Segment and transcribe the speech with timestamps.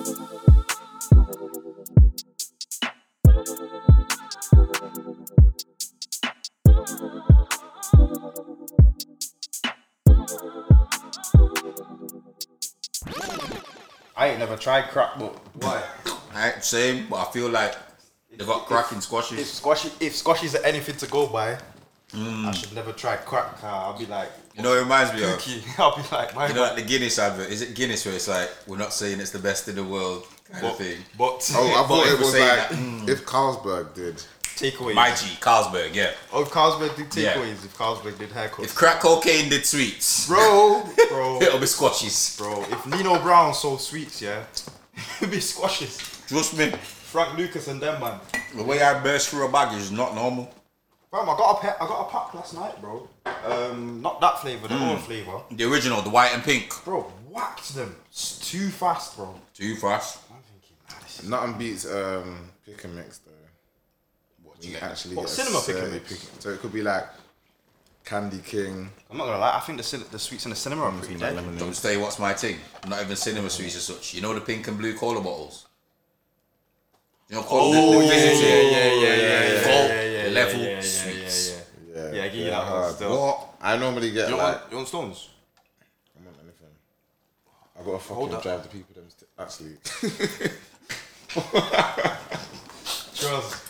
[0.00, 0.02] I
[14.28, 15.82] ain't never tried crack, but why?
[16.34, 17.76] Right, same, but I feel like
[18.30, 19.52] they got cracking If squashes.
[19.52, 21.58] squashy, if squashies are anything to go by,
[22.12, 22.46] Mm.
[22.46, 23.62] I should never try crack.
[23.62, 25.30] I'll be like, You know, it reminds me of.
[25.78, 27.48] I'll be like, you know, like the Guinness advert.
[27.50, 30.26] Is it Guinness where it's like we're not saying it's the best in the world
[30.50, 30.98] kind but, of thing?
[31.16, 33.08] but Oh, I thought it was like that- mm.
[33.08, 34.16] if Carlsberg did.
[34.56, 34.94] takeaways.
[34.94, 36.10] My G, Carlsberg, yeah.
[36.32, 37.34] Oh, if Carlsberg did Yeah.
[37.34, 42.34] takeaways, if Carlsberg did haircuts, If crack cocaine did sweets, bro, bro, it'll be squashes.
[42.36, 42.62] bro.
[42.64, 44.42] If Nino Brown sold sweets, yeah,
[45.18, 45.96] it'd be squashes.
[46.26, 48.18] Trust me, Frank Lucas and them man.
[48.54, 50.52] the way I burst through a bag is not normal.
[51.10, 51.76] Fam, I got a pack.
[51.82, 53.08] I got a pack last night, bro.
[53.44, 54.92] Um, not that flavor, the Mm.
[54.92, 55.42] other flavor.
[55.50, 57.96] The original, the white and pink, Bro, whacked them.
[58.10, 59.34] It's too fast, bro.
[59.54, 60.18] too fast.
[60.30, 63.32] I'm thinking, nah, this is Nothing beats um, pick and mix though.
[64.44, 66.30] What do You you actually What, get a cinema pick and certain mix?
[66.38, 67.06] So it could be like
[68.04, 68.92] Candy King.
[69.10, 69.56] I'm not gonna lie.
[69.56, 71.34] I think the cin- the sweets in the cinema are pretty like dead.
[71.36, 71.58] lemonade.
[71.58, 72.60] Don't say what's my thing.
[72.86, 74.14] Not even cinema sweets as such.
[74.14, 75.66] You know the pink and blue cola bottles.
[77.28, 80.02] You know, cola, Oh, the, the yeah, visitor, yeah, yeah, yeah, yeah, Gold yeah, yeah,
[80.02, 81.48] yeah, level yeah, yeah, sweets.
[81.50, 81.60] yeah, yeah.
[81.92, 82.94] Yeah, Yeah, give you that one hard.
[82.94, 83.18] still.
[83.20, 83.48] What?
[83.60, 85.28] I normally get You like want, you want stones?
[86.16, 86.74] I want anything.
[87.74, 88.42] I got to Hold fucking up.
[88.42, 89.76] drive the people them st- actually.
[93.14, 93.62] Trust.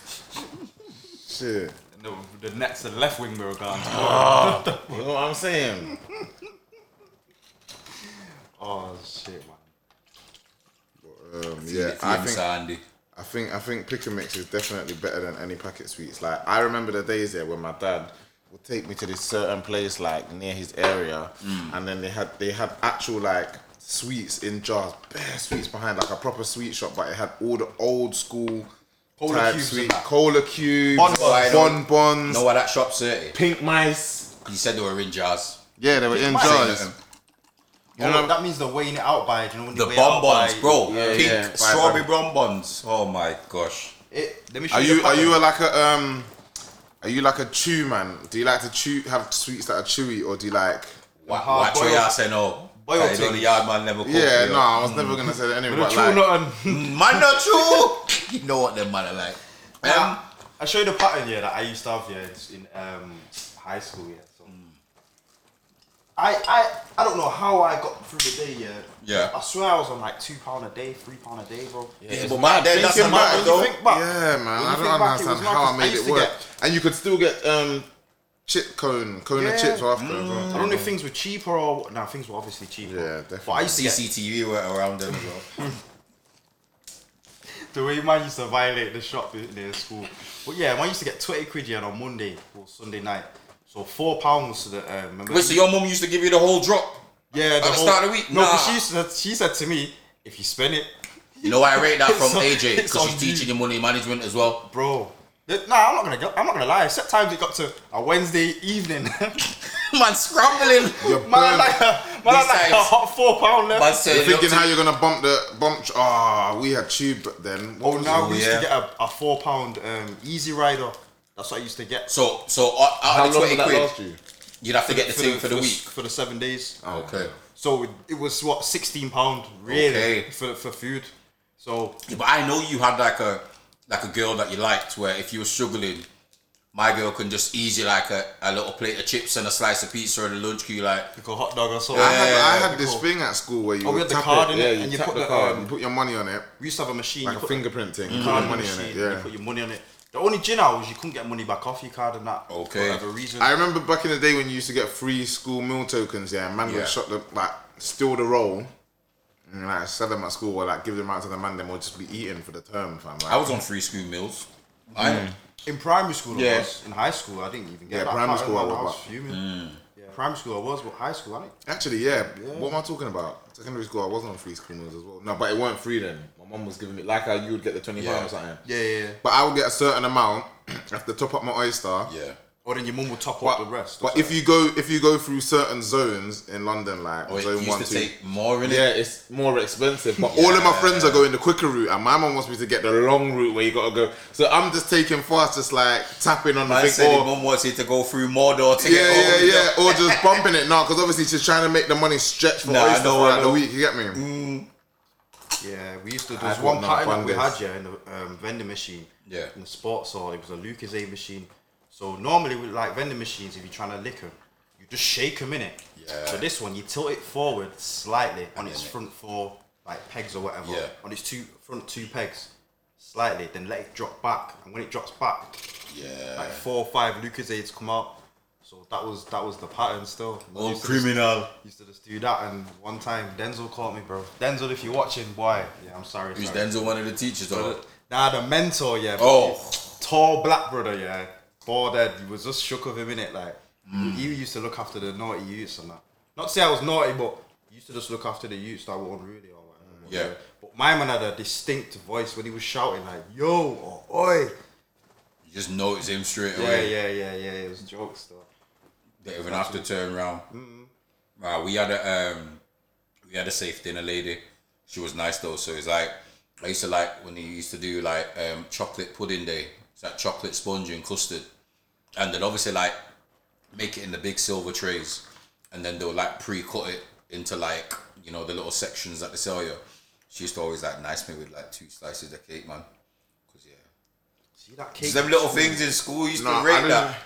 [1.28, 1.72] Shit.
[2.02, 3.78] No, the Nets, the left wing were gone.
[4.90, 5.98] You know what I'm saying?
[8.60, 11.44] oh shit, man.
[11.44, 12.78] Um, Yeah, yeah, I think Sandy.
[13.20, 16.22] I think I think pick and mix is definitely better than any packet sweets.
[16.22, 18.10] Like I remember the days there when my dad
[18.50, 21.74] would take me to this certain place like near his area, Mm.
[21.74, 26.10] and then they had they had actual like sweets in jars, bare sweets behind like
[26.10, 28.66] a proper sweet shop, but it had all the old school
[29.18, 31.14] Cola type cubes sweet cola cubes, Bon
[31.52, 33.32] bonbons, Know why that shop's dirty?
[33.32, 34.34] pink mice.
[34.48, 35.58] You said they were in jars.
[35.78, 36.42] Yeah, they were in mice.
[36.44, 36.90] jars.
[38.00, 39.50] You know, that means they're weighing it out by.
[39.50, 40.88] You know The they weigh it bonbons, bro.
[40.92, 41.52] Yeah, Pink yeah.
[41.54, 42.84] Strawberry by- bonbons.
[42.86, 43.94] Oh my gosh.
[44.10, 44.94] It, let me show Are you.
[44.94, 46.24] you are you a, like a um?
[47.02, 48.16] Are you like a chew man?
[48.30, 50.84] Do you like to chew have sweets that are chewy, or do you like?
[51.26, 52.70] Why, hard watch what boiled- y'all say no.
[52.84, 53.40] boiled Hey, the things.
[53.40, 54.60] yard man never Yeah, for no, you.
[54.60, 55.76] I was never gonna say that anyway.
[55.76, 56.98] The But true like, nothing.
[56.98, 58.38] Man, not true.
[58.40, 59.36] you know what them man are like.
[59.96, 60.18] Um,
[60.58, 63.12] I show you the pattern yeah that I used to have yeah in um
[63.56, 64.16] high school yeah.
[66.20, 68.68] So I I I don't know how I got through the day yeah.
[69.02, 69.30] Yeah.
[69.34, 71.88] I swear I was on like two pound a day, three pound a day, bro.
[72.02, 73.62] yeah, but back then, that's Thinking not back, mad though.
[73.62, 76.08] think back, yeah, man, I don't back, understand was mad how 'cause I made used
[76.08, 76.20] it work.
[76.20, 77.84] get- And you could still get um
[78.46, 80.04] chip cone, cone of chips after.
[80.04, 82.96] as I don't know if things were cheaper or no, things were obviously cheaper.
[82.96, 83.38] Yeah, definitely.
[83.46, 85.22] But I used to CCTV were around them as
[85.58, 85.70] well.
[87.72, 90.06] the way man used to violate the shop in their school.
[90.44, 93.24] But yeah, man used to get twenty quid yeah on Monday or Sunday night.
[93.72, 96.30] So four pounds to the um, remember Wait, so your mum used to give you
[96.30, 96.84] the whole drop?
[97.32, 98.28] Yeah, At the start of the week?
[98.28, 98.50] No, Nah.
[98.50, 99.94] but she said she said to me,
[100.24, 100.84] if you spend it,
[101.40, 104.34] You know I rate that from on- AJ because she's teaching you money management as
[104.34, 104.68] well.
[104.72, 105.12] bro.
[105.46, 106.16] th- Nah, I'm not gonna.
[106.16, 106.88] go- I'm not gonna lie.
[106.88, 109.04] Set times it got to a Wednesday evening.
[109.92, 110.92] Man, scrambling.
[111.08, 113.82] You're man, like a, man, had like a hot four pound left.
[113.82, 115.84] Man said, You're thinking how you're gonna bump the bump.
[115.94, 117.78] Ah, we had tube but then.
[117.78, 118.30] What oh, now it?
[118.30, 120.90] we used to get a, a four pound um, Easy Rider.
[121.40, 122.10] That's what I used to get.
[122.10, 124.14] So, so uh, out How of the long 20 did that quid, last you?
[124.62, 125.64] you'd have to get the thing for the week.
[125.94, 126.82] for the seven days.
[126.86, 127.26] Okay.
[127.54, 130.30] So it, it was what sixteen pound really Okay.
[130.30, 131.02] for for food.
[131.56, 133.40] So Yeah, but I know you had like a
[133.88, 135.98] like a girl that you liked where if you were struggling,
[136.72, 139.50] my girl can just ease you like a, a little plate of chips and a
[139.50, 142.02] slice of pizza and a lunch queue like like a hot dog or something.
[142.04, 142.32] I had,
[142.64, 144.50] I had this thing at school where you Oh, we would had the tap card
[144.50, 145.80] it, in yeah, it, you and you tap put the the, card, um, you put
[145.80, 147.24] your money on it, We used to have a machine.
[147.24, 148.10] like you a put the- fingerprint thing.
[148.10, 149.16] You put card your money on machine, it, and yeah.
[149.16, 149.82] You put your money on it.
[150.12, 152.46] The only gin out was you couldn't get money back off your card and that.
[152.50, 152.86] Okay.
[152.86, 153.40] For whatever reason.
[153.40, 156.32] I remember back in the day when you used to get free school meal tokens,
[156.32, 156.76] yeah, and man Yeah.
[156.78, 158.66] would shot the like steal the roll
[159.52, 161.68] and like sell them at school or like give them out to the man, then
[161.68, 163.18] we'll just be eating for the term, fam.
[163.18, 164.48] Like, I was on free school meals.
[164.96, 165.32] I mm.
[165.68, 166.58] in primary school, I Yeah.
[166.58, 166.82] was.
[166.86, 168.12] In high school, I didn't even get Yeah, that.
[168.14, 169.32] primary school I was, I was but- fuming.
[169.32, 169.70] Mm.
[169.96, 171.54] Yeah, primary school I was, but high school I didn't.
[171.68, 172.24] Actually, yeah.
[172.58, 173.56] What am I talking about?
[173.56, 175.20] Secondary school, I wasn't on free school meals as well.
[175.24, 176.18] No, but it weren't free then.
[176.50, 178.24] My mum was giving me like how you would get the twenty pound Yeah.
[178.26, 178.58] or something.
[178.66, 179.10] Yeah, yeah, yeah.
[179.22, 180.44] But I would get a certain amount.
[180.68, 182.06] I have to top up my oyster.
[182.12, 182.32] yeah.
[182.62, 184.00] Or then your mum would top But, up the rest.
[184.02, 187.42] but if you go if you go through certain zones in London, like Oh, it
[187.42, 188.74] zone used one, to two, take more in it.
[188.76, 190.18] yeah, it's more expensive.
[190.20, 192.56] But all of my friends are going the quicker route, and my mum wants me
[192.58, 194.12] to get the long route where you gotta go.
[194.32, 196.90] So I'm just taking fast, just like tapping on the Man thing.
[196.92, 199.48] said his or- mum wanted to go through Mordor to yeah, get yeah, home.
[199.78, 202.62] yeah, or just bumping it now because obviously she's trying to make the money stretch
[202.64, 203.72] for Nah, I oyster know, I throughout the week.
[203.72, 204.04] You get me?
[204.04, 204.66] Mm.
[205.66, 206.34] Yeah, we used to.
[206.34, 209.06] I There was one pattern that we had yeah in the um, vending machine.
[209.26, 209.46] Yeah.
[209.54, 211.46] In the sports hall, it was a Lucozade machine.
[211.90, 214.30] So normally with like vending machines, if you're trying to lick them,
[214.78, 215.82] you just shake them in it.
[216.06, 216.24] Yeah.
[216.26, 220.40] So this one, you tilt it forward slightly on its front four like pegs or
[220.42, 220.70] whatever.
[220.72, 220.86] Yeah.
[221.04, 222.50] On its two front two pegs,
[222.98, 223.48] slightly.
[223.52, 225.56] Then let it drop back, and when it drops back,
[225.94, 226.36] Yeah.
[226.38, 228.19] like four or five Lucozades come out.
[228.70, 230.40] So that was that was the pattern still.
[230.54, 231.44] Oh, to just- criminal.
[231.64, 234.24] Used to just do that, and one time Denzel caught me, bro.
[234.38, 236.36] Denzel, if you're watching, boy, yeah, I'm sorry.
[236.36, 236.50] Who's.
[236.50, 237.50] Denzel, one of the teachers?
[237.50, 237.72] Or?
[237.74, 239.16] But, nah, the mentor, yeah.
[239.18, 239.58] Oh.
[239.98, 241.26] tall black brother, yeah.
[241.66, 242.12] Bald head.
[242.20, 243.56] He was just shook of him in it, like
[243.92, 244.12] Mm.
[244.14, 246.00] he used to look after the naughty youths and that.
[246.36, 248.84] Not to say I was naughty, but he used to just look after the youths
[248.84, 250.06] that were unruly or whatever.
[250.08, 250.34] Yeah.
[250.60, 253.50] But my man had a distinct voice when he was shouting like "Yo"
[253.82, 254.42] or "Oi."
[255.44, 256.92] You just notice him straight Yeah, away.
[256.92, 257.64] Yeah, yeah, yeah, yeah.
[257.66, 258.36] It was jokes though.
[259.30, 260.40] They even have to turn around.
[261.38, 262.60] Right, we had a um,
[263.30, 264.38] we had a safe dinner lady.
[264.86, 266.10] She was nice though, so it's like
[266.62, 269.66] I used to like when he used to do like um, chocolate pudding day.
[269.94, 271.42] It's like chocolate sponge and custard,
[272.18, 272.92] and then obviously like
[273.76, 275.26] make it in the big silver trays,
[275.72, 277.94] and then they'll like pre-cut it into like
[278.24, 279.72] you know the little sections that they sell you.
[280.28, 282.82] She used to always like nice me with like two slices of cake, man.
[283.52, 283.74] Cause yeah,
[284.56, 285.12] See that cake?
[285.12, 287.18] them little things in school used Nah, to rate that.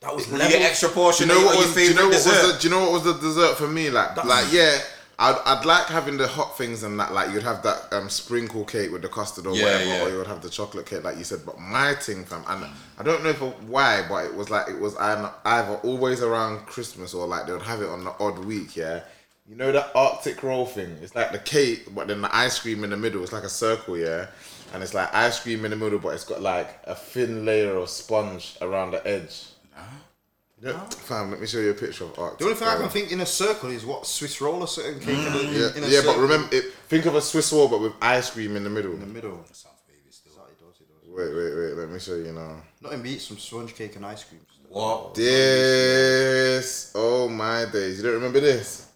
[0.00, 0.58] That was You level.
[0.58, 1.74] get extra Do portion you know what was?
[1.74, 2.58] Do you favorite know what was the?
[2.60, 3.90] Do you know what was the dessert for me?
[3.90, 4.78] Like, like yeah,
[5.18, 7.12] I'd, I'd like having the hot things and that.
[7.12, 10.02] Like, you'd have that um, sprinkle cake with the custard or Yeah, whatever, yeah.
[10.04, 11.40] or you would have the chocolate cake, like you said.
[11.44, 12.64] But my thing, fam, and
[12.98, 16.64] I don't know if why, but it was like it was either either always around
[16.64, 18.76] Christmas or like they would have it on the odd week.
[18.76, 19.02] Yeah,
[19.46, 20.96] you know that Arctic roll thing?
[21.02, 23.22] It's like the cake, but then the ice cream in the middle.
[23.22, 24.28] It's like a circle, yeah.
[24.72, 27.74] And it's like ice cream in the middle, but it's got like a thin layer
[27.76, 29.49] of sponge around the edge.
[30.62, 32.38] Yeah, fam, let me show you a picture of Arctic.
[32.40, 32.82] The only thing I Roll.
[32.82, 35.52] can think in a circle is what Swiss roll or certain cake in a, Mm,
[35.58, 36.20] Yeah, in a yeah, but circle.
[36.22, 38.92] remember, it, think of a Swiss roll, but with ice cream in the middle.
[38.92, 39.42] in the middle.
[39.52, 40.32] Sounds baby still.
[40.32, 41.08] It does, it does.
[41.08, 41.74] Wait, wait, wait.
[41.80, 42.60] Let me show you now.
[42.82, 44.42] Not Nothing beats some sponge cake and ice cream.
[44.68, 45.14] What?
[45.14, 47.96] This, oh my days!
[47.96, 48.86] You don't remember this?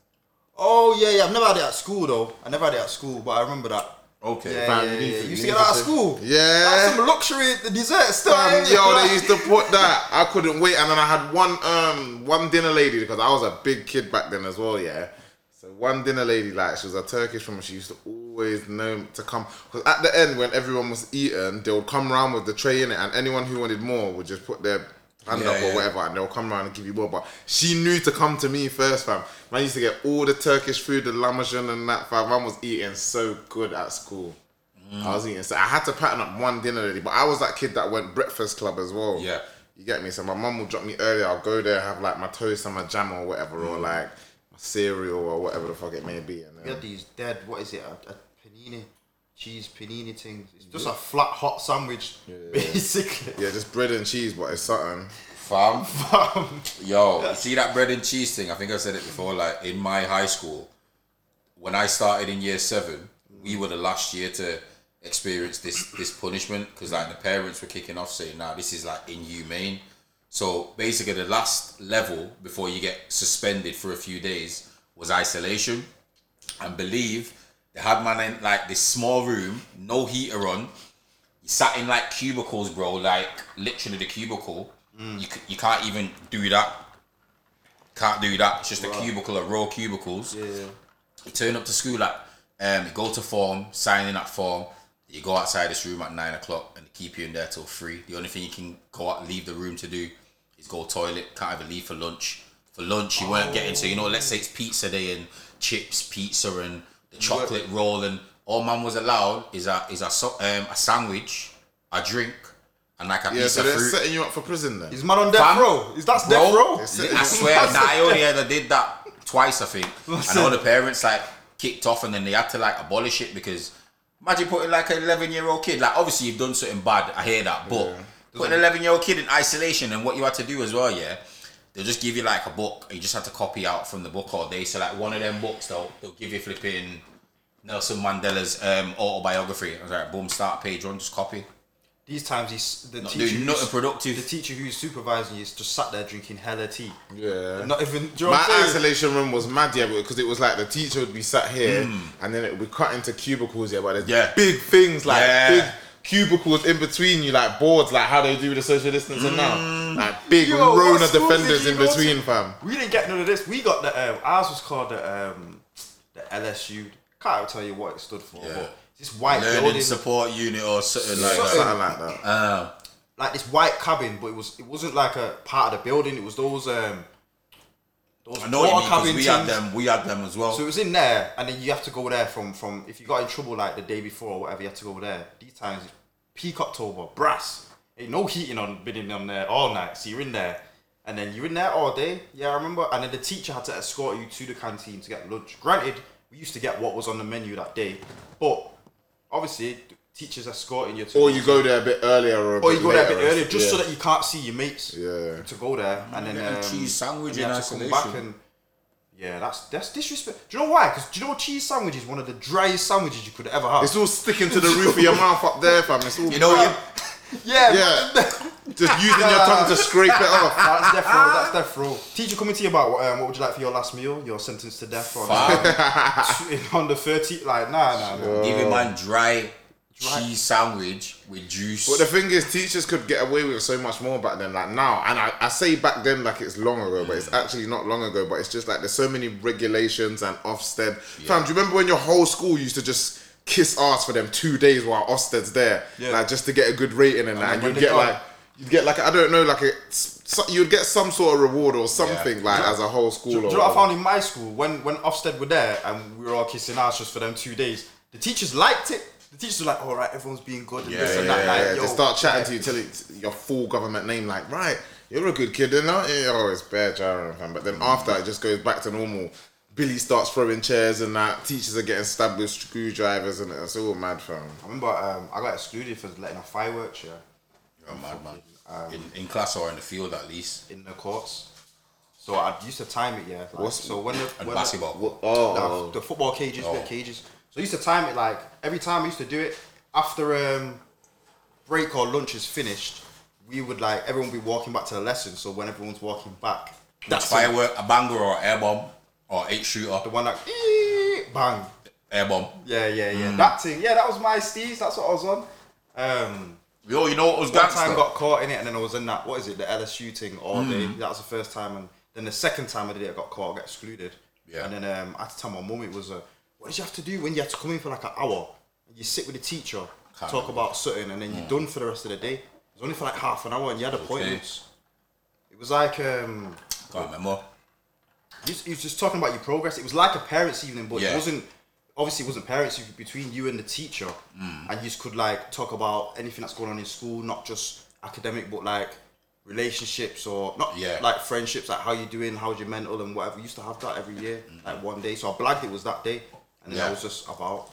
[0.56, 1.24] Oh yeah, yeah.
[1.24, 2.32] I've never had it at school though.
[2.44, 3.90] I never had it at school, but I remember that.
[4.24, 4.54] Okay.
[4.54, 5.06] Yeah, fam, yeah, you yeah.
[5.06, 6.20] You you used to need get that to at school.
[6.22, 6.60] Yeah.
[6.64, 8.32] That's some luxury the dessert.
[8.32, 10.08] Um, yo, they used to put that.
[10.10, 13.42] I couldn't wait, and then I had one um one dinner lady because I was
[13.42, 14.80] a big kid back then as well.
[14.80, 15.08] Yeah.
[15.60, 17.62] So one dinner lady, like she was a Turkish woman.
[17.62, 21.62] She used to always know to come because at the end when everyone was eating,
[21.62, 24.26] they would come around with the tray in it, and anyone who wanted more would
[24.26, 24.86] just put their
[25.26, 25.74] hand Yeah, up or yeah.
[25.74, 27.08] whatever, and they'll come around and give you more.
[27.08, 29.22] But she knew to come to me first, fam.
[29.50, 32.08] Man used to get all the Turkish food, the lamajun and that.
[32.08, 34.34] Fam, man was eating so good at school.
[34.92, 35.42] I was eating.
[35.42, 37.90] So I had to pattern up one dinner lady, but I was that kid that
[37.90, 39.18] went breakfast club as well.
[39.20, 39.40] Yeah.
[39.76, 40.10] You get me?
[40.10, 41.24] So my mum will drop me early.
[41.24, 43.82] I'll go there, have like my toast and my jam or whatever, or mm.
[43.82, 44.06] like
[44.52, 46.42] my cereal or whatever the fuck it may be.
[46.42, 47.38] And We then, had these dead.
[47.46, 47.82] What is it?
[47.82, 48.14] A, a
[48.46, 48.84] panini,
[49.36, 50.46] cheese panini thing.
[50.56, 52.16] It's just a flat hot sandwich,
[52.52, 53.44] basically.
[53.44, 55.08] yeah, just bread and cheese, but it's something.
[55.08, 55.84] Fam.
[55.84, 56.48] Fam.
[56.84, 58.50] Yo, you see that bread and cheese thing?
[58.50, 59.34] I think I said it before.
[59.34, 60.70] Like in my high school,
[61.56, 63.08] when I started in year seven,
[63.42, 64.58] we were the last year to
[65.02, 68.86] experience this this punishment because like the parents were kicking off saying, "Nah, this is
[68.86, 69.80] like inhumane."
[70.30, 75.84] So basically, the last level before you get suspended for a few days was isolation.
[76.60, 77.32] And believe
[77.74, 80.68] they had man in like this small room, no heater on.
[81.42, 82.94] You sat in like cubicles, bro.
[82.94, 84.72] Like literally the cubicle.
[84.98, 86.72] You c- you can't even do that.
[87.94, 88.60] Can't do that.
[88.60, 90.34] It's just a cubicle of raw cubicles.
[90.34, 90.44] Yeah.
[91.24, 92.26] You turn up to school at
[92.60, 94.66] um, you go to form, sign in at form.
[95.08, 97.64] You go outside this room at nine o'clock and they keep you in there till
[97.64, 98.02] three.
[98.08, 100.08] The only thing you can go out, leave the room to do
[100.58, 101.26] is go toilet.
[101.36, 102.42] Can't even leave for lunch.
[102.72, 104.06] For lunch, you weren't getting so you know.
[104.08, 105.26] Let's say it's pizza day and
[105.60, 106.82] chips, pizza and
[107.18, 111.52] chocolate roll and all man was allowed is a is a so- um, a sandwich,
[111.92, 112.34] a drink,
[112.98, 113.90] and like a Yeah, piece so of they're fruit.
[113.90, 114.92] setting you up for prison then.
[114.92, 115.58] Is man on death Fam.
[115.58, 115.92] row?
[115.96, 116.78] Is that death row?
[116.80, 116.84] I
[117.24, 119.86] swear, nah, I only ever did that twice, I think.
[120.08, 121.22] I know the parents like
[121.58, 123.72] kicked off and then they had to like abolish it because
[124.20, 127.22] imagine putting like an 11 year old kid, like obviously you've done something bad, I
[127.24, 127.96] hear that, but
[128.34, 130.74] putting an 11 year old kid in isolation and what you had to do as
[130.74, 131.16] well, yeah,
[131.74, 134.02] they'll just give you like a book and you just have to copy out from
[134.02, 134.64] the book all day.
[134.64, 137.00] So, like one of them books, they'll, they'll give you flipping
[137.62, 139.76] Nelson Mandela's um, autobiography.
[139.78, 141.44] I was like, boom, start page one, just copy.
[142.06, 143.28] These times, he's the Not teacher.
[143.32, 144.16] doing nothing productive.
[144.16, 146.92] The teacher who's supervising you is just sat there drinking hella tea.
[147.16, 147.64] Yeah.
[147.64, 148.08] Not even.
[148.08, 148.64] Do you know My saying?
[148.64, 151.88] isolation room was mad, yeah, because it was like the teacher would be sat here,
[152.20, 154.06] and then it would be cut into cubicles, yeah, but there's.
[154.08, 154.34] Yeah.
[154.36, 155.48] big things like Yeah.
[155.48, 155.64] big
[156.04, 160.28] cubicles in between you, like boards, like how they do the social distancing now, like
[160.28, 161.96] big Yo, what Rona defenders in go to?
[161.98, 162.54] between, fam.
[162.62, 163.48] We didn't get none of this.
[163.48, 165.60] We got the um, ours was called the um,
[166.14, 166.86] the LSU.
[167.20, 168.44] Can't tell you what it stood for.
[168.44, 168.52] Yeah.
[168.54, 171.58] But this white Learning building, support unit or something like Something.
[171.58, 171.64] that.
[171.64, 172.26] Something like that.
[172.28, 172.70] Uh,
[173.16, 176.16] like this white cabin, but it was it wasn't like a part of the building.
[176.16, 177.04] It was those um
[178.26, 179.74] those I know what you mean, 'cause cabin we had them.
[179.74, 180.52] We had them as well.
[180.52, 183.00] So it was in there, and then you have to go there from from if
[183.00, 185.26] you got in trouble like the day before or whatever, you had to go there.
[185.54, 185.82] These times,
[186.34, 187.68] peak October, brass.
[187.96, 189.96] Ain't no heating on, been in on there all night.
[189.96, 190.60] So you're in there,
[191.04, 192.22] and then you're in there all day.
[192.34, 192.86] Yeah, I remember.
[192.92, 195.56] And then the teacher had to escort you to the canteen to get lunch.
[195.60, 195.94] Granted,
[196.32, 197.98] we used to get what was on the menu that day,
[198.40, 198.68] but
[199.30, 201.20] obviously, the teachers escorting you to.
[201.20, 203.14] Or you go there a bit earlier, or, a Or bit you go there a
[203.14, 204.96] bit earlier just so that you can't see your mates.
[204.96, 205.40] Yeah.
[205.40, 207.82] To go there and then Getting um, cheese sandwich and you in have to come
[207.94, 208.34] isolation.
[209.18, 210.50] Back and yeah, that's that's disrespect.
[210.50, 210.88] Do you know why?
[210.88, 213.46] Because do you know what cheese sandwich is one of the driest sandwiches you could
[213.48, 213.82] ever have.
[213.84, 216.00] It's all sticking to the roof of your mouth up there, fam.
[216.02, 216.70] It's all you know, you,
[217.44, 218.10] yeah, Yeah.
[218.74, 220.56] just using your tongue to scrape it off.
[220.56, 221.32] that's death row.
[221.34, 221.98] That's death row.
[222.14, 224.22] Teacher coming to you about um, what would you like for your last meal?
[224.24, 225.30] You're sentenced to death on
[226.82, 227.44] on the 30.
[227.44, 228.42] Like nah, nah, nah.
[228.42, 229.50] giving man dry,
[229.96, 231.88] Cheese sandwich with juice.
[231.88, 234.52] But the thing is, teachers could get away with so much more back then.
[234.52, 237.40] Like now, and I, I say back then like it's long ago, but it's mm.
[237.40, 238.26] actually not long ago.
[238.28, 240.96] But it's just like there's so many regulations and Ofsted.
[240.96, 244.28] Fam, do you remember when your whole school used to just kiss ass for them
[244.32, 246.10] two days while Ofsted's there, Yeah.
[246.10, 248.22] like just to get a good rating and that, and you'd get gone- like.
[248.56, 251.74] You'd get like I don't know like a so, you'd get some sort of reward
[251.74, 253.32] or something like as a whole school.
[253.32, 255.76] Do, do you know what I found in my school when when Ofsted were there
[255.84, 257.90] and we were all kissing ass just for them two days?
[258.12, 259.02] The teachers liked it.
[259.34, 261.52] The teachers were like, "All right, everyone's being good and Yeah, this and that." yeah,
[261.52, 261.74] like, yeah.
[261.74, 262.44] yo, They start chatting yeah.
[262.44, 264.78] to you till it's your full government name, like, right,
[265.10, 266.26] you're a good kid, then, aren't you?
[266.28, 267.52] Oh, it's bad, Jaron, fam.
[267.52, 269.30] But then after it just goes back to normal.
[269.74, 271.44] Billy starts throwing chairs and that.
[271.44, 274.44] Teachers are getting stabbed with screwdrivers and it's all mad, fam.
[274.62, 277.02] I remember um, I got excluded for letting off fireworks.
[277.02, 277.10] Yeah.
[277.80, 278.40] You're a madman.
[278.92, 280.70] in, in class or in the field at least.
[280.70, 281.48] in the courts.
[282.16, 283.38] So I used to time it, yeah.
[283.40, 284.94] Like, What's- so when the And when basketball.
[284.94, 286.72] The, oh, the, the football cages, Oh.
[286.74, 287.24] bit cages.
[287.54, 289.56] So I used to time it like every time I used to do it
[289.94, 290.74] after um
[291.68, 293.04] break or lunch is finished,
[293.48, 295.36] we would like everyone would be walking back to the lesson.
[295.36, 296.74] So when everyone's walking back,
[297.08, 298.86] That's firework, a banger or air bomb
[299.28, 301.64] or eight shooter, the one that "Ee," bang.
[302.10, 302.46] air bomb.
[302.66, 303.30] Yeah, yeah, yeah.
[303.32, 303.36] Mm.
[303.36, 303.80] That thing.
[303.80, 304.80] Yeah, that was my steez.
[304.80, 305.46] That's what I was on.
[305.94, 306.56] Um,
[306.88, 308.94] Yo, you know what was that time got caught in it, and then I was
[308.94, 309.24] in that.
[309.28, 309.58] What is it?
[309.58, 310.70] The LSU thing all Mm.
[310.70, 310.86] day.
[310.98, 313.30] That was the first time, and then the second time I did it, I got
[313.30, 314.10] caught, I got excluded.
[314.46, 314.64] Yeah.
[314.64, 316.20] And then um, I had to tell my mum it was a.
[316.64, 318.12] What did you have to do when you had to come in for like an
[318.16, 318.48] hour?
[318.88, 319.80] And you sit with the teacher,
[320.18, 320.52] Can't talk remember.
[320.62, 322.32] about something, and then you're done for the rest of the day.
[322.36, 322.42] It
[322.72, 324.64] was only for like half an hour, and you had appointments.
[325.50, 326.56] It was like um,
[326.90, 327.38] Can't remember.
[328.46, 329.76] you was, you was just talking about your progress.
[329.76, 331.10] It was like a parents' evening, but Yeah.
[331.10, 331.44] it wasn't.
[331.98, 332.78] Obviously, it wasn't parents.
[332.78, 334.08] It was between you and the teacher,
[334.40, 334.70] Mm.
[334.70, 337.80] and you just could like talk about anything that's going on in school, not just
[338.02, 338.88] academic, but like
[339.44, 340.98] relationships or not Yeah.
[341.02, 343.36] like friendships, like how you doing, how's your mental and whatever.
[343.36, 345.14] We used to have that every year, like one day.
[345.14, 346.22] So I blagged it was that day,
[346.64, 346.74] and.
[346.74, 346.86] Yeah.
[346.86, 347.70] I was just about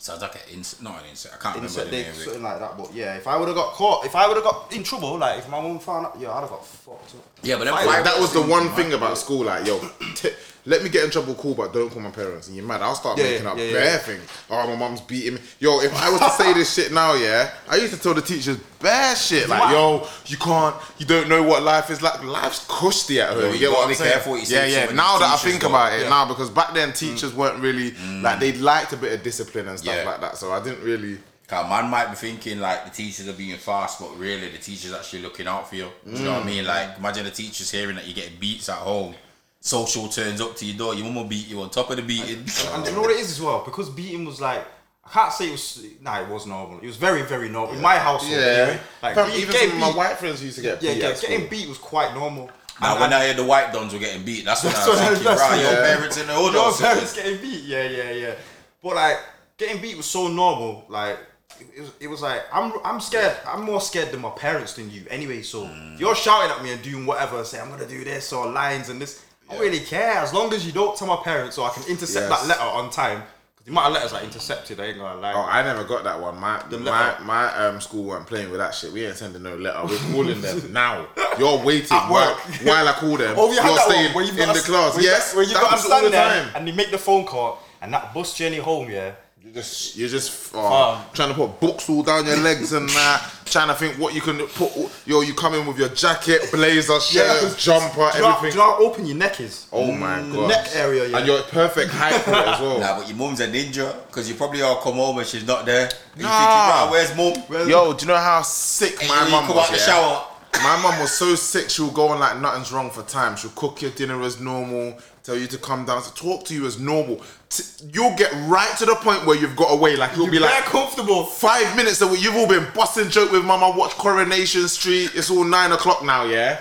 [0.00, 1.34] Sounds like an insect, not an insect.
[1.34, 2.24] I can't inset remember the name of it.
[2.24, 2.78] something like that.
[2.78, 5.18] But yeah, if I would have got caught, if I would have got in trouble,
[5.18, 7.22] like if my mum found out, yeah, I'd have got fucked up.
[7.42, 9.44] Yeah, but Like, that was the one thing about school.
[9.44, 9.78] Like, yo,
[10.14, 10.30] t-
[10.66, 12.48] let me get in trouble, cool, but don't call my parents.
[12.48, 12.82] And you're mad.
[12.82, 14.20] I'll start Yeah, making yeah, up yeah, bare thing.
[14.50, 15.40] Oh, my mom's beating me.
[15.58, 18.20] Yo, if I was to say this shit now, yeah, I used to tell the
[18.20, 19.48] teachers bare shit.
[19.48, 22.22] Like, yo, you can't, you don't know what life is like.
[22.22, 23.40] Life's cushy at home.
[23.40, 24.20] Yo, you you get what I'm saying?
[24.28, 24.92] what you yeah, yeah.
[24.92, 25.68] Now that I think though.
[25.68, 27.36] about it now, because back then teachers mm.
[27.36, 28.62] weren't really like they mm.
[28.62, 30.36] liked a bit of discipline and stuff like that.
[30.36, 31.18] So I didn't really.
[31.46, 34.92] Cause man might be thinking like the teachers are being fast, but really the teachers
[34.92, 35.88] actually looking out for you.
[36.04, 36.46] Do you know what I mm.
[36.46, 36.64] mean?
[36.64, 39.16] Like imagine the teachers hearing that you getting beats at home.
[39.62, 42.02] Social turns up to your door, your mum will beat you on top of the
[42.02, 42.38] beating.
[42.72, 43.62] And do you know what it is as well?
[43.62, 44.64] Because beating was like,
[45.04, 45.84] I can't say it was.
[46.00, 46.78] Nah, it was normal.
[46.80, 48.32] It was very, very normal in my household.
[48.32, 48.80] Anyway.
[49.02, 51.02] Like Fam, even getting some of my beat- white friends used to get Yeah, beat
[51.02, 51.48] yeah, at getting school.
[51.50, 52.50] beat was quite normal.
[52.80, 54.88] Now And- when I hear the white dons were getting beat, that's when I That's
[54.88, 55.94] was what- thinking, that's right, what- your yeah.
[55.94, 56.86] parents in the hood your or something.
[56.86, 58.34] parents getting beat, yeah, yeah, yeah.
[58.82, 59.18] But like
[59.58, 60.86] getting beat was so normal.
[60.88, 61.18] Like
[61.60, 63.36] it was, it was like I'm, I'm scared.
[63.46, 65.04] I'm more scared than my parents than you.
[65.10, 66.00] Anyway, so Mm.
[66.00, 68.98] you're shouting at me and doing whatever, say I'm gonna do this or lines and
[69.02, 69.20] this.
[69.50, 71.82] I don't really care as long as you don't tell my parents so I can
[71.88, 72.40] intercept Yes.
[72.40, 73.22] that letter on time.
[73.56, 75.32] Because the amount of letters I intercepted, I ain't gonna lie.
[75.34, 76.38] Oh, I never got that one.
[76.38, 77.24] My my letter.
[77.24, 78.92] my um school weren't playing with that shit.
[78.92, 79.80] We ain't sending no letter.
[79.86, 81.06] We're calling them now.
[81.38, 82.38] You're waiting At while, work.
[82.64, 83.34] while I call them.
[83.38, 84.94] Oh, you you're had that staying one where you in got the class.
[84.94, 86.52] Where you, yes, where you that got to happens all stand the there time.
[86.56, 89.12] and you make the phone call and that bus journey home, yeah.
[89.42, 92.88] You're just you're just uh, Um, trying to put books all down your legs and
[92.90, 93.30] that.
[93.46, 94.70] trying to think what you can put.
[95.06, 98.36] Yo, you come in with your jacket, blazer, shirt, 'cause- jumper, Do you, know, do
[98.36, 98.50] everything.
[98.52, 99.66] you know how open your neck is?
[99.72, 100.48] Oh my god.
[100.50, 101.16] neck area, yeah.
[101.18, 102.78] And you're perfect height for it as well.
[102.80, 105.64] Nah, but your mum's a ninja because you probably all come home and she's not
[105.64, 105.88] there.
[106.14, 106.28] And Nah.
[106.28, 107.42] thinking, right, where's mum?
[107.48, 109.66] Where's- Yo, do you know how sick And my you mum come was?
[109.66, 109.86] out the yeah?
[109.86, 110.24] shower.
[110.62, 113.36] My mum was so sick, she'll go on like nothing's wrong for time.
[113.36, 116.66] She'll cook your dinner as normal, tell you to come down to talk to you
[116.66, 117.22] as normal.
[117.50, 119.96] T- you'll get right to the point where you've got away.
[119.96, 121.24] Like you'll be like comfortable.
[121.24, 122.16] five minutes away.
[122.18, 123.70] You've all been busting joke with mama.
[123.76, 125.10] Watch Coronation Street.
[125.14, 126.24] It's all nine o'clock now.
[126.24, 126.60] Yeah.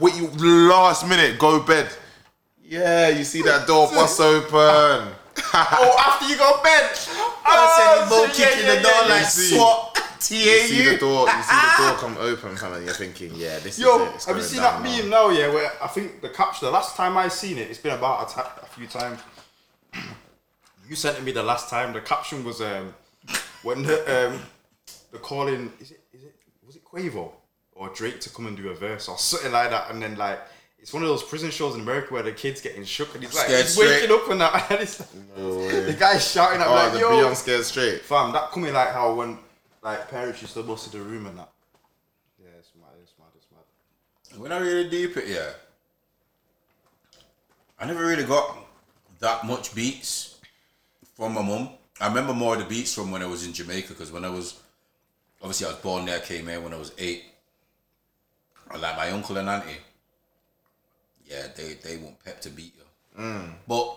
[0.00, 0.26] Wait, you
[0.68, 1.88] last minute go bed.
[2.64, 5.12] Yeah, you see that door bust open.
[5.56, 6.90] Oh, after you go bed.
[7.44, 9.28] I said, Oh, so kicking yeah, the door yeah, like yeah.
[9.28, 9.98] SWAT.
[10.30, 11.26] you see the door.
[11.28, 14.14] You see the door come open, fam, and you're thinking, yeah, this Yo, is it.
[14.14, 14.96] It's have you seen that now.
[14.96, 15.30] meme now?
[15.30, 16.66] Yeah, where I think the caption.
[16.66, 19.20] The last time I seen it, it's been about a, ta- a few times.
[20.88, 21.92] You sent it me the last time.
[21.92, 22.94] The caption was um
[23.62, 24.40] when the um
[25.12, 26.34] the calling is it is it
[26.66, 27.32] was it Quavo
[27.72, 30.40] or Drake to come and do a verse or something like that, and then like.
[30.78, 33.34] It's one of those prison shows in America where the kid's getting shook and he's
[33.34, 34.10] like Scared he's waking straight.
[34.10, 34.98] up and that and it's,
[35.34, 35.80] way.
[35.80, 38.02] the guy's shouting at Oh, like the yo Beyond scared straight.
[38.02, 39.38] fam that coming like how when
[39.82, 41.48] like parents used to bust the room and that
[42.38, 45.52] yeah it's mad it's mad it's mad When I really deep it, yeah,
[47.78, 48.54] I never really got
[49.20, 50.33] that much beats
[51.14, 51.70] from my mum.
[52.00, 54.28] I remember more of the beats from when I was in Jamaica because when I
[54.28, 54.60] was,
[55.40, 57.24] obviously I was born there, came here when I was eight.
[58.70, 59.76] And like my uncle and auntie,
[61.26, 63.22] yeah, they they want pep to beat you.
[63.22, 63.52] Mm.
[63.68, 63.94] But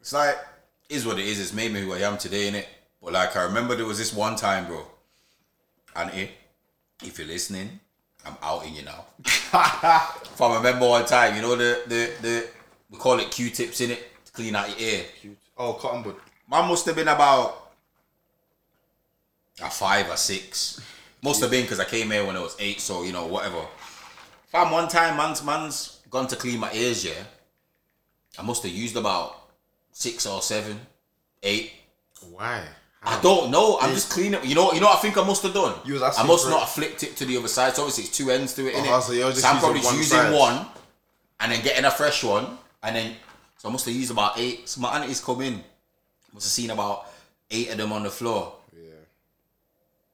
[0.00, 0.36] it's like,
[0.88, 1.40] is what it is.
[1.40, 2.66] It's made me who I am today, innit?
[3.02, 4.86] But like I remember there was this one time, bro.
[5.96, 6.30] Auntie,
[7.02, 7.80] if you're listening,
[8.24, 9.06] I'm outing you now.
[9.24, 12.48] If I remember one time, you know the the the
[12.90, 15.04] we call it Q-tips in it to clean out your ear.
[15.58, 16.16] oh cotton bud
[16.52, 17.72] Man must have been about
[19.62, 20.78] a five or six.
[21.22, 23.64] Must have been because I came here when I was eight, so you know whatever.
[24.48, 27.06] Fam, one time man's man's gone to clean my ears.
[27.06, 27.24] Yeah,
[28.38, 29.34] I must have used about
[29.92, 30.78] six or seven,
[31.42, 31.72] eight.
[32.30, 32.62] Why?
[33.02, 33.78] I don't know.
[33.80, 34.40] I'm just cleaning.
[34.44, 34.72] You know.
[34.72, 34.88] You know.
[34.88, 35.74] What I think I must have done.
[35.86, 36.60] You was I must not it.
[36.60, 37.74] have flicked it to the other side.
[37.74, 38.74] So obviously it's two ends to it.
[38.76, 38.98] Oh, innit?
[38.98, 40.34] Oh, so you're just I'm probably one using side.
[40.34, 40.66] one,
[41.40, 43.16] and then getting a fresh one, and then
[43.56, 44.68] so I must have used about eight.
[44.68, 45.64] So my aunties come in.
[46.32, 47.06] Must have seen about
[47.50, 48.54] eight of them on the floor.
[48.74, 48.88] Yeah.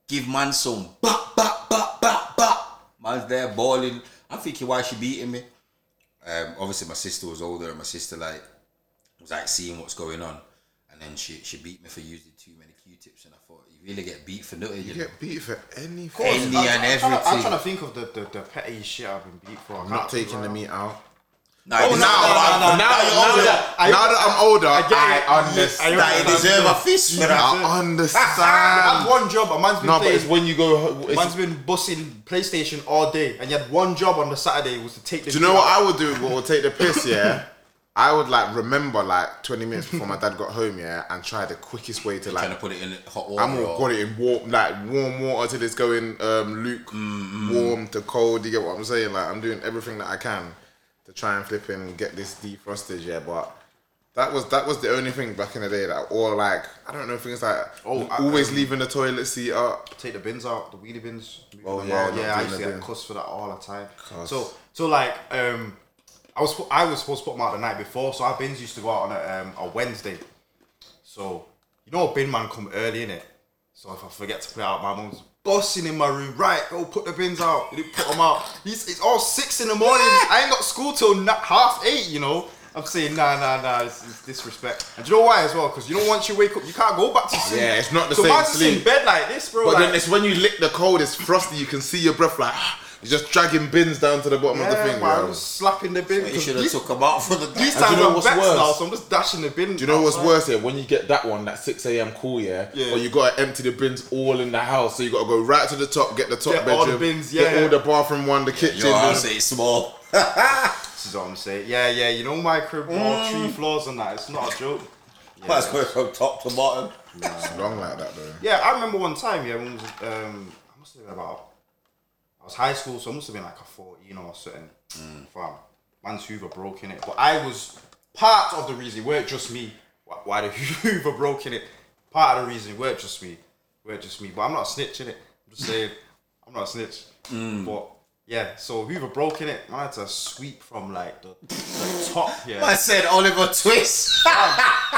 [0.07, 2.93] Give man some bop bop bop bop bop.
[3.01, 4.01] Man's there balling.
[4.29, 5.43] I'm thinking why is she beating me.
[6.25, 8.43] Um, obviously my sister was older, and my sister like
[9.19, 10.37] was like seeing what's going on,
[10.91, 13.87] and then she she beat me for using too many Q-tips, and I thought you
[13.89, 14.77] really get beat for nothing.
[14.77, 15.05] You You know?
[15.05, 16.25] get beat for anything.
[16.25, 18.81] Any I'm, and I'm trying to, I'm trying to think of the, the, the petty
[18.83, 19.75] shit I've been beat for.
[19.75, 21.01] I I'm can't taking the meat out.
[21.69, 24.47] Nah, Oh, this- no, no, no, no, now, now, older, that, I- now that I'm
[24.47, 25.29] older, I, get it.
[25.29, 25.93] understand.
[25.93, 27.31] I Nah, you deserve a fist for that.
[27.31, 29.07] I I had understand.
[29.07, 29.51] one job.
[29.51, 31.05] A man's been no, but it's when you go.
[31.07, 34.81] It's, man's been bussing PlayStation all day, and you had one job on the Saturday
[34.81, 35.31] was to take the.
[35.31, 36.11] do you know what I would do?
[36.23, 37.05] What would take the piss?
[37.05, 37.43] Yeah.
[37.95, 41.45] I would like remember like 20 minutes before my dad got home, yeah, and try
[41.45, 43.43] the quickest way to like trying to put it in hot water.
[43.43, 46.91] I'm gonna or- got it in warm, like warm water till it's going um, luke
[47.53, 48.45] warm to cold.
[48.45, 49.11] You get what I'm saying?
[49.13, 50.51] Like I'm doing everything that I can
[51.09, 53.03] to try and flip and get this defrosted.
[53.03, 53.51] Yeah, but
[54.13, 56.91] that was that was the only thing back in the day that, or like I
[56.93, 59.97] don't know things like Oh, I- always um, leaving the toilet seat up.
[59.97, 61.45] take the bins out, the wheelie bins.
[61.65, 62.15] Oh, yeah, out.
[62.15, 62.35] yeah.
[62.35, 63.87] I used to get cussed for that all the time.
[63.97, 64.29] Cuss.
[64.29, 65.75] So, so like, um,
[66.35, 68.61] I was I was supposed to put them out the night before, so our bins
[68.61, 70.17] used to go out on a, um, a Wednesday.
[71.03, 71.45] So,
[71.85, 73.25] you know, a bin man come early in it.
[73.73, 76.33] So if I forget to put it out, my mum's busting in my room.
[76.37, 77.69] Right, go put the bins out.
[77.71, 78.45] You didn't put them out.
[78.63, 80.05] He's, it's all six in the morning.
[80.05, 82.07] I ain't got school till na- half eight.
[82.07, 82.47] You know.
[82.75, 83.83] I'm saying nah, nah, nah.
[83.83, 84.85] This is disrespect.
[84.95, 85.69] And do you know why as well?
[85.69, 87.61] Because you know, once you wake up, you can't go back to sleep.
[87.61, 89.65] Yeah, it's not the so same man's just in bed like this, bro.
[89.65, 91.57] But like, then it's when you lick the cold, it's frosty.
[91.57, 94.61] You can see your breath like ah, you're just dragging bins down to the bottom
[94.61, 94.99] of the thing.
[95.01, 95.19] man.
[95.21, 96.25] I'm just slapping the bin.
[96.25, 97.45] You 'cause should have took them out for the.
[97.47, 98.57] these do times you know I'm what's vexed worse?
[98.57, 99.75] now, so I'm just dashing the bin.
[99.75, 100.27] Do you know what's outside.
[100.27, 100.57] worse here?
[100.59, 102.11] When you get that one, that 6 a.m.
[102.11, 102.67] call, yeah?
[102.73, 102.93] Yeah.
[102.93, 104.97] Or you gotta empty the bins all in the house.
[104.97, 106.79] So you gotta go right to the top, get the top Get bedroom.
[106.79, 108.79] all the bins, yeah, Get all the bathroom one, the kitchen.
[108.79, 109.95] Your the- house is small.
[110.99, 111.65] This is what I'm saying.
[111.69, 112.09] Yeah, yeah.
[112.09, 113.31] You know my crib, all Mm.
[113.31, 114.15] three floors and that.
[114.15, 114.81] It's not a joke.
[115.47, 116.89] That's going from top to bottom.
[117.15, 118.33] It's long like that though.
[118.41, 119.47] Yeah, I remember one time.
[119.47, 121.45] Yeah, when was, um, I must have been about.
[122.49, 124.69] Was high school, so I must have been like a 14 or something.
[124.89, 125.27] Mm.
[125.27, 125.53] Fam,
[126.03, 127.79] man's Hoover broke in it, but I was
[128.15, 129.05] part of the reason.
[129.05, 129.71] Weren't just me.
[130.03, 131.61] Why, why the Hoover broke in it?
[132.09, 132.75] Part of the reason.
[132.75, 133.37] Weren't just me.
[133.85, 134.31] Weren't just me.
[134.35, 135.17] But I'm not a snitch in it.
[135.45, 135.91] I'm just saying.
[136.47, 137.03] I'm not a snitch.
[137.25, 137.67] Mm.
[137.67, 137.87] But
[138.25, 139.69] yeah, so Hoover broke in it.
[139.69, 142.31] Man, I had to sweep from like the, the top.
[142.47, 142.65] Yeah.
[142.65, 144.25] I said Oliver Twist.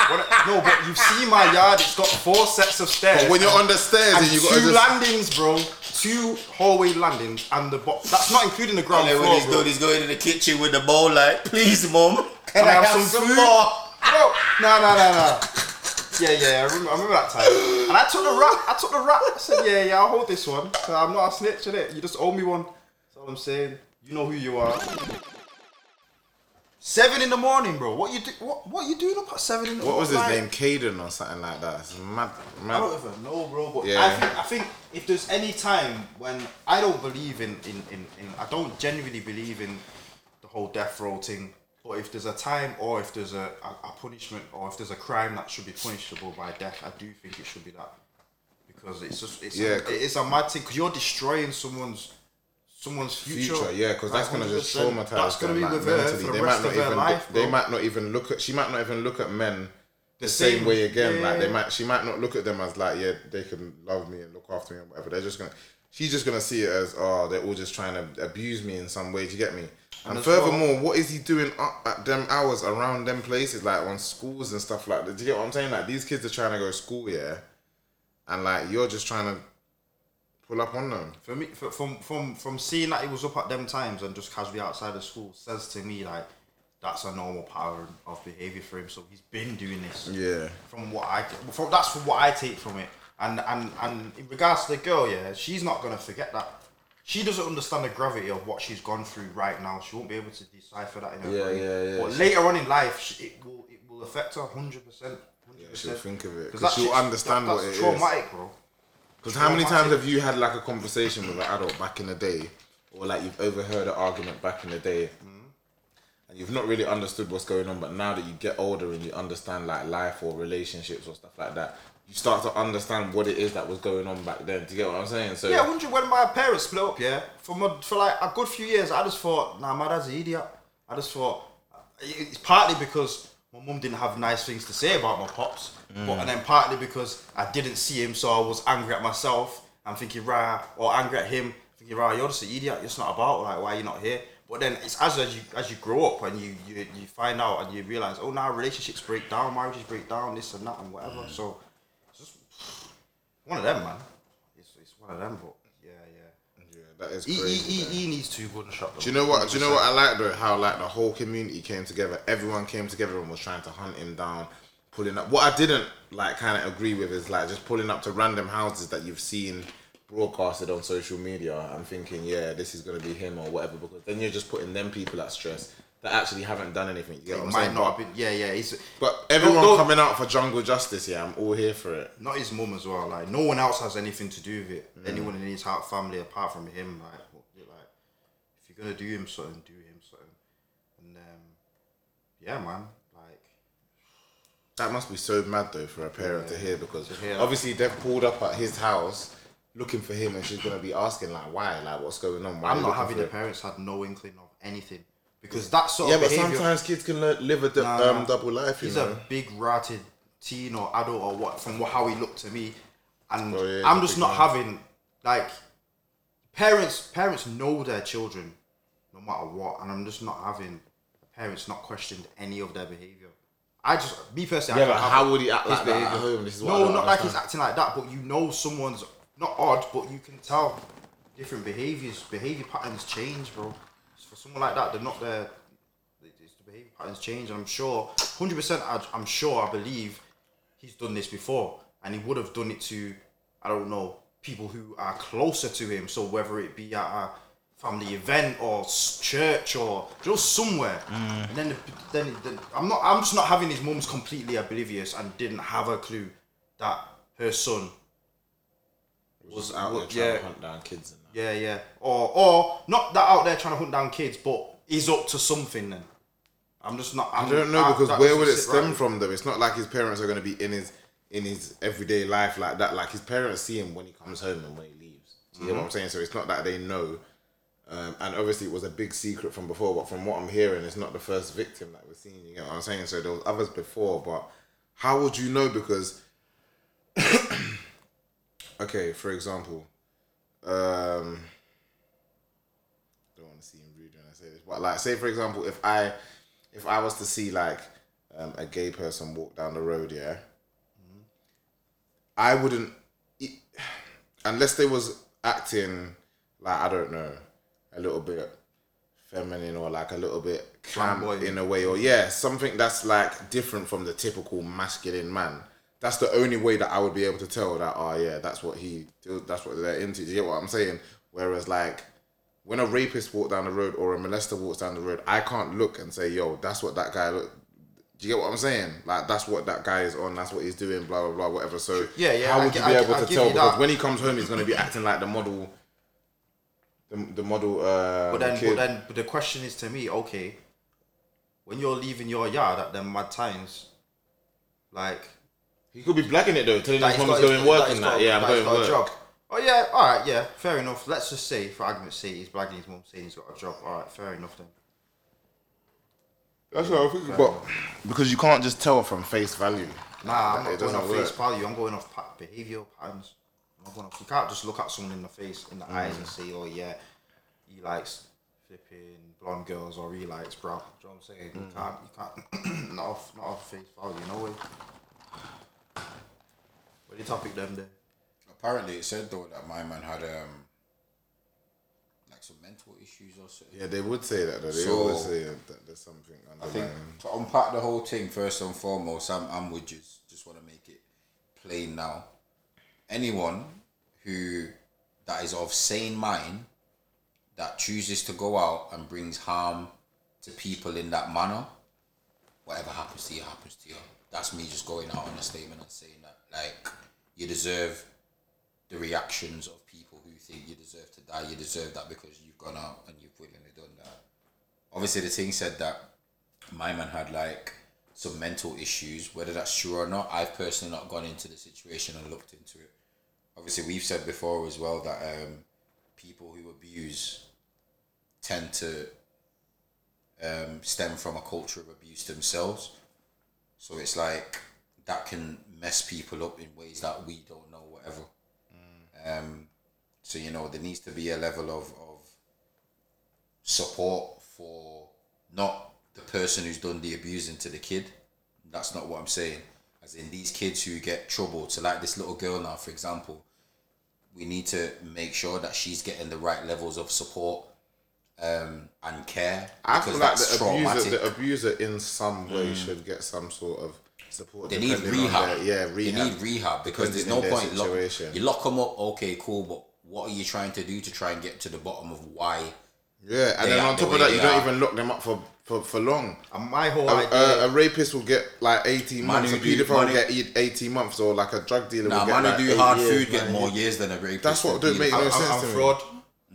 [0.09, 1.79] What I- no, but you've seen my yard.
[1.79, 3.21] It's got four sets of stairs.
[3.23, 5.57] But when you're on the stairs and and you two gotta just landings, bro.
[6.01, 9.37] Two hallway landings and the bo- That's not including the ground And then floor, when
[9.39, 9.53] he's bro.
[9.57, 12.15] doing, he's going to the kitchen with the bowl like, please, mom,
[12.47, 13.35] can Can I, have, some, food?
[13.35, 13.65] more?
[14.01, 15.39] Bro, no, no, no, no.
[16.19, 17.51] Yeah, yeah, I remember, I remember that time.
[17.89, 18.65] And I took the rat.
[18.67, 19.21] I took the rat.
[19.35, 20.69] I said, yeah, yeah, I'll hold this one.
[20.85, 21.93] So I'm not a snitch, innit?
[21.95, 22.63] You just owe me one.
[22.63, 23.77] That's all I'm saying.
[24.05, 24.73] You know who you are.
[26.83, 27.93] Seven in the morning, bro.
[27.93, 28.31] What you do?
[28.39, 29.91] What What you doing up at seven in the morning?
[29.91, 30.49] What was his name?
[30.49, 31.81] Caden or something like that.
[31.81, 32.31] It's mad,
[32.67, 33.69] I don't even know, bro.
[33.71, 34.03] But Yeah.
[34.03, 38.05] I think I think if there's any time when I don't believe in in, in,
[38.19, 39.77] in I don't genuinely believe in
[40.41, 41.53] the whole death row thing.
[41.83, 44.89] But if there's a time or if there's a, a, a punishment or if there's
[44.91, 47.93] a crime that should be punishable by death, I do think it should be that
[48.65, 52.11] because it's just it's Yeah, a, it's a mad thing because you're destroying someone's
[52.81, 53.53] someone's future.
[53.55, 56.23] Future, yeah, because that's gonna just traumatize That's gonna them, be like, her mentally.
[56.25, 56.97] for They the might not of her even.
[56.97, 57.29] life.
[57.31, 58.41] they might not even look at.
[58.41, 59.69] She might not even look at men
[60.19, 61.21] the, same, same- way again.
[61.21, 61.71] Like they might.
[61.71, 64.45] She might not look at them as like, yeah, they can love me and look
[64.49, 65.11] after me and whatever.
[65.11, 65.51] They're just gonna.
[65.93, 68.87] She's just gonna see it as, oh, they're all just trying to abuse me in
[68.89, 69.25] some way.
[69.25, 69.63] Do you get me?
[70.05, 73.81] And, as furthermore, what is he doing up at them hours around them places, like
[73.85, 75.17] on schools and stuff like that?
[75.17, 75.69] Do you get what I'm saying?
[75.69, 77.35] Like these kids are trying to go to school, yeah,
[78.27, 79.41] and like you're just trying to
[80.51, 81.13] pull up on them.
[81.23, 84.13] For me, for, from from from seeing that he was up at them times and
[84.13, 86.25] just casually outside of school says to me like
[86.81, 88.89] that's a normal pattern of behavior for him.
[88.89, 90.09] So he's been doing this.
[90.11, 90.49] Yeah.
[90.67, 92.89] From what I from that's from what I take from it.
[93.19, 96.47] And and and in regards to the girl, yeah, she's not gonna forget that.
[97.03, 99.79] She doesn't understand the gravity of what she's gone through right now.
[99.79, 101.57] She won't be able to decipher that in her Yeah, brain.
[101.63, 101.97] yeah, yeah.
[102.01, 105.17] But later on in life, she, it will it will affect her hundred percent.
[105.73, 107.79] she'll think of it because she'll understand that, what it is.
[107.79, 108.51] traumatic, bro.
[109.21, 112.07] Because how many times have you had like a conversation with an adult back in
[112.07, 112.49] the day,
[112.91, 115.45] or like you've overheard an argument back in the day, hmm?
[116.27, 119.03] and you've not really understood what's going on, but now that you get older and
[119.03, 123.27] you understand like life or relationships or stuff like that, you start to understand what
[123.27, 124.65] it is that was going on back then.
[124.65, 125.35] Do you get what I'm saying?
[125.35, 128.31] So Yeah, I wonder when my parents split up, yeah, for a, for like a
[128.33, 130.45] good few years, I just thought, nah, my dad's an idiot.
[130.89, 131.43] I just thought
[132.01, 136.01] it's partly because my mum didn't have nice things to say about my pops, but
[136.01, 136.19] mm.
[136.19, 139.67] and then partly because I didn't see him, so I was angry at myself.
[139.85, 142.79] I'm thinking, right, or angry at him, thinking, right, you're just an idiot.
[142.83, 144.21] It's not about like why you're not here.
[144.51, 147.39] But then it's as as you as you grow up and you you, you find
[147.39, 150.77] out and you realize, oh, now relationships break down, marriages break down, this and that
[150.79, 151.21] and whatever.
[151.21, 151.29] Mm.
[151.29, 151.57] So
[152.09, 152.37] it's just
[153.45, 153.95] one of them, man.
[154.57, 156.65] It's, it's one of them, but yeah, yeah.
[156.73, 157.71] yeah, that is He, crazy.
[157.71, 158.99] he, he, he needs two gunshot.
[158.99, 159.49] Do you know what?
[159.49, 160.33] Do you know what I like though?
[160.33, 162.19] How like the whole community came together.
[162.27, 164.47] Everyone came together and was trying to hunt him down,
[164.91, 165.29] pulling up.
[165.29, 168.47] What I didn't like kind of agree with is like just pulling up to random
[168.47, 169.63] houses that you've seen
[170.09, 173.77] broadcasted on social media and thinking, yeah, this is gonna be him or whatever.
[173.77, 177.19] Because then you're just putting them people at stress that actually haven't done anything.
[177.19, 177.73] You get what I'm It saying?
[177.75, 178.21] might not But, have been.
[178.21, 178.53] Yeah, yeah.
[178.53, 182.11] He's but everyone No, coming out for jungle justice, yeah, I'm all here for it.
[182.19, 183.07] not his mum as well.
[183.07, 184.99] Like no one else has anything to do with it.
[185.03, 185.09] Mm.
[185.09, 186.99] Anyone in his heart family apart from him.
[187.01, 187.19] Like,
[187.55, 187.87] like
[188.63, 190.27] if you're gonna do him something, do him something.
[191.05, 191.41] And um,
[192.45, 192.87] yeah, man.
[193.15, 193.39] Like
[194.81, 197.73] That must be so mad though for a parent to hear because To hear obviously
[197.73, 199.35] they've pulled up at his house
[199.75, 202.59] looking for him and she's gonna be asking like why, like what's going on?
[202.61, 205.03] Why I'm not having the parents had no inkling of anything
[205.41, 206.55] because that sort Yeah, of but behavior.
[206.55, 208.81] sometimes kids can live a Nah, um, double life.
[208.81, 209.11] You he's know.
[209.11, 209.99] a big ratted
[210.41, 212.73] teen or adult or what from how he looked to me,
[213.29, 214.37] and Oh, yeah, I'm just not man.
[214.49, 214.79] having
[215.23, 215.49] like
[216.53, 217.07] parents.
[217.13, 218.53] Parents know their children,
[219.13, 220.79] no matter what, and I'm just not having
[221.35, 223.27] parents not questioned any of their behavior.
[223.83, 224.81] I just me personally.
[224.81, 226.45] yeah, I but how would he act like that at home?
[226.45, 229.03] This is what No, not like he's acting like that, but you know someone's
[229.39, 230.79] not odd, but you can tell
[231.35, 233.73] different behaviors, behavior patterns change, bro.
[234.29, 235.49] For someone like that, they're not there.
[236.23, 238.81] It's the behavior patterns change, and I'm sure, hundred percent,
[239.13, 240.21] I'm sure, I believe
[240.77, 243.13] he's done this before, and he would have done it to,
[243.61, 246.07] I don't know, people who are closer to him.
[246.07, 247.31] So whether it be at a
[247.81, 248.85] family event or
[249.21, 251.75] church or just somewhere, and then,
[252.11, 255.87] then, then I'm not, I'm just not having his mum's completely oblivious and didn't have
[255.87, 256.29] a clue
[256.77, 256.99] that
[257.39, 257.89] her son
[259.43, 260.37] was out there Well, trying yeah.
[260.37, 261.53] to hunt down kids and that.
[261.55, 261.79] yeah, yeah.
[261.99, 265.39] Or or not that out there trying to hunt down kids, but he's up to
[265.39, 266.03] something then.
[266.83, 267.29] I'm just not.
[267.33, 269.29] I'm, I don't know because where doesn't would it stem right from though?
[269.31, 270.91] It's not like his parents are going to be in his
[271.31, 272.95] in his everyday life like that.
[272.95, 275.35] Like his parents see him when he comes home and when he leaves.
[275.57, 275.93] Do you know what I'm Mm-hmm.
[275.97, 276.09] saying?
[276.09, 277.19] So it's not that they know.
[277.91, 280.85] Um, and obviously it was a big secret from before, but from what I'm hearing,
[280.85, 282.45] it's not the first victim that we're seeing.
[282.47, 283.05] You know what I'm saying?
[283.07, 284.49] So there was others before, but
[284.93, 285.67] how would you know?
[285.67, 286.21] Because
[288.79, 289.85] okay, for example,
[290.63, 291.41] um,
[293.27, 295.65] I don't want to seem rude when I say this, but like, say for example,
[295.65, 296.13] if I,
[296.71, 297.81] if I was to see like
[298.37, 300.37] um, a gay person walk down the road, yeah,
[302.37, 302.93] I wouldn't,
[304.45, 306.15] unless they was acting
[306.61, 307.31] like I don't know,
[307.95, 308.49] a little bit
[309.25, 311.43] feminine or like a little bit camp Flamboyant.
[311.43, 315.61] in a way, or yeah, something that's like different from the typical masculine man.
[315.99, 317.93] That's the only way that I would be able to tell that.
[317.95, 319.05] Oh yeah, that's what he,
[319.47, 320.23] that's what they're into.
[320.25, 320.99] Do you get what I'm saying?
[321.31, 322.03] Whereas like
[322.63, 325.39] when a rapist walks down the road or a molester walks down the road, I
[325.41, 327.51] can't look and say, "Yo, that's what that guy look."
[328.17, 328.91] Do you get what I'm saying?
[329.05, 330.35] Like that's what that guy is on.
[330.35, 331.05] That's what he's doing.
[331.05, 331.49] Blah blah blah.
[331.49, 331.79] Whatever.
[331.79, 333.47] So Yeah, yeah, How would you be I able I to tell?
[333.47, 333.79] Because that.
[333.79, 335.71] when he comes home, he's going to be acting like the model.
[337.11, 337.81] The, the model.
[337.81, 338.69] Uh, But then, kid.
[338.69, 340.55] but then, but the question is to me, okay,
[341.65, 343.87] when you're leaving your yard at them mad times,
[344.93, 345.21] like
[345.93, 348.19] he could be blacking it though, telling his got- going work and that.
[348.21, 348.87] Yeah, I'm going work.
[348.87, 349.09] job.
[349.53, 351.05] Oh yeah, all right, yeah, fair enough.
[351.09, 353.75] Let's just say, for argument's sake, he's blagging his mum, saying he's got a job.
[353.83, 354.67] All right, fair enough then.
[356.71, 357.35] That's what I'm thinking.
[357.35, 357.53] But
[358.07, 359.87] because you can't just tell from face value.
[360.23, 361.19] Nah, I'm It not going doesn't off work.
[361.19, 361.65] face value.
[361.67, 362.07] I'm going off
[362.39, 363.33] behavioural patterns.
[363.81, 364.17] I'm not going off.
[364.19, 366.17] You can't just look at someone in the face, in the eyes, Mm.
[366.19, 366.93] and say, "Oh yeah,
[367.67, 368.27] he likes
[368.67, 370.83] flipping blonde girls," or he likes brown.
[371.01, 371.51] Do you know what I'm saying?
[371.51, 371.67] Mm.
[371.67, 371.95] You can't.
[372.03, 372.93] You can't.
[372.95, 373.35] not off.
[373.35, 374.25] Not off face value.
[374.27, 374.51] No way.
[377.07, 377.89] What the topic them there?
[378.49, 380.65] Apparently, it said though that my man had um
[382.31, 383.79] like some mental issues or something.
[383.79, 384.61] Yeah, they would say that.
[384.61, 384.71] Though.
[384.71, 387.17] They So- always say that there's something I think underlying.
[387.19, 389.99] to unpack the whole thing first and foremost, I'm, I'm with you.
[390.29, 391.01] Just want to make it
[391.61, 392.23] plain now.
[393.11, 393.65] Anyone
[394.23, 394.67] who
[395.25, 396.65] that is of sane mind
[397.57, 399.89] that chooses to go out and brings harm
[400.43, 401.65] to people in that manner,
[402.63, 403.95] whatever happens to you happens to you.
[404.31, 406.89] That's me just going out on a statement and saying that like
[407.35, 408.03] you deserve
[408.89, 411.43] the reactions of people who think you deserve to die.
[411.49, 414.21] You deserve that because you've gone out and you've willingly done that.
[414.93, 416.11] Obviously, the thing said that
[416.71, 417.73] my man had like
[418.13, 419.33] some mental issues.
[419.33, 422.79] Whether that's true or not, I've personally not gone into the situation and looked into
[422.79, 422.91] it.
[423.57, 425.59] Obviously, we've said before as well that um,
[426.15, 427.45] people who abuse
[428.41, 429.07] tend to
[430.43, 432.91] um, stem from a culture of abuse themselves.
[433.77, 434.59] So it's like
[435.05, 438.21] that can mess people up in ways that we don't know, whatever.
[439.25, 439.67] Um,
[440.23, 442.27] so you know there needs to be a level of, of
[443.63, 445.09] support for
[445.53, 448.05] not the person who's done the abusing to the kid.
[448.71, 449.61] That's not what I'm saying.
[450.03, 451.71] As in these kids who get troubled.
[451.71, 453.43] So like this little girl now, for example,
[454.35, 457.65] we need to make sure that she's getting the right levels of support
[458.41, 460.43] um, and care I feel like the
[460.79, 463.95] abuser, the abuser in some way should get some sort of
[464.29, 464.69] support.
[464.71, 465.57] They need rehab.
[465.59, 466.15] their- yeah, rehab.
[466.17, 468.19] They need rehab because there's no depending on their point.
[468.21, 471.11] Lock, you lock them up, okay, cool, but what are you trying to do to
[471.11, 472.63] try and get to the bottom of why?
[473.23, 475.39] Yeah, and then on top way of that, you don't even lock them up for,
[475.71, 476.35] for, for long.
[476.53, 477.63] And my whole A, idea.
[477.63, 480.91] a, a rapist will get like 18 Man months, a paedophile will get eight- 18
[480.91, 483.31] months, or like a drug dealer Now, will get man like do hard years, food
[483.31, 483.97] get more years.
[483.97, 484.43] than a rapist.
[484.43, 485.73] That's what don't make no sense and to me.
[485.73, 486.01] fraud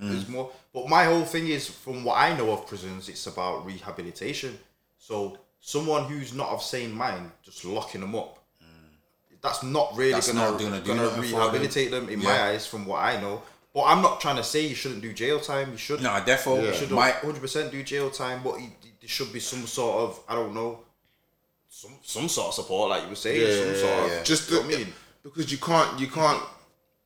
[0.02, 0.14] mm.
[0.14, 0.50] is more.
[0.74, 4.59] But my whole thing is, from what I know of prisons, it's about rehabilitation.
[4.98, 8.66] So someone who's not of sane mind, just locking them up, mm.
[9.40, 12.11] that's not really That's gonna not gonna gonna rehabilitate them.
[12.11, 13.40] in my eyes, from what I know.
[13.76, 15.72] But I'm not trying to say you shouldn't do jail time.
[15.72, 16.00] You should.
[16.02, 16.62] Nah, defo.
[16.62, 18.55] You should My 100 percent do jail time, but
[19.06, 20.80] there should be some sort of I don't know,
[21.68, 24.10] some some sort of support, like you were saying, Yeah, some yeah, sort of.
[24.16, 24.22] yeah.
[24.24, 24.92] Just you know the, I mean.
[25.22, 26.42] because you can't you can't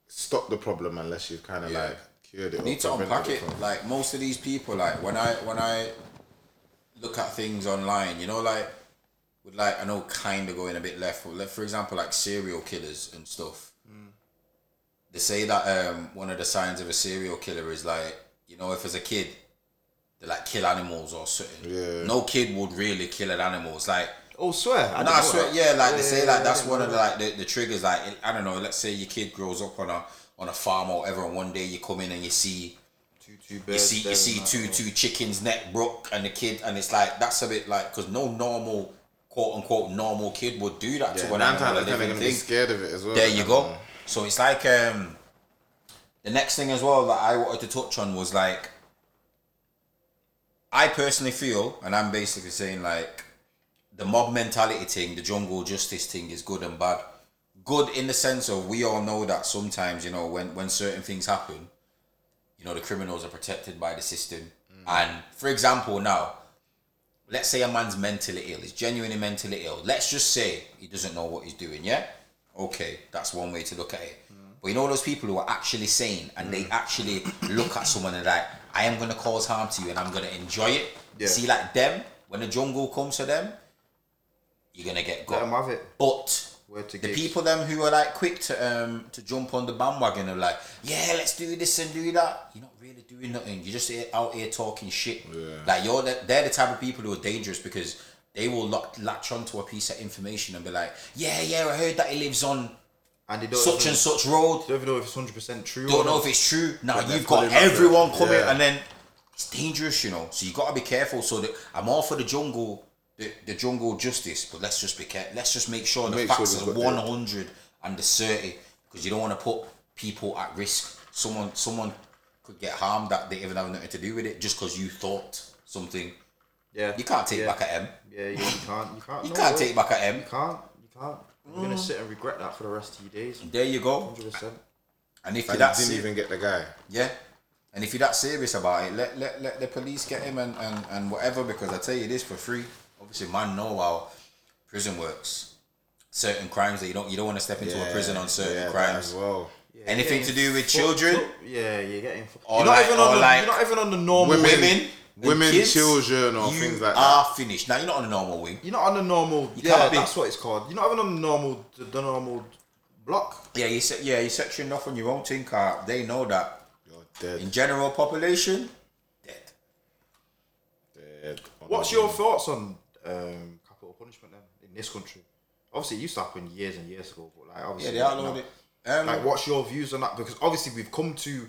[0.09, 1.83] stop the problem unless you've kind of Yeah.
[1.89, 2.61] like cured it.
[2.61, 3.41] or need to unpack it.
[3.43, 5.91] from- Like most of these people, like when I when I
[7.03, 8.67] look at things online, you know, like
[9.45, 11.25] with like I know kind of going a bit left.
[11.25, 13.67] But like, for example, like serial killers and stuff.
[15.13, 18.57] They say that um, one of the signs of a serial killer is like you
[18.57, 19.27] know if as a kid
[20.21, 21.71] they like kill animals or something.
[21.73, 22.05] Yeah.
[22.05, 23.75] No kid would really kill an animal.
[23.77, 24.09] It's like
[24.43, 24.91] Oh, swear.
[24.97, 25.55] I no, I swear, that.
[25.55, 27.83] yeah, like they say, like I that's one know of the like the, the triggers.
[27.83, 30.03] Like I don't know, let's say your kid grows up on a
[30.39, 32.79] on a farm or whatever, and one day you come in and you see
[33.23, 36.77] Two, two you see you see two two chickens neck broke and the kid and
[36.79, 38.95] it's like that's a bit like because no normal
[39.29, 41.87] quote unquote normal kid would do that Yeah, to an animal, times a out of
[41.89, 43.15] ten, they're gonna be scared of it as well.
[43.15, 43.77] There you go.
[44.07, 45.17] So it's like um
[46.23, 48.71] the next thing as well that I wanted to touch on was like
[50.73, 53.25] I personally feel, and I'm basically saying like
[53.97, 57.01] the mob mentality thing, the jungle justice thing is good and bad.
[57.65, 61.03] Good in the sense of we all know that sometimes, you know, when when certain
[61.03, 61.69] things happen,
[62.59, 64.53] you know, the criminals are protected by the system.
[64.73, 64.85] Mm.
[64.87, 66.35] And for example, now,
[67.29, 69.81] let's say a man's mentally ill, he's genuinely mentally ill.
[69.85, 72.07] Let's just say he doesn't know what he's doing, yeah?
[72.59, 74.19] Okay, that's one way to look at it.
[74.33, 74.37] Mm.
[74.63, 76.71] But you know those people who are actually sane and they mm.
[76.71, 80.13] actually look at someone and like, I am gonna cause harm to you and I'm
[80.13, 80.87] gonna enjoy it.
[81.19, 81.27] Yeah.
[81.27, 83.53] See like them, when the jungle comes to them,
[84.75, 85.41] you're gonna get Let got.
[85.41, 85.85] them have it.
[85.99, 86.47] But
[86.93, 87.21] the gigs.
[87.21, 88.55] people them who are like quick to
[88.85, 92.51] um to jump on the bandwagon are like, yeah, let's do this and do that.
[92.55, 93.61] You're not really doing nothing.
[93.63, 95.25] You're just out here talking shit.
[95.67, 98.01] Like you're the, they're the type of people who are dangerous because
[98.35, 101.77] they will lock, latch onto a piece of information and be like, yeah, yeah, I
[101.77, 102.71] heard that he lives on
[103.31, 104.65] and they don't such and such road.
[104.69, 105.87] don't even know if it's hundred percent true.
[105.89, 106.75] Don't know if it's true.
[106.83, 108.51] Now you've got everyone coming, Yeah.
[108.51, 108.79] and then
[109.33, 110.29] it's dangerous, you know.
[110.31, 111.23] So you got to be careful.
[111.23, 112.85] So that I'm all for the jungle,
[113.17, 115.33] the, the jungle justice, but let's just be careful.
[115.37, 117.47] Let's just make sure the Make sure facts we've are 100
[117.85, 118.55] and the 30
[118.91, 119.63] because you don't want to put
[119.95, 120.99] people at risk.
[121.13, 121.93] Someone, someone
[122.43, 124.89] could get harmed that they even have nothing to do with it just because you
[124.89, 126.13] thought something.
[126.75, 127.47] Yeah, You can't take yeah.
[127.47, 127.89] back at M.
[128.13, 128.95] Yeah, you can't.
[128.97, 129.25] You can't.
[129.25, 130.17] You no can't take back at M.
[130.17, 130.59] You can't.
[130.83, 131.19] You can't.
[131.47, 131.79] You're gonna mm.
[131.79, 133.41] sit and regret that for the rest of your days.
[133.51, 134.01] There you go.
[134.07, 134.55] Hundred percent.
[135.25, 136.65] And if you're that didn't se- even get the guy.
[136.89, 137.09] Yeah.
[137.73, 140.55] And if you're that serious about it, let let, let the police get him and,
[140.59, 142.65] and, and whatever because I tell you this for free.
[143.01, 144.09] Obviously man know how
[144.69, 145.55] prison works.
[146.11, 148.65] Certain crimes that you don't you don't want to step into a prison on certain
[148.65, 149.09] yeah, crimes.
[149.09, 149.51] as well.
[149.87, 151.23] Anything to do with Fucked children, up.
[151.45, 152.25] Yeah, you're getting.
[152.27, 153.21] fu- Or You're not like- even on the.
[153.21, 154.37] like You're not even on the normal.
[154.37, 154.91] Women- women, and
[155.29, 157.01] women, kids, children, or you things like that.
[157.01, 157.69] are finished.
[157.69, 158.59] Now you're not on a normal wing.
[158.63, 159.53] You're not on the normal.
[159.57, 159.97] You yeah, be.
[159.97, 160.65] that's what it's called.
[160.71, 161.67] You're not even on the normal.
[161.77, 162.47] The, the normal
[163.07, 163.49] block.
[163.55, 165.85] Yeah, you se- yeah, you sectioned off on your own thing car.
[165.87, 166.67] They know that.
[166.89, 167.41] You're dead.
[167.41, 168.69] In general population,
[169.27, 169.53] dead.
[171.23, 171.41] dead.
[171.67, 175.23] What's your thoughts on um, capital punishment then in this country?
[175.73, 178.35] Obviously, it used to happen years and years ago, but like obviously, Yeah, they outlawed
[178.35, 178.47] now- it.
[178.87, 180.17] Um, Like, what's your views on that?
[180.17, 181.47] Because obviously, we've come to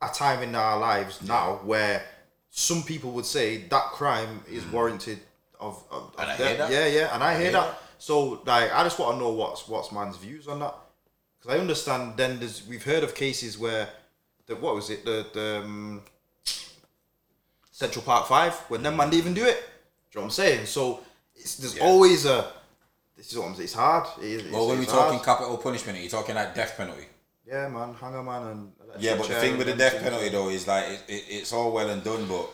[0.00, 2.04] a time in our lives now where
[2.50, 5.18] some people would say that crime is warranted
[5.60, 6.22] of, of, of Mm.
[6.22, 6.48] And I death.
[6.48, 6.70] hear that.
[6.72, 7.66] Yeah, yeah, and I, hear, hear that.
[7.72, 7.82] that.
[7.98, 10.74] So, like, I just want to know what's what's man's views on that.
[11.40, 12.16] Because I understand.
[12.16, 13.88] Then there's we've heard of cases where
[14.46, 16.02] the what was it the the um,
[17.70, 19.56] Central Park Five when them man didn't even do it.
[19.56, 20.66] Do you know what I'm saying?
[20.66, 21.00] So
[21.34, 21.84] it's, there's Yeah.
[21.84, 22.52] always a.
[23.16, 23.64] This is what I'm saying.
[23.64, 24.06] It's hard.
[24.20, 25.24] It is, it's, well, when we're it's talking hard.
[25.24, 27.06] capital punishment, are you talking like death penalty?
[27.48, 30.04] Yeah, man, hanger man and Yeah, but the thing with the death things.
[30.04, 32.50] penalty though is like it, it, it's all well and done, but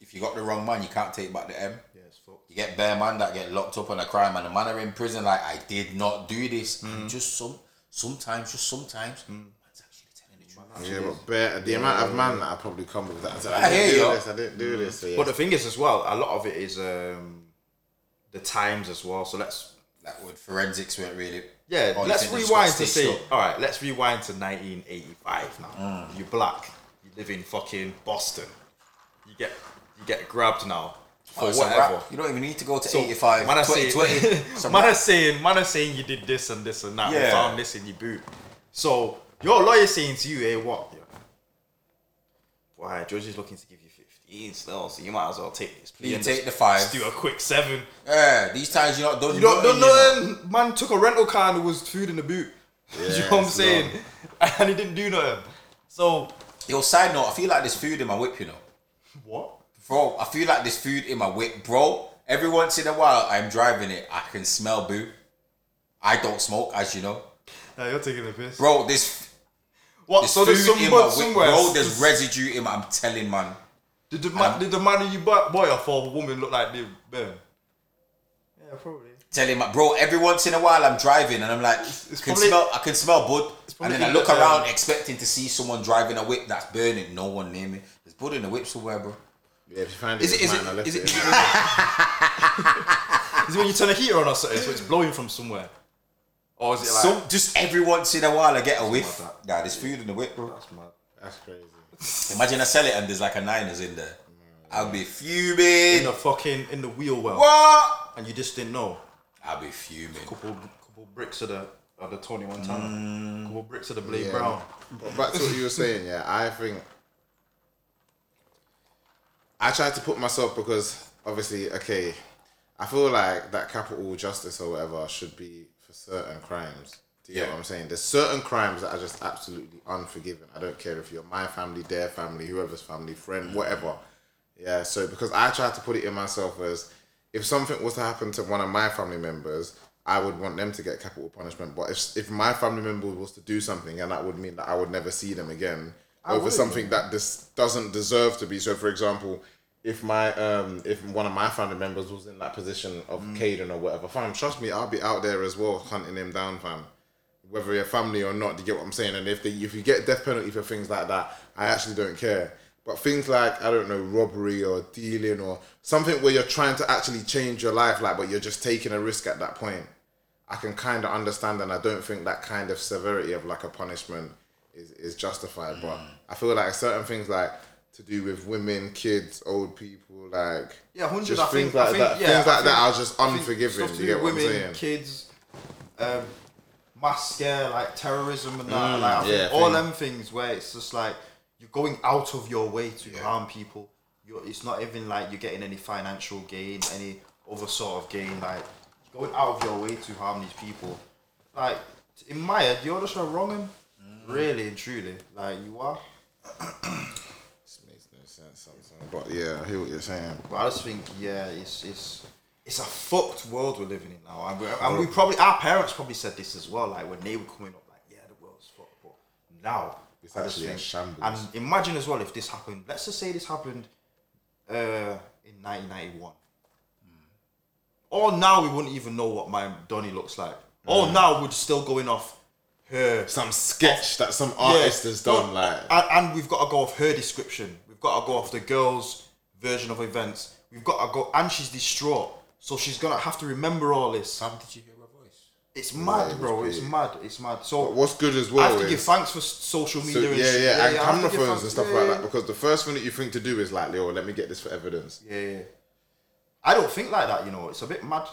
[0.00, 1.72] if you got the wrong man, you can't take back the M.
[1.94, 2.48] Yeah, it's fucked.
[2.48, 4.78] You get bare man that get locked up on a crime, and the man are
[4.78, 6.82] in prison like I did not do this.
[6.82, 6.94] Mm.
[6.94, 7.58] And just some,
[7.90, 10.38] sometimes, just sometimes, man's actually telling
[10.82, 10.88] the.
[10.88, 13.42] Yeah, but bare, the amount of man that I probably come with that.
[13.42, 14.14] So I, I didn't hear do you.
[14.14, 14.28] this.
[14.28, 15.00] I didn't do this.
[15.00, 15.16] So yeah.
[15.16, 17.42] But the thing is, as well, a lot of it is um,
[18.30, 19.24] the times as well.
[19.24, 19.74] So let's
[20.04, 21.42] Like with forensics, weren't really.
[21.68, 23.16] Yeah, Oh, let's think they just rewind to see.
[23.30, 25.66] all right, let's rewind to 1985 now.
[26.08, 26.18] Mm.
[26.18, 26.70] You're black.
[27.04, 28.46] You live in fucking Boston.
[29.26, 29.50] You get
[29.98, 32.00] you get grabbed now for Oh, whatever.
[32.10, 33.46] You don't even need to go to So, 85.
[33.46, 34.08] Man are 2020.
[34.18, 34.92] saying, It's a man wrap.
[34.92, 37.12] are saying, man saying you did this and this and that.
[37.12, 37.30] Yeah.
[37.32, 38.20] found this in your boot.
[38.72, 40.87] So your lawyer saying to you, hey, what?
[42.78, 42.84] Yeah.
[42.84, 45.80] Why, judge is looking to give you 15 still, so you might as well take
[45.80, 46.10] this plea.
[46.10, 46.80] You take the five.
[46.80, 47.80] Just do a quick seven.
[48.06, 49.34] Yeah, these times you're not done.
[49.34, 50.50] You don't, don't nothing, you know.
[50.50, 52.48] Man took a rental car and there was food in the boot.
[52.92, 53.90] you know what I'm it's saying?
[54.40, 55.42] And he didn't do nothing.
[55.88, 56.28] So
[56.68, 58.52] Yo, side note, I feel like there's food in my whip, you know.
[59.24, 59.54] what?
[59.88, 61.64] Bro, I feel like there's food in my whip.
[61.64, 65.08] Bro, every once in a while I'm driving it, I can smell boo.
[66.02, 67.22] I don't smoke, as you know.
[67.78, 68.58] Nah, you're taking the piss.
[68.58, 69.27] Bro, there's,
[70.08, 70.20] what?
[70.22, 71.46] there's so there's some in my somewhere.
[71.48, 73.54] Bro, there's residue in my, I'm telling man.
[74.10, 76.72] Did the man, did the man you bought boy off for a woman look like
[76.72, 77.34] the man?
[78.58, 79.10] Yeah, probably.
[79.30, 82.32] Telling my bro, every once in a while I'm driving and I'm like, it's can
[82.32, 83.52] probably- smell, I can smell bud.
[83.80, 86.64] And then I look the, um, around expecting to see someone driving a whip that's
[86.72, 87.14] burning.
[87.14, 87.80] No one near me.
[88.04, 89.14] There's bud in the whip somewhere, bro.
[89.70, 90.40] yeah, if you find it, Is it?
[90.42, 90.74] it's Is mine, I it?
[90.76, 90.98] left Is it?
[91.00, 91.20] it Is in.
[91.20, 91.28] it,
[93.48, 95.68] is it when you turn a heater on or something, so it's blowing from somewhere?
[96.58, 97.02] Or is it like?
[97.02, 99.20] So just every once in a while I get a whiff.
[99.20, 100.48] like Nah, there's food in the whip, bro.
[100.50, 100.86] That's mad.
[101.22, 102.34] That's crazy.
[102.34, 104.16] Imagine I sell it and there's like a Niners in there.
[104.70, 105.98] I'll be fuming.
[105.98, 108.12] In the fucking in the wheel well, What?
[108.16, 108.98] and you just didn't know.
[109.44, 110.14] I'll be fuming.
[110.26, 111.66] Couple couple bricks of the
[111.98, 112.84] of the Tony Montana.
[112.84, 113.46] Mm.
[113.46, 114.32] Couple bricks of the Blade Yeah.
[114.32, 114.62] Brown.
[114.92, 116.82] But back to what you were saying, yeah, I think
[119.60, 122.14] I tried to put myself because obviously, okay,
[122.78, 126.98] I feel like that capital justice or whatever should be for certain crimes.
[127.24, 127.50] Do you get Yeah.
[127.52, 127.88] what I'm saying?
[127.88, 130.48] There's certain crimes that are just absolutely unforgiven.
[130.54, 133.54] I don't care if you're my family, their family, whoever's family, friend, mm.
[133.54, 133.96] whatever.
[134.58, 136.92] Yeah, so because I tried to put it in myself as
[137.32, 140.72] if something was to happen to one of my family members, I would want them
[140.72, 141.74] to get capital punishment.
[141.74, 144.68] But if if my family member was to do something, and that would mean that
[144.68, 145.94] I would never see them again
[146.26, 146.52] over would.
[146.52, 148.58] something that this doesn't deserve to be.
[148.58, 149.42] So, for example,
[149.84, 153.70] if my um if one of my family members was in that position of Caden
[153.70, 156.84] or whatever, fam, trust me, I'll be out there as well hunting him down, fam.
[157.48, 159.14] Whether you're family or not, do you get what I'm saying?
[159.14, 162.18] And if they, if you get death penalty for things like that, I actually don't
[162.18, 162.52] care.
[162.84, 166.90] But things like I don't know robbery or dealing or something where you're trying to
[166.90, 169.86] actually change your life, like but you're just taking a risk at that point.
[170.48, 173.64] I can kind of understand, and I don't think that kind of severity of like
[173.64, 174.32] a punishment
[174.74, 175.82] is, is justified.
[175.82, 177.50] But I feel like certain things like
[177.98, 181.26] to do with women, kids, old people, like Yeah, hundred.
[181.26, 182.20] just I think, things like I think, that.
[182.20, 183.76] Yeah, things I like that are just unforgiving.
[183.76, 185.30] stuff to You do get with what I'm women, kids,
[185.98, 186.22] um,
[187.02, 189.00] mass scare, like terrorism and that.
[189.00, 189.72] like I think yeah, all thing.
[189.72, 191.14] them things where it's just like
[191.58, 193.90] you're going out of your way to harm people.
[194.24, 197.20] You're, it's not even like you're getting any financial gain, any
[197.50, 198.38] other sort of gain.
[198.40, 198.62] Like
[199.12, 200.96] going out of your way to harm these people.
[201.56, 201.78] Like
[202.28, 203.68] in my head, you're just wrong 'un.
[204.28, 205.98] Really and truly, like you are.
[207.64, 208.60] This makes no sense.
[208.60, 208.87] Sometimes.
[209.10, 210.36] But yeah, I hear what you're saying.
[210.50, 212.26] But I just think, yeah, it's it's
[212.64, 215.92] it's a fucked world we're living in now, and we and we probably our parents
[215.92, 218.68] probably said this as well, like when they were coming up, like yeah, the world's
[218.76, 219.02] fucked.
[219.02, 219.12] But
[219.62, 221.16] now It's I actually a think- shambles.
[221.22, 222.84] And imagine as well if this happened.
[222.88, 223.86] Let's just say this happened
[224.68, 224.74] uh,
[225.44, 226.32] in 1991.
[228.10, 230.56] Or now we wouldn't even know what my Donny looks like.
[230.86, 232.38] Or now we're still going off
[232.90, 236.70] her Some sketch that some artist has done, no, like and, and we've got to
[236.70, 237.76] go off her description.
[237.98, 239.26] We've got to go off the girl's
[239.60, 240.54] version of events.
[240.70, 242.30] We've got to go, and she's distraught,
[242.60, 244.32] so she's gonna have to remember all this.
[244.32, 245.40] Sam, did you hear her voice?
[245.74, 246.62] It's mad, it was bro.
[246.64, 247.10] It's mad.
[247.24, 247.64] It's mad.
[247.64, 248.64] So what's good as well.
[248.66, 250.22] I have to is give thanks for s- social So, media.
[250.22, 250.62] yeah, and shit.
[250.62, 252.12] yeah, and I have to camera give phones thanks- and stuff yeah, like yeah.
[252.14, 252.22] that.
[252.22, 254.48] Because the first thing that you think to do is like, Leo, let me get
[254.48, 255.22] this for evidence.
[255.28, 255.58] Yeah, yeah.
[256.62, 257.44] I don't think like that.
[257.46, 258.28] You know, it's a bit mad.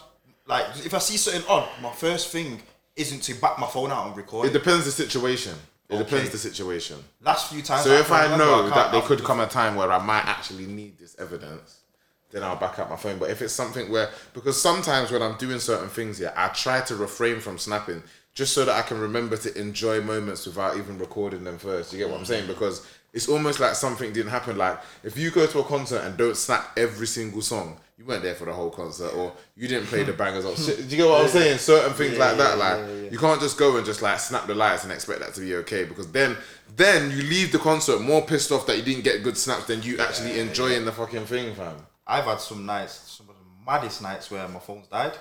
[0.45, 2.61] Like if I see something odd, my first thing
[2.95, 4.45] isn't to back my phone out and record.
[4.45, 4.59] It It.
[4.59, 5.55] depends the situation.
[5.87, 6.03] It Okay.
[6.03, 7.03] depends the situation.
[7.21, 7.83] Last few times.
[7.83, 10.97] So if I know that there could come a time where I might actually need
[10.97, 11.81] this evidence,
[12.31, 13.19] then I'll back up my phone.
[13.19, 16.81] But if it's something where, because sometimes when I'm doing certain things, here, I try
[16.81, 18.01] to refrain from snapping
[18.33, 21.93] just so that I can remember to enjoy moments without even recording them first.
[21.93, 22.45] You get what I'm saying?
[22.45, 22.47] Mm.
[22.49, 24.57] Because it's almost like something didn't happen.
[24.57, 28.23] Like if you go to a concert and don't snap every single song, you weren't
[28.23, 30.43] there for the whole concert, or you didn't play the bangers.
[30.65, 30.77] Shit.
[30.77, 31.57] Do you get what I'm saying?
[31.59, 34.83] Certain things like that, like you can't just go and just like snap the lights
[34.83, 36.35] and expect that to be okay because then
[36.75, 39.81] then you leave the concert more pissed off that you didn't get good snaps than
[39.83, 41.75] you actually enjoying the fucking thing, fam.
[42.05, 45.13] I've had some nights, some of the maddest nights where my phone's died.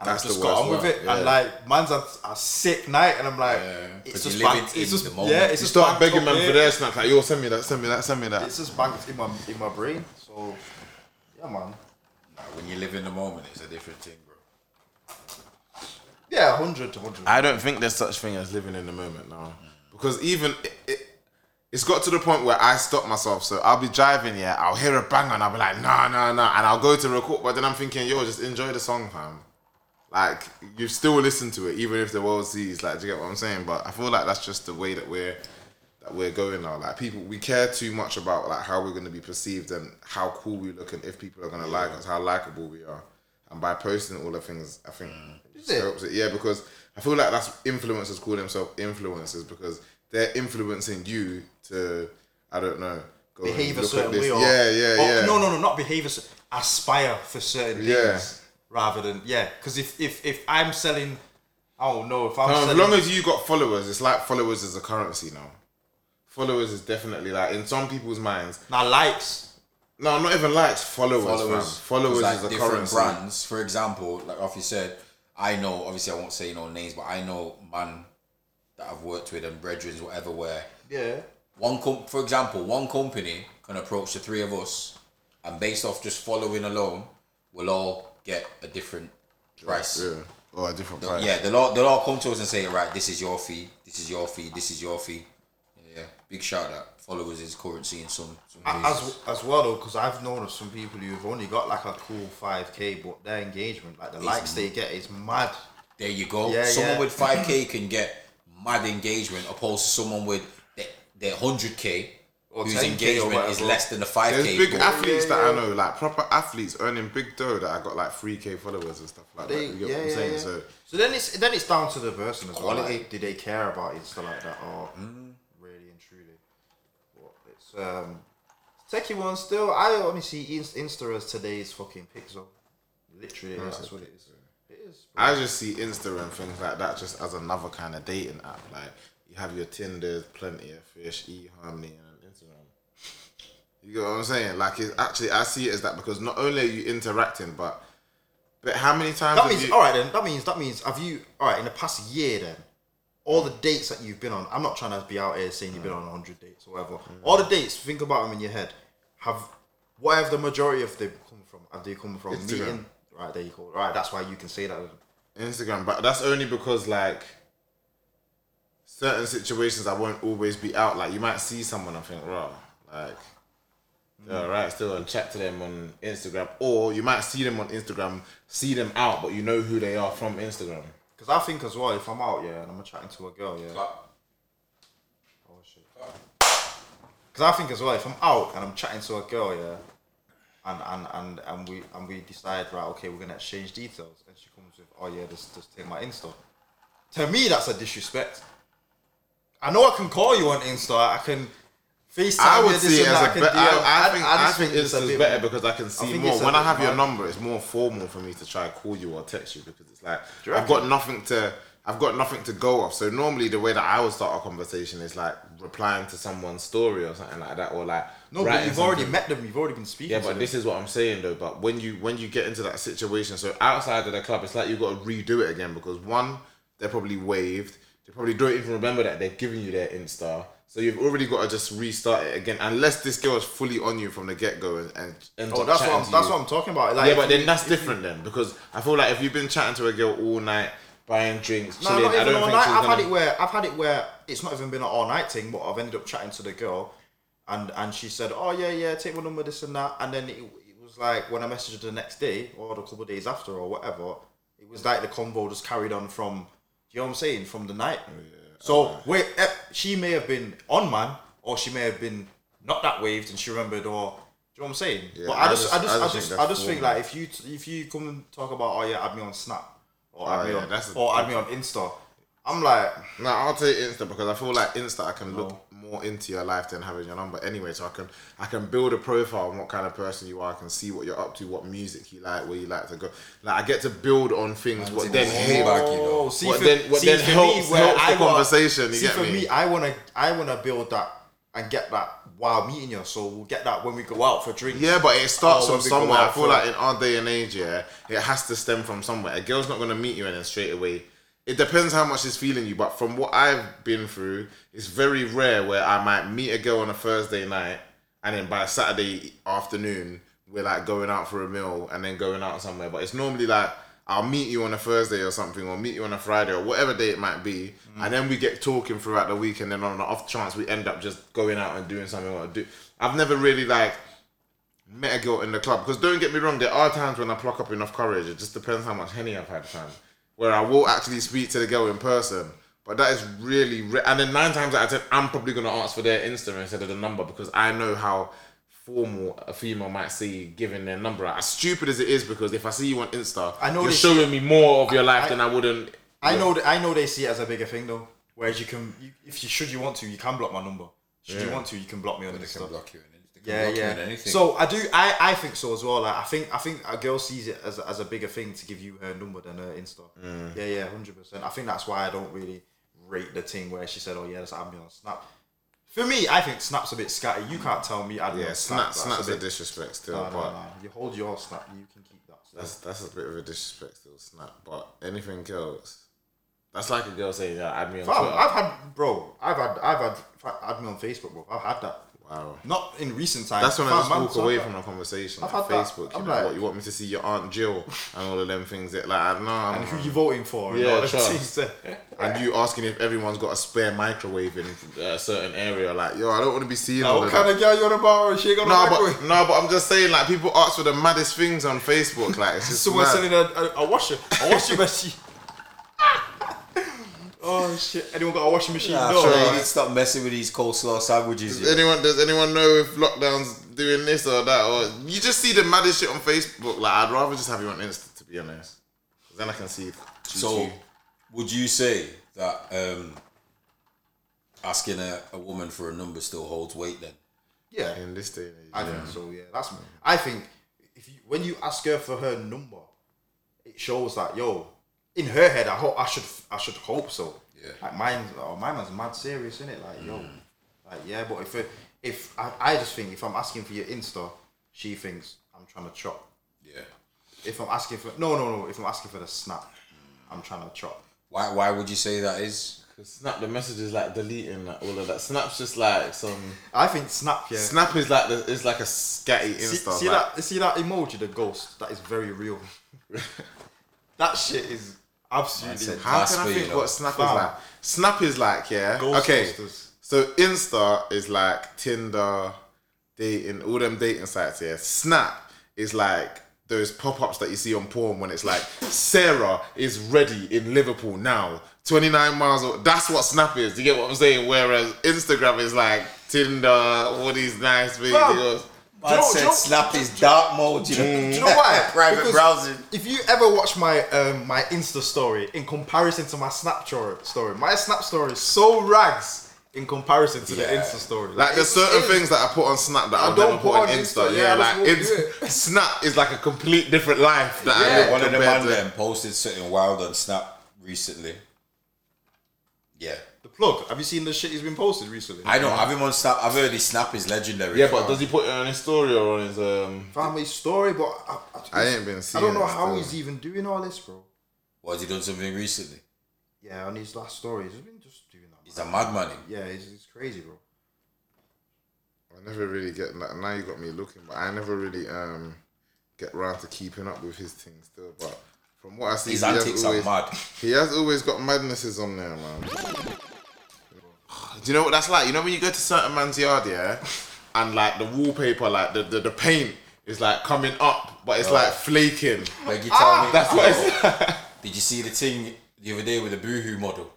[0.00, 1.00] And That's I've just the got on with it.
[1.04, 1.16] yeah.
[1.16, 3.58] And like, man's had a sick night, and I'm like,
[4.04, 4.76] it's 'cause just banked.
[4.76, 7.20] in- It's just, yeah, it's You just start begging man for their snaps, like yo,
[7.20, 8.42] send me that, send me that, send me that.
[8.42, 10.04] It's just banked in my in my brain.
[10.24, 10.54] So,
[11.36, 11.74] yeah, man.
[12.50, 14.34] Nah, when you live in the moment, it's a different thing, bro.
[16.30, 17.26] Yeah, hundred to hundred.
[17.26, 19.54] I don't think there's such thing as living in the moment now.
[19.92, 21.08] Because even it, it,
[21.72, 23.42] it's got to the point where I stop myself.
[23.42, 26.32] So I'll be driving, yeah, I'll hear a bang and I'll be like, nah, nah,
[26.32, 26.56] nah.
[26.56, 29.40] And I'll go to record, but then I'm thinking, yo, just enjoy the song, fam.
[30.10, 30.44] Like,
[30.78, 33.28] you still listen to it, even if the world sees, like, do you get what
[33.28, 33.64] I'm saying?
[33.66, 35.57] But I feel like that's just the way that we're that
[36.14, 36.78] we're going now.
[36.78, 40.30] Like people we care too much about like how we're gonna be perceived and how
[40.30, 43.02] cool we look and if people are gonna like us, how likable we are.
[43.50, 45.34] And by posting all the things, I think mm.
[45.56, 45.80] just it?
[45.80, 46.12] helps it.
[46.12, 49.80] Yeah, because I feel like that's influencers call themselves influencers because
[50.10, 52.08] they're influencing you to
[52.52, 53.00] I don't know
[53.34, 54.30] go behave a certain way.
[54.30, 55.26] Or, yeah, yeah, or- yeah.
[55.26, 58.12] No, no, no, not behave a aspire for certain Yeah.
[58.12, 59.48] things rather than yeah.
[59.58, 61.16] Because if if if I'm selling,
[61.78, 64.62] I don't know if I'm No, as long as you got followers, it's like followers
[64.62, 65.50] is a currency now.
[66.28, 68.60] Followers is definitely like in some people's minds.
[68.70, 69.46] now likes.
[69.98, 71.24] No, not even likes followers.
[71.24, 72.94] Followers, Followers, like is a different currency.
[72.94, 73.44] brands.
[73.44, 74.96] For example, like Offie said,
[75.36, 75.84] I know.
[75.84, 78.04] Obviously, I won't say no names, but I know man
[78.76, 80.30] that I've worked with and brethrens, whatever.
[80.30, 81.16] Where Yeah.
[81.56, 84.96] one com- for example, one company can approach the three of us,
[85.42, 87.02] and based off just following alone,
[87.52, 89.10] we'll all get a different
[89.64, 89.98] price.
[90.00, 90.22] Yeah,
[90.52, 91.24] or a different price.
[91.24, 93.68] Yeah, they'll all, they'll all come to us and say, right, this is your fee,
[93.84, 95.26] this is your fee, this is your fee.
[95.96, 97.00] Yeah, big shout out.
[97.00, 99.18] Followers is currency in some some cases.
[99.26, 101.92] As, as well though, because I've known of some people who've only got like a
[101.92, 105.50] cool five k, but their engagement, like the likes they get, is mad.
[105.98, 106.52] There you go.
[106.52, 106.98] Yeah, someone yeah.
[107.00, 108.26] with five k can get
[108.64, 110.42] mad engagement, opposed to someone with
[110.76, 110.86] their-
[111.18, 112.12] their hundred k,
[112.50, 114.42] Or whose engagement is less than the five k.
[114.42, 114.72] There's k.
[114.72, 117.96] big athletes yeah, that I know, like proper athletes earning big dough that I got
[117.96, 119.74] like three k followers and stuff like They, that.
[119.74, 120.32] You get yeah, what I'm yeah, saying?
[120.32, 120.38] yeah.
[120.38, 122.76] So So, then it's then it's down to the person as well.
[122.76, 125.32] Like, do they care about it and stuff like that, or Mm.
[125.68, 126.38] Really and truly?
[127.14, 128.20] But it's um,
[128.90, 129.72] techie one still.
[129.72, 132.46] I only see Insta as today's fucking pixel.
[133.20, 134.28] Literally, that's what it is.
[134.70, 135.06] It is.
[135.14, 135.24] bro.
[135.24, 138.60] I just see Insta and things like that just as another kind of dating app.
[138.72, 138.90] Like
[139.28, 142.66] you have your Tinder, plenty of fish, eHarmony, and Instagram.
[143.82, 144.58] You get what I'm saying?
[144.58, 147.82] Like it's actually I see it as that because not only are you interacting, but
[148.62, 149.94] but how many times That have means you, all right.
[149.94, 152.56] Then that means that means have you all right in the past year then?
[153.28, 154.46] All the dates that you've been on.
[154.50, 156.00] I'm not trying to be out here saying you've been mm.
[156.00, 156.94] on 100 dates or whatever.
[156.94, 157.20] Mm.
[157.22, 157.76] All the dates.
[157.76, 158.70] Think about them in your head.
[159.18, 159.42] Have
[160.00, 161.60] what have the majority of them come from?
[161.70, 162.58] Have they come from Instagram.
[162.58, 162.86] meeting?
[163.12, 163.70] Right there you go.
[163.74, 164.78] Right, that's why you can say that.
[165.38, 167.22] Instagram, but that's only because like
[168.86, 170.96] certain situations I won't always be out.
[170.96, 172.48] Like you might see someone and think, raw,
[172.90, 173.18] like
[174.26, 174.44] they're mm.
[174.44, 176.48] alright still and chat to them on Instagram.
[176.60, 179.96] Or you might see them on Instagram, see them out, but you know who they
[179.96, 180.82] are from Instagram.
[181.18, 183.58] Because I think as well, if I'm out, yeah, and I'm chatting to a girl,
[183.60, 183.72] yeah.
[183.76, 185.82] Oh shit.
[186.38, 189.76] Because I think as well, if I'm out and I'm chatting to a girl, yeah,
[190.64, 194.36] and and and and we and we decide right, okay, we're gonna exchange details, and
[194.38, 196.32] she comes with, oh yeah, just just take my Insta.
[197.14, 198.42] To me, that's a disrespect.
[199.60, 200.96] I know I can call you on Insta.
[200.96, 201.48] I can
[202.18, 203.56] FaceTime I would see it as a better.
[203.56, 206.36] I, I think I, just think it's Insta's better more- because I can see more.
[206.42, 209.14] When I have your number, it's more formal for me to try to call you
[209.14, 210.20] or text you because it's like
[210.52, 211.52] I've got nothing to.
[211.86, 212.92] I've got nothing to go off.
[212.92, 216.62] So normally the way that I would start a conversation is like replying to someone's
[216.62, 219.42] story or something like that, or like No, but you've already met them.
[219.42, 220.10] You've already been speaking.
[220.10, 220.38] Yeah, but them.
[220.38, 221.34] this is what I'm saying though.
[221.34, 224.54] But when you when you get into that situation, so outside of the club, it's
[224.54, 226.38] like you've got to redo it again because one,
[226.78, 227.78] they're probably waved.
[228.06, 230.44] They probably don't even remember that they've given you their Insta.
[230.70, 233.98] So you've already got to just restart it again, unless this girl is fully on
[233.98, 236.10] you from the get go and, and Oh, that's what I'm.
[236.12, 236.94] That's what I'm talking about.
[236.94, 239.22] Like, yeah, but you- then that's if you- different then because I feel like if
[239.22, 240.70] you've been chatting to a girl all night,
[241.06, 242.68] buying drinks, No, chilling, not I even don't all think night.
[242.68, 242.96] I've gonna.
[242.96, 245.50] had it where I've had it where it's not even been an all night thing,
[245.50, 246.92] but I've ended up chatting to the girl,
[247.48, 250.28] and and she said, "Oh yeah, yeah, take my number, this and that," and then
[250.28, 253.08] it, it was like when I messaged her the next day or a couple of
[253.08, 254.16] days after or whatever,
[254.58, 256.46] it was like the convo just carried on from.
[256.90, 257.44] Do you know what I'm saying?
[257.46, 258.00] From the night.
[258.06, 258.12] Oh,
[258.58, 262.26] So wait, eh, she may have been on man, or she may have been
[262.66, 264.18] not that waved, and she remembered, or.
[264.54, 265.04] Do you know what I'm saying?
[265.14, 266.80] Yeah, but I I just, just- I just, I I just think I just think
[266.82, 269.32] like if you, t- if you come and talk about, oh yeah, add me on
[269.32, 269.62] Snap,
[270.12, 271.92] or Oh, add me yeah, on, or add me on Insta,
[272.44, 272.90] I'm like,
[273.20, 276.44] No, I'll take Insta because I feel like Insta I can look more into your
[276.44, 277.72] life than having your number anyway.
[277.72, 278.08] So I can
[278.38, 280.52] I can build a profile on what kind of person you are.
[280.52, 282.96] I can see what you're up to, what music you like, where you like to
[282.96, 283.08] go.
[283.42, 284.90] Like I get to build on things.
[284.90, 286.28] What then more hit back, you know.
[286.28, 288.24] See, What for, then- what see, then for helps- me, where helps the I wanna-
[288.32, 289.32] conversation, you see, get for me?
[289.32, 291.10] me, I wanna, I wanna build that
[291.54, 293.00] and get that while meeting you.
[293.04, 294.80] So we'll get that when we go out for drinks.
[294.80, 296.18] Yeah, but it starts Or from when we go somewhere.
[296.28, 299.34] I feel like in our day and age, yeah, it has to stem from somewhere.
[299.34, 301.02] A girl's not gonna meet you and then straight away.
[301.48, 305.24] It depends how much she's feeling you, but from what I've been through, it's very
[305.24, 307.78] rare where I might meet a girl on a Thursday night
[308.22, 312.42] and then by Saturday afternoon we're like going out for a meal and then going
[312.42, 312.90] out somewhere.
[312.90, 313.70] But it's normally like
[314.06, 316.62] I'll meet you on a Thursday or something, or meet you on a Friday or
[316.62, 318.04] whatever day it might be, mm.
[318.04, 320.68] and then we get talking throughout the week, and then on the off chance we
[320.68, 322.30] end up just going out and doing something.
[322.30, 322.66] Or do
[323.00, 323.94] I've never really like
[324.86, 325.86] met a girl in the club.
[325.86, 328.26] Because don't get me wrong, there are times when I pluck up enough courage.
[328.26, 329.88] It just depends how much henny I've had, fam.
[330.38, 332.48] Where I will actually speak to the girl in person.
[332.86, 335.68] But that is really, re- and then nine times out of ten, I'm probably gonna
[335.82, 338.30] ask for their Insta instead of the number because I know how
[338.86, 341.38] formal a female might see giving their number out.
[341.38, 343.90] As stupid as it is, because if I see you on Insta, I know you're
[343.92, 345.90] showing me more of your life I- than I wouldn't.
[346.22, 348.06] I know, that, I know they see it as a bigger thing though.
[348.36, 350.84] Whereas you can, you, if you should you want to, you can block my number.
[351.22, 352.68] Should you want to, you can block me on They can Insta.
[352.70, 354.16] block you can Yeah, yeah.
[354.16, 356.02] So I do, I, I think so as well.
[356.02, 358.52] Like I think, I think a girl sees it as, a- as a bigger thing
[358.54, 360.02] to give you her number than her Insta.
[360.22, 360.56] Mm.
[360.56, 361.44] Yeah, yeah, hundred percent.
[361.44, 362.62] I think that's why I don't really
[363.06, 365.22] rate the thing where she said, "Oh yeah, let's add me on Snap."
[365.86, 367.50] For me, I think Snap's a bit scatty.
[367.50, 369.06] You can't tell me add me Yeah, on snap, Snap.
[369.16, 370.62] Snap's a, bit, disrespect still, no, no, but no.
[370.82, 372.38] You hold your Snap, you can keep that.
[372.54, 374.50] that's that's a bit of a disrespect still, snap.
[374.66, 376.04] But anything else,
[376.74, 379.34] that's like a girl saying, "Yeah, add me on Fam, Twitter." I've had, bro.
[379.40, 380.16] I've had, I've had.
[380.62, 381.46] Add me on Facebook, bro.
[381.50, 382.00] I've had that.
[382.30, 382.56] Wow.
[382.62, 383.64] Not in recent times.
[383.64, 385.42] That's when I just walk away from the conversation.
[385.44, 385.86] I've Like had that.
[385.86, 387.84] Facebook, I'm you know, like- what you want me to see your aunt Jill
[388.16, 388.92] and all of them things.
[388.92, 390.72] That like, no, I'm, And who you voting for?
[390.74, 391.30] and Yeah, all them trust.
[391.30, 391.98] things there.
[392.20, 394.66] and you asking if everyone's got a spare microwave in
[395.02, 395.94] a certain area.
[395.94, 397.54] Like, yo, I don't want to be seeing all What of kind that.
[397.54, 398.38] of girl you on about?
[398.40, 400.82] She ain't got No, no but no, but I'm just saying, like, people ask for
[400.82, 402.36] the maddest things on Facebook.
[402.36, 403.12] Like, it's just Someone mad.
[403.14, 405.12] selling a, a, a washer, a washing machine.
[407.48, 408.06] Oh shit!
[408.14, 408.94] Anyone got a washing machine?
[408.94, 409.22] Nah, no.
[409.22, 409.52] sure, you right?
[409.52, 411.58] need to stop messing with these coleslaw sandwiches.
[411.58, 411.74] Does yeah.
[411.74, 415.64] anyone does anyone know if lockdown's doing this or that or you just see the
[415.64, 416.78] maddest shit on Facebook?
[416.78, 418.76] Like I'd rather just have you on Insta to be honest.
[419.28, 419.88] 'Cause Then I can see.
[419.88, 420.70] If so,
[421.32, 423.14] would you say that um,
[424.64, 427.12] asking a, a woman for a number still holds weight then?
[427.70, 428.92] Yeah, in this day and age, I yeah.
[428.92, 429.30] think so.
[429.30, 429.72] Yeah, that's.
[430.02, 430.44] I think
[430.96, 432.78] if you when you ask her for her number,
[433.64, 434.66] it shows that yo,
[435.18, 437.34] in her head, I hope I should I should hope so.
[437.60, 437.72] Yeah.
[437.82, 439.82] Like mine, oh, mine was mad serious, isn't it?
[439.84, 440.28] Like yo, mm.
[440.86, 441.24] like yeah.
[441.28, 441.68] But if it,
[442.02, 444.30] if I, I just think if I'm asking for your Insta,
[444.70, 446.24] she thinks I'm trying to chop.
[446.64, 446.82] Yeah.
[447.44, 449.64] If I'm asking for no no no, if I'm asking for the snap,
[450.30, 451.02] I'm trying to chop.
[451.30, 451.52] Why?
[451.52, 452.84] Why would you say that is?
[453.00, 455.20] Snap the message is like deleting like all of that.
[455.20, 456.52] Snap's just like some.
[456.74, 457.58] I think snap yeah.
[457.58, 459.92] Snap is like the, is like a scatty See, Insta.
[459.92, 460.42] see like, that?
[460.42, 461.78] See that emoji, the ghost.
[461.78, 462.58] That is very real.
[464.16, 464.96] that shit is
[465.30, 465.78] absolutely.
[465.84, 466.76] said- How can I Casper, you think know.
[466.78, 467.50] what Snap is like?
[467.80, 468.98] Snap is like yeah.
[469.02, 469.44] Okay.
[469.44, 469.84] Ghostbusters.
[470.00, 472.52] So Insta is like Tinder,
[473.16, 474.62] dating, all them dating sites.
[474.62, 474.76] Yeah.
[474.78, 479.98] Snap is like those pop-ups that you see on porn when it's like Sarah is
[479.98, 481.62] ready in Liverpool now.
[481.84, 482.78] 29 miles away.
[482.82, 483.78] That's what Snap is.
[483.78, 484.46] You get what I'm saying?
[484.46, 488.56] Whereas Instagram is like Tinder, all these nice videos.
[488.56, 488.62] Man
[489.02, 491.04] know- said you know- snap is dark mode, you know.
[491.04, 491.88] Do you know why?
[491.92, 492.76] Private Because browsing.
[492.92, 497.54] If you ever watch my um, my Insta story in comparison to my Snapchat story,
[497.56, 499.44] my Snap story is so rags
[499.74, 500.66] in comparison to Yeah.
[500.66, 501.32] the Insta story.
[501.34, 503.50] Like there's certain it is- things that I put on Snap that I I'll don't
[503.50, 504.28] never put, put on on Insta.
[504.30, 507.76] Insta, Yeah, yeah, like that's what it's Snap is like a complete different life that
[507.76, 507.96] I Yeah.
[507.98, 511.34] live One of the man to- them posted something wild on Snap recently.
[512.98, 513.14] Yeah.
[513.42, 513.86] The plug.
[513.88, 515.44] Have you seen the shit he's been posted recently?
[515.44, 516.38] I don't have him on Snap.
[516.42, 517.78] I've heard his Snap is legendary.
[517.78, 520.08] Yeah, but does he put it on his story or on his um?
[520.12, 522.96] Family story, but I, I, I ain't been I don't know it how still.
[522.96, 524.22] he's even doing all this, bro.
[524.80, 526.00] What, has he done something recently?
[526.60, 528.58] Yeah, on his last story, he's been just doing that.
[528.64, 529.30] He's a madman.
[529.30, 529.38] him.
[529.48, 530.54] Yeah, it's, it's crazy, bro.
[532.36, 533.36] I never really get that.
[533.36, 535.54] Now you got me looking, but I never really um
[536.18, 538.14] get round to keeping up with his things still.
[538.18, 538.38] But
[538.88, 540.34] from what I see, His he has antics are mad.
[540.60, 542.60] He has always got madnesses on there, man.
[544.62, 545.26] Do you know what that's like?
[545.26, 546.98] You know when you go to certain man's yard, yeah,
[547.54, 549.74] and like the wallpaper, like the the, the paint
[550.06, 552.44] is like coming up, but it's like flaking.
[552.66, 553.30] Like you tell me, ah!
[553.32, 554.00] That's what it's.
[554.04, 554.44] Oh.
[554.62, 557.12] Did you see the thing the other day with the Boohoo model?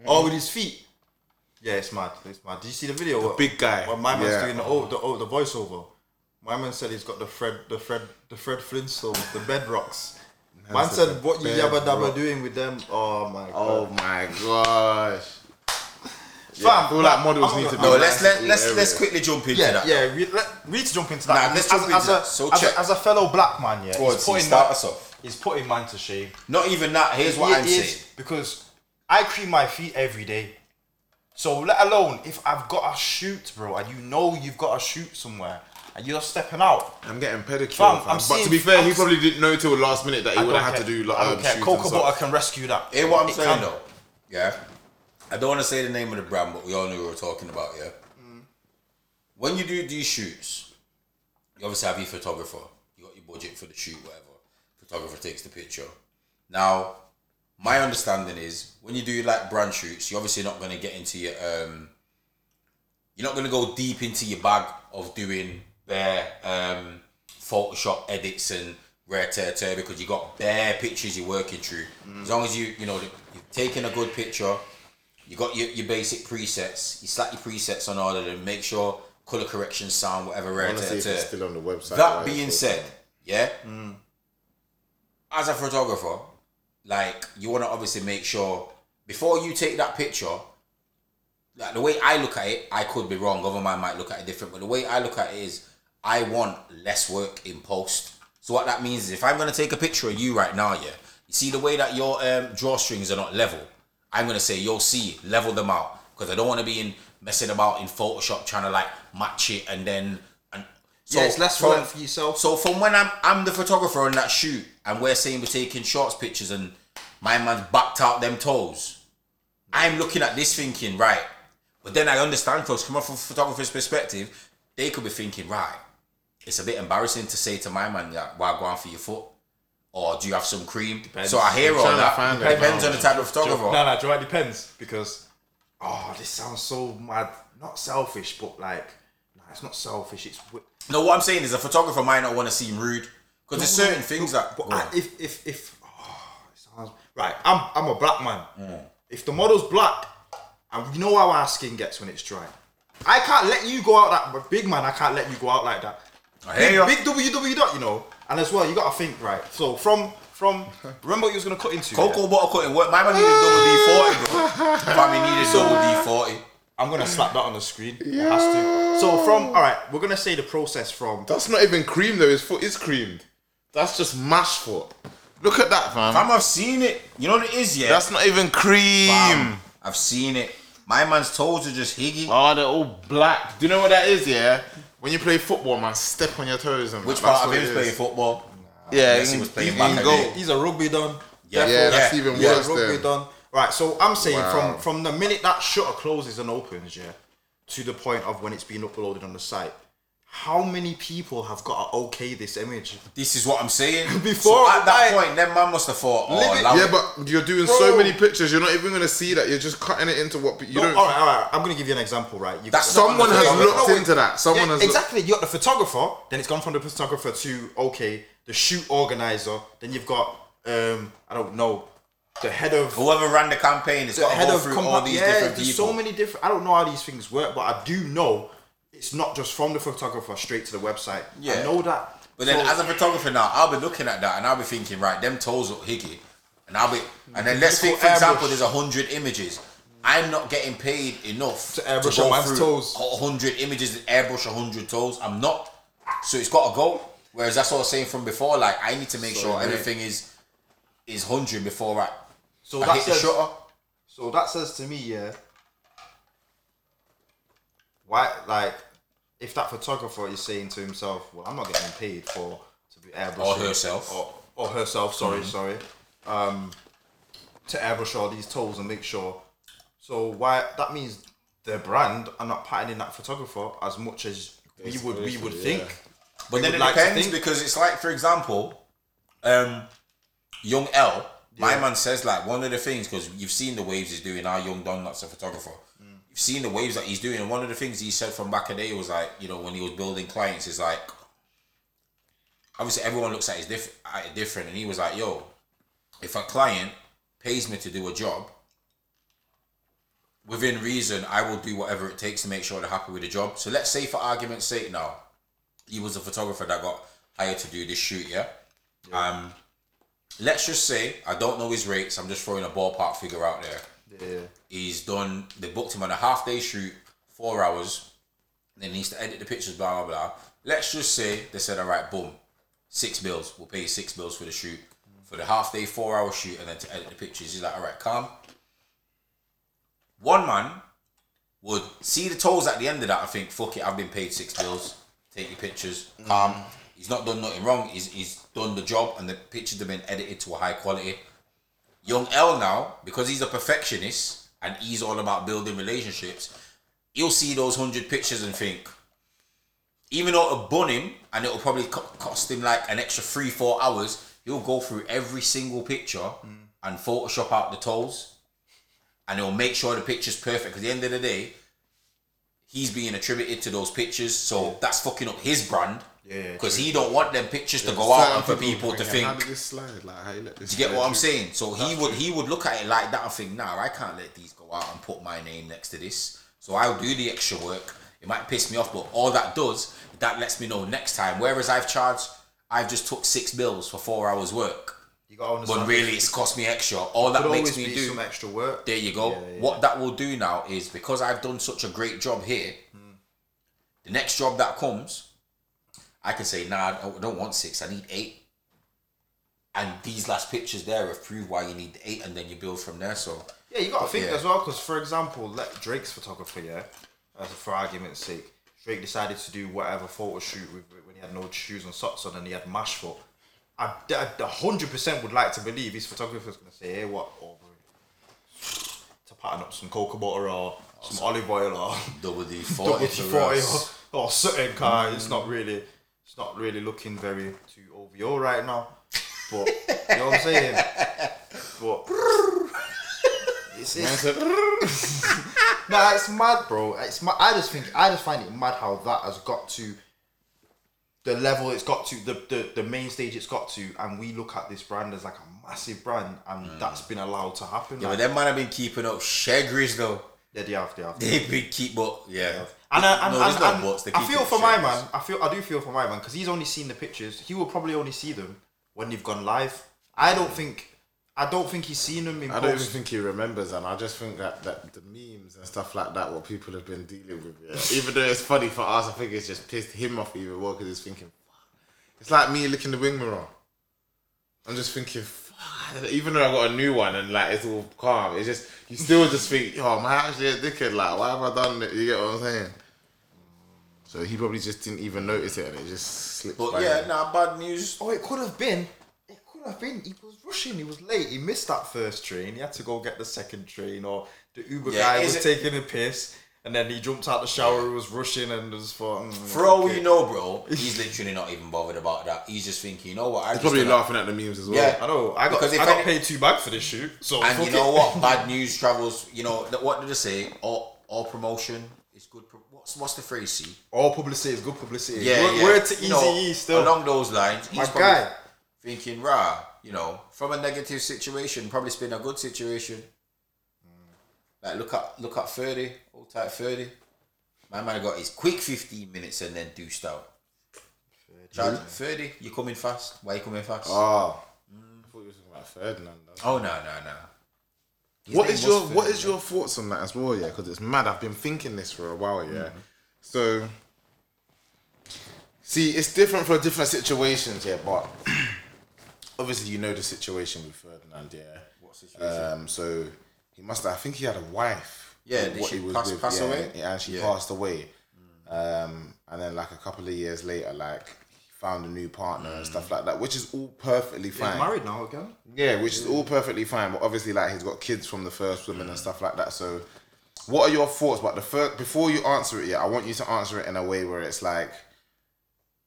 [0.00, 0.04] Mm.
[0.06, 0.84] Oh, with his feet.
[1.60, 2.10] Yeah, it's mad.
[2.24, 2.60] It's mad.
[2.60, 3.20] Did you see the video?
[3.28, 3.86] The big guy.
[3.88, 4.44] When my man's Yeah.
[4.46, 5.86] doing the oh, the oh, the voiceover.
[6.42, 10.18] My man said he's got the Fred, the Fred, the Fred Flintstones, the bedrocks.
[10.72, 13.88] Man said said, "What you yabba dabba doing with them?" Oh my oh god.
[13.90, 15.28] Oh my gosh.
[16.54, 17.88] Fam, I feel like models I'm need to gonna- be.
[17.88, 19.86] No, Oh, let's let let's in let's quickly jump into Yeah, that.
[19.86, 20.14] yeah.
[20.14, 21.48] We, let, we need to jump into that.
[21.48, 22.22] Nah, let's as, jump into as, that.
[22.22, 22.74] a, So as, check.
[22.74, 25.18] a, as a fellow black man, yeah, Go he's see, putting start that- us off.
[25.20, 26.28] He's putting mine to shame.
[26.48, 27.14] Not even that.
[27.14, 28.02] Here's what It I'm is saying.
[28.16, 28.70] because
[29.08, 30.54] I cream my feet every day.
[31.34, 34.80] So let alone if I've got a shoot, bro, and you know you've got a
[34.80, 35.60] shoot somewhere,
[35.96, 36.98] and you're stepping out.
[37.04, 38.08] I'm getting pedicure, Fam, fam.
[38.08, 40.34] I'm but to be fair, he I'm probably didn't know till the last minute that
[40.34, 41.52] he I would don't have had to do like I don't um, care.
[41.52, 42.02] shoots Cocoa and stuff.
[42.02, 42.92] butter can rescue that.
[42.94, 43.60] Hear what I'm It saying can.
[43.62, 43.80] though.
[44.30, 44.56] Yeah.
[45.30, 47.06] I don't want to say the name of the brand, but we all know who
[47.06, 47.70] we're talking about.
[47.78, 47.90] Yeah.
[49.36, 50.72] When you do these shoots,
[51.58, 52.58] you obviously have your photographer.
[52.96, 54.20] You got your budget for the shoot, whatever.
[54.78, 55.86] Photographer takes the picture.
[56.50, 56.96] Now,
[57.58, 60.94] my understanding is when you do like brand shoots, you're obviously not going to get
[60.94, 61.32] into your
[61.64, 61.88] um.
[63.16, 68.50] You're not going to go deep into your bag of doing bare um, Photoshop edits
[68.50, 68.74] and
[69.06, 71.84] rare tear tear because you got bare pictures you're working through.
[72.22, 74.56] As long as you you know you've taken a good picture,
[75.26, 77.02] you got your, your basic presets.
[77.02, 78.44] You slap your presets on all of them.
[78.44, 81.24] Make sure color correction, sound, whatever rare want to see tear tear.
[81.24, 81.96] still on the website.
[81.96, 82.26] That right?
[82.26, 82.82] being said,
[83.24, 83.48] yeah,
[85.32, 86.18] as a photographer,
[86.84, 88.70] like you want to obviously make sure
[89.06, 90.38] before you take that picture,
[91.56, 93.44] like the way I look at it, I could be wrong.
[93.44, 95.68] Other man might look at it different, but the way I look at it is,
[96.04, 98.12] I want less work in post.
[98.40, 100.74] So what that means is, if I'm gonna take a picture of you right now,
[100.74, 100.90] yeah,
[101.26, 103.60] you see the way that your um, drawstrings are not level.
[104.12, 106.94] I'm gonna say, yo, see, level them out because I don't want to be in
[107.22, 108.86] messing about in Photoshop trying to like
[109.18, 110.18] match it and then
[110.52, 110.62] and
[111.04, 112.38] so Yeah, it's less from- work for yourself.
[112.38, 115.82] So from when I'm I'm the photographer on that shoot and we're saying we're taking
[115.82, 116.70] shorts pictures and
[117.22, 118.98] my man's backed out them toes,
[119.72, 121.22] I'm looking at this thinking right,
[121.82, 125.74] but then I understand because from a ph- photographer's perspective, they could be thinking right,
[126.46, 128.98] it's a bit embarrassing to say to my man that why go on for your
[128.98, 129.24] foot.
[129.92, 131.02] Or do you have some cream?
[131.24, 132.16] So I hear all that.
[132.16, 133.62] find it Depends on the type of photographer.
[133.62, 135.28] No, no, do you know it depends because
[135.80, 137.28] oh, this sounds so mad.
[137.60, 138.88] Not selfish, but like,
[139.36, 140.26] nah, it's not selfish.
[140.26, 143.06] It's wi- No, what I'm saying is a photographer might not want to seem rude
[143.48, 144.56] because there's certain things that.
[144.56, 148.42] But Go I, if if if oh, it sounds right, I'm I'm a black man.
[148.58, 148.80] Mm.
[149.08, 150.06] If the model's black,
[150.72, 152.44] and you know how our skin gets when it's dry,
[153.06, 154.50] I can't let you go out that.
[154.50, 156.00] Big man, I can't let you go out like that.
[156.48, 157.14] I hear Big, ya.
[157.14, 158.04] big WW dot, you know.
[158.28, 159.42] And as well, you gotta think right.
[159.52, 160.64] So from from
[161.02, 161.94] remember what you was gonna cut into.
[161.94, 162.00] yeah?
[162.02, 162.90] Cocoa butter cutting work.
[162.90, 164.94] My man needed double D forty, bro.
[164.94, 166.44] Family needed double D forty.
[166.76, 167.96] I'm gonna slap that on the screen.
[168.00, 169.00] It has to.
[169.00, 171.24] So from all right, we're gonna say the process from.
[171.28, 172.28] That's not even cream though.
[172.28, 173.24] His foot is creamed.
[173.72, 174.92] That's just mash foot.
[175.42, 176.14] Look at that, fam.
[176.14, 177.02] Fam, I've seen it.
[177.18, 177.88] You know what it is, yeah.
[177.90, 179.08] That's not even cream.
[179.08, 180.54] Fam, I've seen it.
[180.86, 182.26] My man's toes are just higgy.
[182.30, 183.58] Oh, they're all black.
[183.58, 184.26] Do you know what that is?
[184.26, 184.62] Yeah.
[185.04, 187.20] When you play football, man, step on your toes and Which.
[187.20, 187.76] That's part of what him it is is.
[187.76, 188.50] playing football?
[188.90, 190.30] Yeah, Messi in- was playing in back goal.
[190.30, 191.16] He's a rugby done.
[191.50, 192.20] Yeah, Yeah, that's Yeah.
[192.20, 192.66] even Yeah, worse.
[192.68, 193.02] rugby then.
[193.02, 193.26] done.
[193.52, 194.50] Right, so I'm saying Wow.
[194.72, 197.12] from from the minute that shutter closes and opens, yeah,
[197.66, 199.74] to the point of when it's being uploaded on the site,
[200.36, 202.98] how many people have got to okay this image?
[203.14, 204.08] This is what I'm saying.
[204.24, 206.90] Before So at that I- point, then man must have thought, oh, Live Yeah, it.
[206.90, 208.50] but you're doing so many pictures.
[208.50, 209.48] You're not even gonna see that.
[209.48, 210.96] You're just cutting it into what you No, don't.
[210.96, 211.48] all right, all right.
[211.52, 212.58] I'm gonna give you an example, right?
[212.64, 213.96] You That's Someone has looked wait.
[213.98, 214.40] into that.
[214.40, 215.20] Someone Yeah, has looked- exactly.
[215.20, 219.58] You got the photographer, then it's gone from the photographer to okay, the shoot organizer.
[219.78, 220.34] Then you've got
[220.66, 221.84] um, I don't know,
[222.42, 224.74] the head of whoever ran the campaign has the got to head go of through
[224.74, 225.86] compa- all these yeah, different there's people.
[225.86, 226.44] so many different.
[226.44, 228.50] I don't know how these things work, but I do know
[229.04, 231.24] it's not just from the photographer straight to the website.
[231.38, 231.54] Yeah.
[231.60, 232.22] I know that.
[232.38, 234.62] But then, So- as a photographer now, I'll be looking at that and I'll be
[234.64, 236.18] thinking, right, them toes look higgy,
[236.66, 237.00] and I'll be,
[237.34, 239.60] and then let's think, for example, there's a hundred images.
[240.02, 242.94] I'm not getting paid enough To airbrush go a man's toes.
[242.96, 245.18] hundred images and airbrush a hundred toes.
[245.22, 245.70] I'm not,
[246.22, 247.00] so it's got to go.
[247.32, 248.56] Whereas that's what I was saying from before.
[248.58, 249.64] Like I need to make sure mate.
[249.66, 250.32] everything is
[251.06, 252.08] is hundred before I,
[252.62, 253.52] so I that hit the shutter.
[254.06, 255.32] So that says to me, yeah.
[258.06, 258.74] Why, like,
[259.44, 262.60] if that photographer is saying to himself, "Well, I'm not getting paid for
[262.92, 264.08] to be airbrushing Or herself.
[264.08, 264.60] Mm-hmm.
[264.60, 265.76] or, or herself," sorry, sorry,
[266.26, 266.70] um,
[267.68, 269.40] to airbrush all these toes and make sure.
[270.00, 271.24] So why that means
[271.64, 275.84] the brand are not patting that photographer as much as we would we would think.
[276.50, 278.86] But We then it like depends because it's like, for example,
[279.42, 279.82] um,
[280.62, 284.10] Young L, my man says like one of the things because you've seen the waves
[284.10, 284.44] he's doing.
[284.46, 285.70] Our Young Don, that's a photographer.
[286.34, 288.50] You've seen the waves that he's doing, and one of the things he said from
[288.50, 290.98] back in the day was like, you know, when he was building clients, is like,
[292.76, 295.44] obviously everyone looks at it, diff- at it different, and he was like, yo,
[296.22, 296.90] if a client
[297.38, 298.50] pays me to do a job,
[300.44, 303.28] within reason, I will do whatever it takes to make sure they're happy with the
[303.28, 303.56] job.
[303.56, 305.14] So let's say, for argument's sake, now
[305.88, 307.00] he was a photographer that got
[307.38, 308.46] hired to do this shoot, yeah.
[309.12, 309.52] Um,
[310.40, 312.18] let's just say I don't know his rates.
[312.18, 313.80] I'm just throwing a ballpark figure out there.
[314.10, 315.46] Yeah, He's done.
[315.58, 316.92] They booked him on a half day shoot,
[317.28, 318.12] four hours.
[318.76, 320.32] Then he needs to edit the pictures, blah blah blah.
[320.64, 322.32] Let's just say they said, all right, boom,
[322.88, 323.54] six bills.
[323.58, 324.78] We'll pay you six bills for the shoot,
[325.24, 327.52] for the half day, four hour shoot, and then to edit the pictures.
[327.52, 328.28] He's like, all right, calm.
[330.20, 330.70] One man
[331.62, 333.22] would see the tolls at the end of that.
[333.22, 334.96] I think, fuck it, I've been paid six bills.
[335.34, 336.52] Take your pictures, calm.
[336.52, 336.64] Mm.
[336.96, 337.88] He's not done nothing wrong.
[337.88, 341.16] He's he's done the job, and the pictures have been edited to a high quality.
[342.04, 346.56] Young L now, because he's a perfectionist and he's all about building relationships,
[347.12, 348.88] he'll see those hundred pictures and think,
[350.10, 353.82] even though it'll bun him and it'll probably cost him like an extra three, four
[353.82, 356.56] hours, he'll go through every single picture mm.
[356.82, 358.34] and Photoshop out the toes
[359.26, 360.74] and he'll make sure the picture's perfect.
[360.74, 361.52] Because at the end of the day,
[362.66, 366.00] he's being attributed to those pictures, so that's fucking up his brand.
[366.24, 369.26] Yeah, Because he don't want them pictures to go out and for people to think.
[369.26, 370.04] How did this slide?
[370.04, 371.52] Like, how you let this Do you get what I'm saying?
[371.52, 374.16] So he would he would look at it like that and think, nah, I can't
[374.16, 376.42] let these go out and put my name next to this.
[376.60, 377.94] So I'll do the extra work.
[378.22, 381.38] It might piss me off, but all that does, that lets me know next time.
[381.38, 382.28] Whereas I've charged,
[382.70, 384.96] I've just took six bills for four hours work.
[385.28, 385.80] you got understand.
[385.80, 387.00] But really, it's cost me extra.
[387.00, 388.06] All that makes me do.
[388.08, 388.86] some extra work.
[388.86, 389.32] There you go.
[389.32, 389.60] Yeah, yeah.
[389.60, 393.16] What that will do now is because I've done such a great job here, Hmm.
[394.06, 395.28] the next job that comes,
[396.24, 398.42] I can say, nah, I don't- want six, I need eight.
[399.74, 402.80] And these last pictures there have proved why you need eight, and then you build
[402.80, 403.14] from there.
[403.16, 404.34] So Yeah, you got to think yeah.
[404.36, 406.84] as well, because for example, let Drake's photographer, yeah,
[407.38, 408.46] as for argument's sake,
[408.84, 412.24] Drake decided to do whatever photo shoot with, when he had no shoes and socks
[412.26, 413.16] on and he had mash foot.
[413.76, 413.94] I,
[414.38, 417.56] a hundred percent would like to believe his photographer's gonna say, "Hey, what?" Or,
[419.26, 423.54] to pattern up some cocoa butter or some olive oil or double D forty or,
[424.12, 424.72] or something.
[424.74, 425.82] Car, it's not really,
[426.24, 428.88] it's not really looking very too OVO right now.
[429.50, 430.84] But you know what I'm saying.
[431.80, 432.06] But
[433.78, 435.24] it's, it's,
[435.88, 436.94] Nah, it's mad, bro.
[436.94, 437.34] It's mad.
[437.38, 439.94] I just think I just find it mad how that has got to
[441.24, 444.32] the level it's got to, the, the the main stage it's got to, and we
[444.32, 447.98] look at this brand as like a massive brand, and that's been allowed to happen.
[447.98, 448.02] Mm.
[448.02, 450.22] Yeah, like, but them man have been keeping up shagris though.
[450.52, 451.18] yeah, they have, they have.
[451.18, 452.64] They've been keep up, yeah.
[452.94, 455.04] And, I, and, No, and, and I feel for my man.
[455.12, 457.40] I feel I do feel for my man because he's only seen the pictures.
[457.40, 458.56] He will probably only see them
[458.94, 459.82] when they've gone live.
[460.14, 460.90] I don't think.
[461.36, 463.96] I don't think he's seen them in I don't even think he remembers, and I
[463.96, 467.42] just think that, that the memes and stuff like that, what people have been dealing
[467.42, 467.74] with, yeah.
[467.98, 470.74] even though it's funny for us, I think it's just pissed him off even more
[470.74, 471.32] because he's thinking,
[472.20, 473.48] it's like me looking the wing mirror.
[474.64, 475.24] I'm just thinking,
[476.08, 478.96] even though I got a new one and like it's all calm, it's just you
[478.96, 480.94] still just think, oh, am I actually a dickhead?
[480.94, 481.92] Like, why have I done it?
[481.94, 482.70] You get what I'm saying?
[484.14, 486.56] So he probably just didn't even notice it, and it just slipped.
[486.58, 487.08] But by yeah, him.
[487.08, 487.98] nah, bad news.
[488.00, 488.86] Oh, it could have been.
[489.28, 490.02] It could have been.
[490.04, 490.74] He was rushing.
[490.74, 491.26] He was late.
[491.30, 492.54] He missed that first train.
[492.54, 495.42] He had to go get the second train, or the Uber Yeah, guy was it-
[495.42, 496.36] taking a piss.
[496.64, 499.22] and then he jumped out the shower, he was rushing, and just thought.
[499.24, 502.44] Mm, For all we know, bro, he's literally not even bothered about that.
[502.46, 503.44] He's just thinking, you know what?
[503.46, 504.78] I'm He's probably gonna- laughing at the memes as well.
[504.78, 504.96] Yeah.
[505.02, 505.34] I know.
[505.36, 505.58] I got.
[505.60, 507.10] Because I got any- paid two bags for this shoot.
[507.20, 507.94] So And fuck you know it.
[507.94, 508.20] what?
[508.28, 509.26] Bad news travels.
[509.34, 510.50] You know what did they say?
[510.62, 511.84] All all promotion is good.
[511.84, 512.03] Pro-
[512.96, 513.50] what's the phrase?
[513.50, 513.74] See?
[513.90, 515.24] All publicity is good publicity.
[515.24, 515.62] Yeah, Word, yeah.
[515.64, 516.82] word to You Easy know, E still.
[516.82, 517.66] along those lines.
[517.68, 518.30] He's My guy.
[518.82, 523.02] thinking, rah, you know, from a negative situation, probably it's been a good situation.
[524.62, 526.88] Like look at look at thirty, all type thirty.
[527.70, 530.30] My man got his quick fifteen minutes and then deuced out.
[531.52, 533.16] Chad, thirty, you coming fast?
[533.22, 533.88] Why you coming fast?
[533.90, 536.18] Oh, I thought you were talking about Ferdinand.
[536.44, 537.16] oh no no no.
[538.24, 539.10] His What is was your What Ferdinand.
[539.14, 540.34] is your thoughts on that as well?
[540.36, 541.06] Yeah, because it's mad.
[541.06, 542.44] I've been thinking this for a while.
[542.50, 542.70] Yeah,
[543.20, 543.68] so
[545.62, 547.64] see, it's different for different situations.
[547.66, 548.08] Yeah, but
[549.38, 551.32] obviously you know the situation with Ferdinand.
[551.34, 552.52] Yeah, What situation?
[552.52, 553.06] Um, so
[553.54, 553.82] he must.
[553.84, 555.16] Have, I think he had a wife.
[555.26, 556.70] Yeah, what she pass- pass yeah, away?
[556.74, 557.22] Yeah, and she Yeah.
[557.22, 557.88] passed away.
[558.48, 561.14] Um, and then like a couple of years later, like he
[561.64, 562.90] found a new partner and stuff mm.
[562.90, 564.58] like that, which is all perfectly He's fine.
[564.58, 565.28] married now again.
[565.56, 566.92] Yeah, which is all perfectly fine.
[566.92, 569.00] But obviously, like he's got kids from the first woman and mm.
[569.00, 569.50] stuff like that.
[569.54, 569.80] So,
[570.46, 571.22] what are your thoughts?
[571.22, 573.76] But the first, before you answer it, yeah, I want you to answer it in
[573.76, 574.72] a way where it's like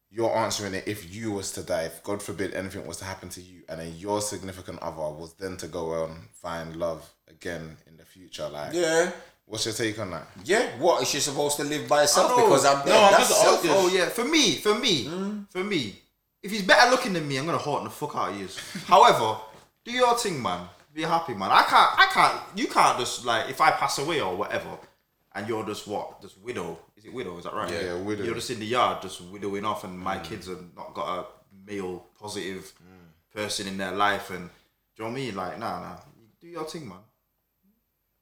[0.09, 3.30] you're answering it if you was to die, if God forbid anything was to happen
[3.30, 7.78] to you, and then your significant other was then to go on find love again
[7.86, 8.49] in the future.
[8.49, 9.11] Like, Yeah.
[9.47, 10.27] What's your take on that?
[10.43, 12.35] Yeah, what is she supposed to live by herself?
[12.35, 12.95] Because I'm No.
[12.95, 13.71] I'm That's just self- asking.
[13.71, 15.49] Oh yeah, for me, for me, mm.
[15.49, 15.95] for me.
[16.43, 18.47] If he's better looking than me, I'm gonna heart the fuck out of you.
[18.85, 19.39] However,
[19.83, 20.67] do your thing, man.
[20.93, 21.49] Be happy, man.
[21.51, 21.99] I can't.
[21.99, 22.57] I can't.
[22.57, 24.77] You can't just like if I pass away or whatever,
[25.33, 26.79] and you're just what, just widow.
[26.95, 27.37] Is it widow?
[27.37, 27.71] Is that right?
[27.71, 28.23] Yeah, yeah, widow.
[28.23, 30.23] You're just in the yard, just widowing off, and my mm.
[30.23, 31.25] kids have not got a
[31.69, 33.35] male positive mm.
[33.35, 34.49] person in their life, and
[34.95, 35.35] do you know what I mean?
[35.35, 35.97] Like, nah, nah.
[36.39, 36.97] Do your thing, man.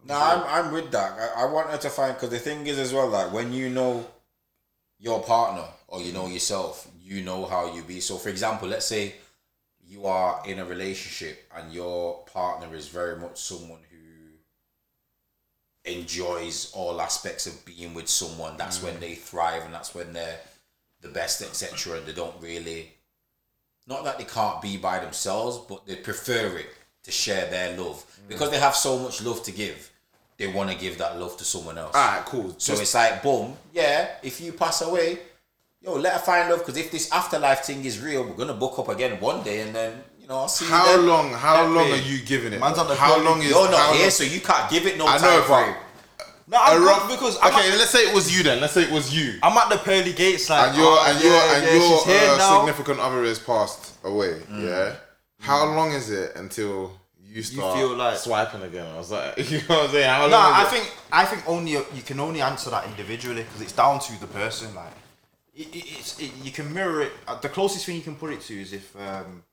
[0.08, 1.18] No, I'm, I'm with that.
[1.36, 3.70] I, I want her to find because the thing is as well, like when you
[3.70, 4.06] know
[5.00, 8.00] your partner or you know yourself, you know how you be.
[8.00, 9.16] So, for example, let's say
[9.88, 13.96] you are in a relationship and your partner is very much someone who
[15.92, 18.58] enjoys all aspects of being with someone.
[18.58, 19.00] That's when mm.
[19.00, 20.40] they thrive and that's when they're
[21.02, 21.98] the best, etc.
[21.98, 22.94] And they don't really,
[23.88, 26.68] not that they can't be by themselves, but they prefer it
[27.04, 28.28] to share their love mm.
[28.28, 29.92] because they have so much love to give.
[30.38, 31.96] They want to give that love to someone else.
[31.96, 32.54] All right, cool.
[32.58, 34.10] So it's like, boom, yeah.
[34.22, 35.20] If you pass away,
[35.82, 36.60] yo, let her find love.
[36.60, 39.74] Because if this afterlife thing is real, we're gonna book up again one day, and
[39.74, 41.08] then you know, I'll see how you then.
[41.08, 41.32] long?
[41.32, 41.74] How Pepe.
[41.74, 42.60] long are you giving it?
[42.60, 43.50] Man's on the how long is?
[43.50, 45.76] You're not how here, long- so you can't give it no I time know, frame.
[46.48, 48.62] No, I'm a rough because I'm okay, at, let's say it was you then.
[48.62, 49.40] Let's say it was you.
[49.42, 52.40] I'm at the pearly gates, like, and your oh, and yeah, your and yeah, your
[52.40, 54.42] uh, significant other is passed away.
[54.52, 54.96] Yeah.
[55.40, 56.92] How long is it until
[57.38, 58.86] you start feel like- swiping again?
[58.94, 60.10] I was like, you know what I'm saying?
[60.10, 60.28] How?
[60.28, 60.68] No, I it?
[60.70, 64.28] think I think only you can only answer that individually because it's down to the
[64.28, 64.74] person.
[64.76, 64.94] Like,
[65.56, 67.12] it, it, it's it, you can mirror it.
[67.28, 69.44] uh, The closest thing you can put it to is if um,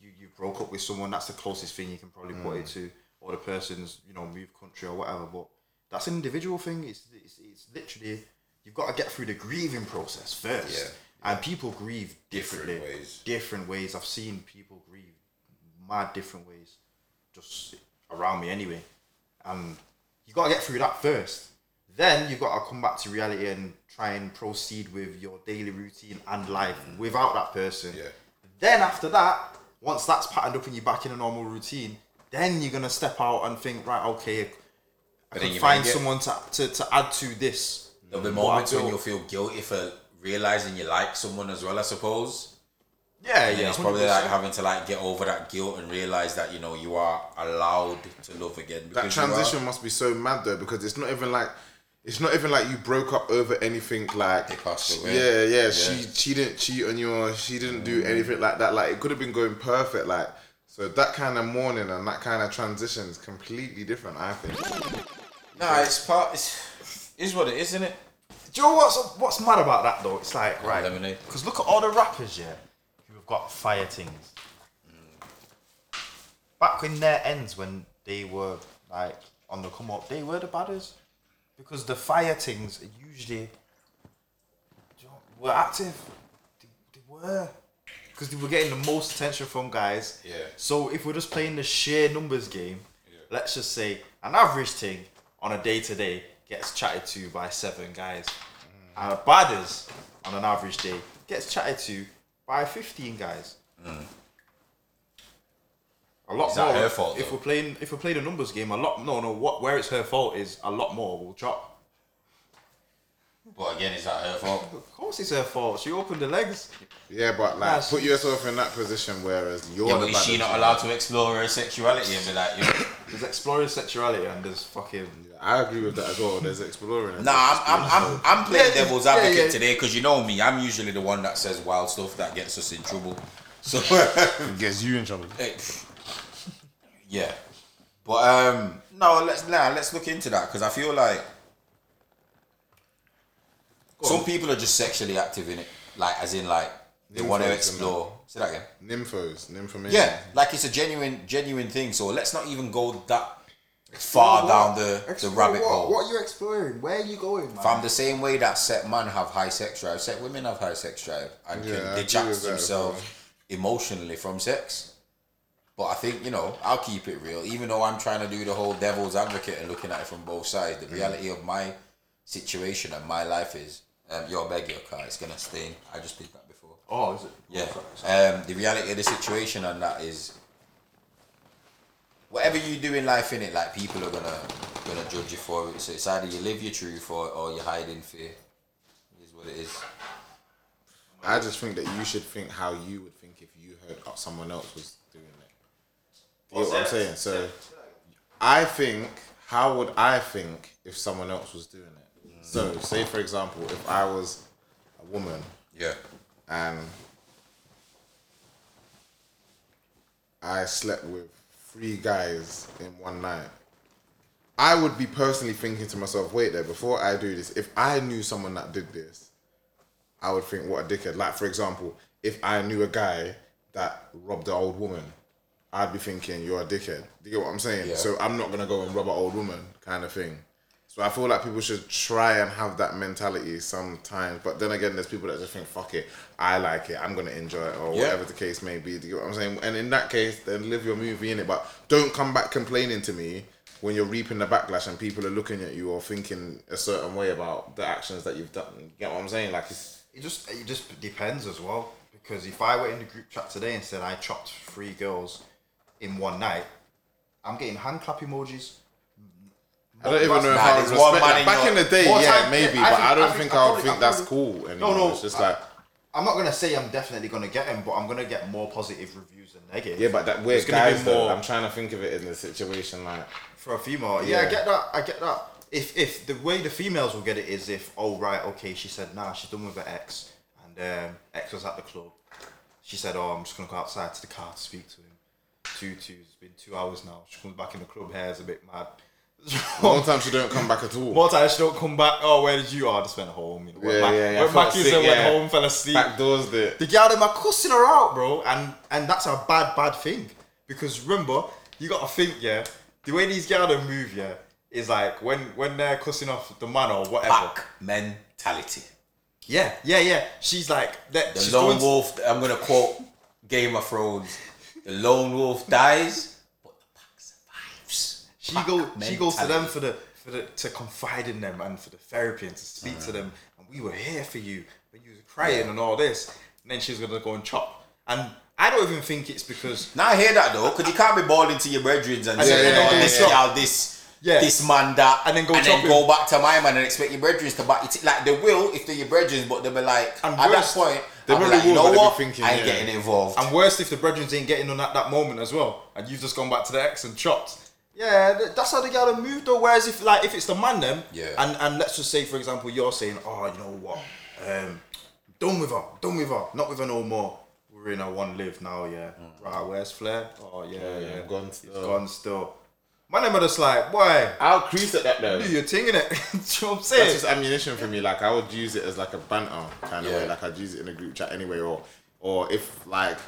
[0.00, 1.10] you you broke up with someone.
[1.10, 4.26] That's the closest thing you can probably put it to, or the person's you know
[4.26, 5.26] moved country or whatever.
[5.32, 5.46] But
[5.90, 6.84] that's an individual thing.
[6.84, 8.20] It's it's, it's literally
[8.64, 10.78] you've got to get through the grieving process first.
[10.78, 10.90] Yeah.
[11.22, 13.20] And people grieve differently, Different ways.
[13.26, 13.94] different ways.
[13.94, 15.04] I've seen people grieve
[15.86, 16.76] mad different ways,
[17.40, 17.74] just
[18.10, 18.80] around me anyway.
[19.44, 19.76] And
[20.26, 21.48] you got to get through that first.
[21.96, 25.70] Then you've got to come back to reality and try and proceed with your daily
[25.70, 27.92] routine and life without that person.
[27.96, 28.04] Yeah.
[28.58, 31.96] Then after that, once that's patterned up and you're back in a normal routine,
[32.30, 34.50] then you're gonna step out and think, right, okay,
[35.32, 37.90] I then can find someone to, to, to add to this.
[38.08, 41.78] There'll be moments when you'll feel guilty for realizing you like someone as well.
[41.78, 42.49] I suppose.
[43.22, 43.68] Yeah, yeah.
[43.68, 44.08] it's probably 100%.
[44.08, 47.22] like having to like get over that guilt and realize that you know you are
[47.36, 48.82] allowed to love again.
[48.92, 51.48] that because you are- transition must be so mad though because it's not even like
[52.02, 55.14] it's not even like you broke up over anything like away.
[55.14, 55.70] yeah, yeah Yeah.
[55.70, 58.06] she she didn't cheat on you or she didn't do mm.
[58.06, 60.28] anything like that like it could have been going perfect like
[60.66, 64.56] so that kind of mourning and that kind of transition is completely different I think
[65.60, 66.32] Nah, it's part.
[66.32, 67.94] It's is what it is, isn't it?
[68.52, 70.16] Do you know what's what's mad about that though?
[70.16, 72.54] It's like right, because look at all the rappers, yeah,
[73.30, 74.32] got fire things.
[76.58, 78.56] Back in their ends when they were
[78.90, 79.16] like
[79.48, 80.92] on the come up, they were the badders
[81.56, 83.48] because the fire things usually
[84.98, 85.94] you know, were active.
[86.60, 87.48] They, they were
[88.10, 90.20] because they were getting the most attention from guys.
[90.24, 90.34] Yeah.
[90.56, 92.80] So if we're just playing the sheer numbers game,
[93.30, 95.04] let's just say an average thing
[95.40, 98.26] on a day to day gets chatted to by seven guys.
[98.26, 99.04] Mm.
[99.04, 99.88] And a badders
[100.24, 100.96] on an average day
[101.28, 102.04] gets chatted to
[102.50, 103.54] by 15 guys.
[103.86, 104.02] Mm.
[106.30, 106.82] A lot Is that more.
[106.82, 107.36] her fault, if though?
[107.36, 109.04] we're playing, if we're playing a numbers game, a lot.
[109.06, 109.30] No, no.
[109.30, 111.80] What where it's her fault is a lot more will drop.
[113.56, 114.64] But again, is that her fault?
[114.72, 115.78] Of course, it's her fault.
[115.80, 116.70] She opened the legs.
[117.08, 120.10] Yeah, but like, Nah, put she- yourself in that position, whereas you're Yeah, the but
[120.10, 122.86] is she not allowed to explore her sexuality and be like, you know?
[123.10, 125.06] There's exploring sexuality and there's fucking.
[125.40, 126.38] I agree with that as well.
[126.40, 127.16] There's exploring.
[127.16, 129.50] and Nah, I'm, I'm, I'm, I'm playing Yeah, devil's advocate yeah.
[129.50, 130.40] today because you know me.
[130.40, 133.16] I'm usually the one that says wild stuff that gets us in trouble.
[133.62, 133.78] So,
[134.58, 135.26] gets you in trouble.
[137.08, 137.32] yeah.
[138.04, 141.20] But um, no, let's now let's look into that because I feel like
[144.02, 146.70] some people are just sexually active in it, like as in like
[147.10, 148.12] they want to explore.
[148.26, 148.62] Say that again.
[148.84, 149.92] Nymphos, nymphomania.
[149.92, 151.92] Yeah, like it's a genuine, genuine thing.
[151.92, 153.38] So let's not even go that
[153.92, 155.90] far down the, the rabbit hole.
[155.90, 156.80] What are you exploring?
[156.80, 157.62] Where are you going, man?
[157.62, 160.74] From the same way that set men have high sex drive, set women have high
[160.74, 163.02] sex drive and Yeah, can detach with that as themselves
[163.48, 164.94] emotionally from sex.
[165.76, 167.42] But I think, you know, I'll keep it real.
[167.44, 170.22] Even though I'm trying to do the whole devil's advocate and looking at it from
[170.24, 170.88] both sides, Mm.
[170.88, 171.72] the reality of my
[172.24, 175.74] situation and my life is um, your beg your car, it's gonna stain.
[175.94, 176.49] I just that before.
[176.90, 177.30] Oh, is it?
[177.50, 177.62] Yeah.
[178.04, 180.36] Um, the reality of the situation and that is
[182.30, 184.38] whatever you do in life in it, like people are gonna
[184.86, 185.80] gonna judge you for it.
[185.80, 188.30] So it's either you live your truth or, or you hide in fear.
[189.22, 189.80] Is what it is.
[191.22, 194.50] I just think that you should think how you would think if you heard someone
[194.50, 196.54] else was doing it.
[196.56, 197.16] You know what I'm saying?
[197.16, 197.46] So,
[198.40, 199.08] I think,
[199.46, 202.44] how would I think if someone else was doing it?
[202.44, 204.44] So, say for example, if I was
[205.02, 205.42] a woman
[205.78, 205.92] Yeah.
[206.50, 206.78] And
[210.42, 211.28] I slept with
[211.68, 213.48] three guys in one night,
[214.58, 218.00] I would be personally thinking to myself, wait there, before I do this, if I
[218.00, 219.30] knew someone that did this,
[220.20, 221.16] I would think, what a dickhead.
[221.16, 223.34] Like, for example, if I knew a guy
[223.72, 225.02] that robbed an old woman,
[225.72, 227.04] I'd be thinking, you're a dickhead.
[227.22, 227.88] Do you get what I'm saying?
[227.90, 227.94] Yeah.
[227.94, 230.36] So I'm not going to go and rob an old woman kind of thing.
[231.00, 234.42] So I feel like people should try and have that mentality sometimes.
[234.44, 236.06] But then again, there's people that just think, fuck it,
[236.38, 238.02] I like it, I'm going to enjoy it, or Yeah.
[238.02, 238.98] whatever the case may be.
[238.98, 239.58] Do you get what I'm saying?
[239.62, 241.46] And in that case, then live your movie in it.
[241.46, 243.46] But don't come back complaining to me
[243.80, 247.14] when you're reaping the backlash and people are looking at you or thinking a certain
[247.14, 248.66] way about the actions that you've done.
[248.78, 249.52] You get what I'm saying?
[249.52, 251.94] Like, it's, It just it just depends as well.
[252.12, 255.44] Because if I were in the group chat today and said I chopped three girls
[256.02, 256.64] in one night,
[257.42, 258.72] I'm getting hand clap emojis.
[260.02, 261.46] I don't even know if I would respect that.
[261.46, 263.38] Back in the day, More yeah, time- maybe, I but think- I don't I think,
[263.40, 264.94] think- I I would probably- think I that's cool anymore.
[264.94, 265.58] no, it's just I- like,
[266.14, 269.14] I'm not gonna say I'm definitely gonna get him, but I'm gonna get more positive
[269.14, 270.00] reviews than negative.
[270.00, 271.04] yeah, but that we're gonna be guys.
[271.04, 273.24] Though, more- I'm trying to think of it in a situation like,
[273.56, 274.22] for a female.
[274.24, 274.38] Yeah.
[274.38, 274.50] I Yeah.
[274.50, 274.88] get that.
[274.94, 275.42] I get that.
[275.70, 278.88] If if the way the females will get it is if oh right okay she
[278.88, 280.30] said nah she's done with her ex
[280.64, 282.10] and um, ex was at the club.
[282.82, 285.04] She said oh I'm just gonna go outside to the car to speak to him.
[285.78, 286.16] Two two.
[286.22, 287.22] It's been two hours now.
[287.28, 288.12] She comes back in the club.
[288.12, 288.88] Hair's a bit mad.
[289.80, 291.14] One time she don't come back at all.
[291.14, 292.20] More times she don't come back.
[292.22, 292.88] Oh, where did you?
[292.88, 293.68] Oh, I just went home.
[293.68, 294.40] You know, went Yeah, back, yeah, yeah.
[294.42, 295.30] Went back sick, went yeah.
[295.30, 295.94] home, fell asleep.
[295.94, 299.42] Back doors the The girl them are cussing her out, bro, and and that's a
[299.48, 300.28] bad, bad thing.
[300.66, 301.42] Because remember,
[301.78, 302.64] you gotta think, yeah,
[303.04, 304.34] the way these girls them move, yeah,
[304.70, 307.32] is like when when they're cussing off the man or whatever.
[307.32, 308.82] Pack mentality.
[309.46, 310.24] Yeah, yeah, yeah.
[310.40, 311.34] She's like that.
[311.34, 313.00] The lone wolf, I'm gonna quote
[313.48, 314.38] Game of Thrones.
[314.84, 318.28] The lone wolf dies, but the pack survives.
[318.40, 321.78] She go she goes to them for the for the to confide in them and
[321.78, 323.04] for the therapy and to speak Mm.
[323.06, 323.32] to them.
[323.58, 326.28] And we were here for you when you were crying and all this.
[326.62, 327.84] And then she's gonna go and chop.
[328.06, 331.16] And I don't even think it's because Now I hear that though, because you can't
[331.16, 333.52] be balling to your brethren and Yeah, say, yeah, you know, yeah, this yeah.
[333.54, 334.40] this, Yeah.
[334.40, 337.10] this man, that, And then go and then go back to my man and expect
[337.12, 338.02] your brethren to back it.
[338.04, 340.80] Like they will if they're your brethren, but they'll be like, And at worse, that
[340.84, 342.72] point, they they'll be like, you know what, thinking, I ain't yeah.
[342.80, 343.38] getting involved.
[343.38, 346.20] And worst if the brethren ain't getting on at that moment as well, and you've
[346.20, 347.69] just gone back to the ex and chopped.
[347.94, 349.60] Yeah, th- that's how they gotta move though.
[349.60, 351.34] Whereas if like if it's the man them, Yeah.
[351.38, 353.98] and and let's just say for example you're saying, oh, you know what,
[354.48, 354.80] um,
[355.38, 357.38] done with her, done with her, not with her no more.
[357.72, 359.10] We're in a one live now, yeah.
[359.42, 360.28] Right, where's Flair?
[360.52, 361.82] Oh yeah, yeah, yeah, gone It's still.
[361.82, 362.54] gone still.
[363.08, 365.42] My name are just like, boy, I'll crease at that though.
[365.42, 366.12] do your thing in it.
[366.32, 366.38] You
[366.68, 367.02] know what I'm saying?
[367.08, 368.00] That's just ammunition for me.
[368.00, 369.50] Like I would use it as like a banter
[369.82, 370.18] kind of Yeah.
[370.18, 370.28] way.
[370.28, 371.82] Like I'd use it in a group chat anyway, or
[372.20, 373.18] or if like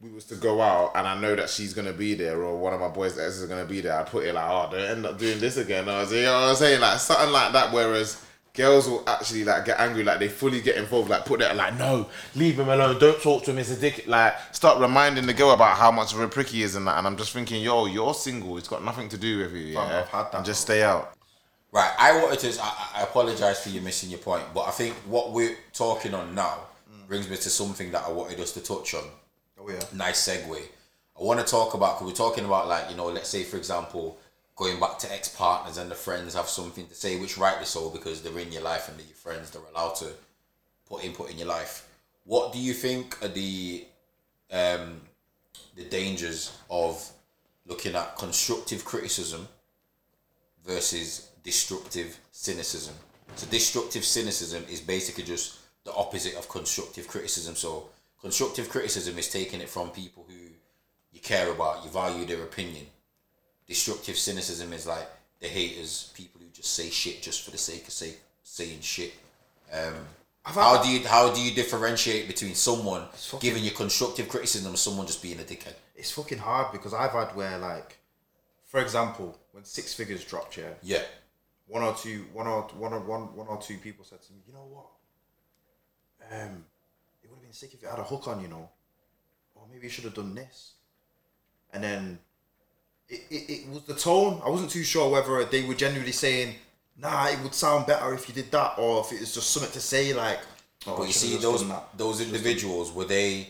[0.00, 2.72] we was to go out and I know that she's gonna be there, or one
[2.72, 5.06] of my boys that is gonna be there, I put it like, oh, don't end
[5.06, 5.88] up doing this again.
[5.88, 7.72] I was, you know what I'm saying, like something like that.
[7.72, 8.24] Whereas
[8.54, 11.78] girls will actually like get angry, like they fully get involved, like put that like,
[11.78, 14.04] no, leave him alone, don't talk to him, he's a dick.
[14.06, 16.96] Like start reminding the girl about how much of a prick he is and that.
[16.96, 19.80] And I'm just thinking, yo, you're single, it's got nothing to do with you, yeah,
[19.80, 21.12] I've had that, and just stay out.
[21.72, 22.60] Right, I wanted to.
[22.60, 26.34] I, I apologize for you missing your point, but I think what we're talking on
[26.34, 26.58] now
[27.06, 29.04] brings me to something that I wanted us to touch on.
[29.60, 29.80] Oh yeah.
[29.94, 30.56] Nice segue.
[30.56, 33.58] I want to talk about because we're talking about like you know, let's say for
[33.58, 34.18] example,
[34.56, 37.90] going back to ex partners and the friends have something to say, which rightly so
[37.90, 40.06] because they're in your life and they're your friends, they're allowed to
[40.88, 41.86] put input in your life.
[42.24, 43.84] What do you think are the
[44.50, 45.02] um,
[45.76, 47.06] the dangers of
[47.66, 49.46] looking at constructive criticism
[50.66, 52.94] versus destructive cynicism?
[53.36, 57.56] So destructive cynicism is basically just the opposite of constructive criticism.
[57.56, 57.90] So
[58.20, 60.50] constructive criticism is taking it from people who
[61.12, 62.86] you care about, you value their opinion.
[63.66, 65.08] Destructive cynicism is like
[65.40, 69.14] the haters, people who just say shit just for the sake of say, saying shit.
[69.72, 69.94] Um,
[70.42, 73.04] how do you how do you differentiate between someone
[73.40, 75.74] giving you constructive criticism and someone just being a dickhead?
[75.94, 77.98] It's fucking hard because I've had where like,
[78.64, 81.02] for example, when six figures dropped, yeah, Yeah,
[81.66, 84.40] one or two, one or one or one, one or two people said to me,
[84.46, 84.86] you know what?
[86.32, 86.64] Um,
[87.50, 88.68] it would have been sick if you had a hook on, you know,
[89.54, 90.72] or maybe you should have done this.
[91.72, 92.18] And then
[93.08, 94.40] it, it, it was the tone.
[94.44, 96.54] I wasn't too sure whether they were genuinely saying,
[96.96, 99.72] nah, it would sound better if you did that, or if it was just something
[99.72, 100.40] to say like.
[100.86, 103.48] Oh, but you see those that." those individuals were they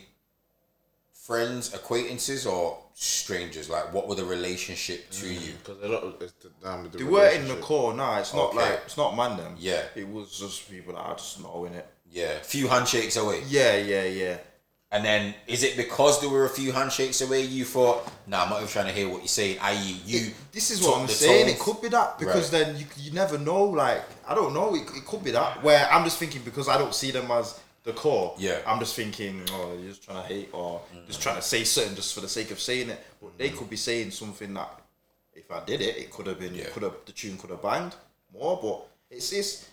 [1.13, 3.71] friends, acquaintances, or strangers?
[3.71, 5.53] Like, what were the relationship to mm, you?
[5.53, 7.95] Because a lot of it's the, down the They were in the core.
[7.95, 8.59] Nah, it's not Okay.
[8.59, 9.55] like it's not man them.
[9.59, 9.85] Yeah.
[9.95, 11.87] it was just people that I just know in it.
[12.11, 13.43] Yeah, few handshakes away.
[13.49, 14.39] Yeah, yeah, yeah.
[14.93, 18.51] And then, is it because there were a few handshakes away you thought, nah, I'm
[18.51, 19.59] not even trying to hear what you're saying?
[19.63, 20.33] I.e., you.
[20.51, 21.49] this is what I'm saying.
[21.49, 22.65] It could be that because Right.
[22.65, 23.65] then you you never know.
[23.65, 24.75] Like I don't know.
[24.75, 27.61] It, it could be that where I'm just thinking because I don't see them as
[27.85, 28.35] the core.
[28.39, 28.59] Yeah.
[28.67, 31.23] I'm just thinking, oh, you're just trying to hate or just mm.
[31.23, 33.01] trying to say something just for the sake of saying it.
[33.23, 33.57] But they mm.
[33.57, 34.81] could be saying something that
[35.35, 36.65] if I did it, it could have been, Yeah.
[36.73, 37.95] could have the tune could have banged
[38.33, 38.59] more.
[38.61, 39.69] But it's it's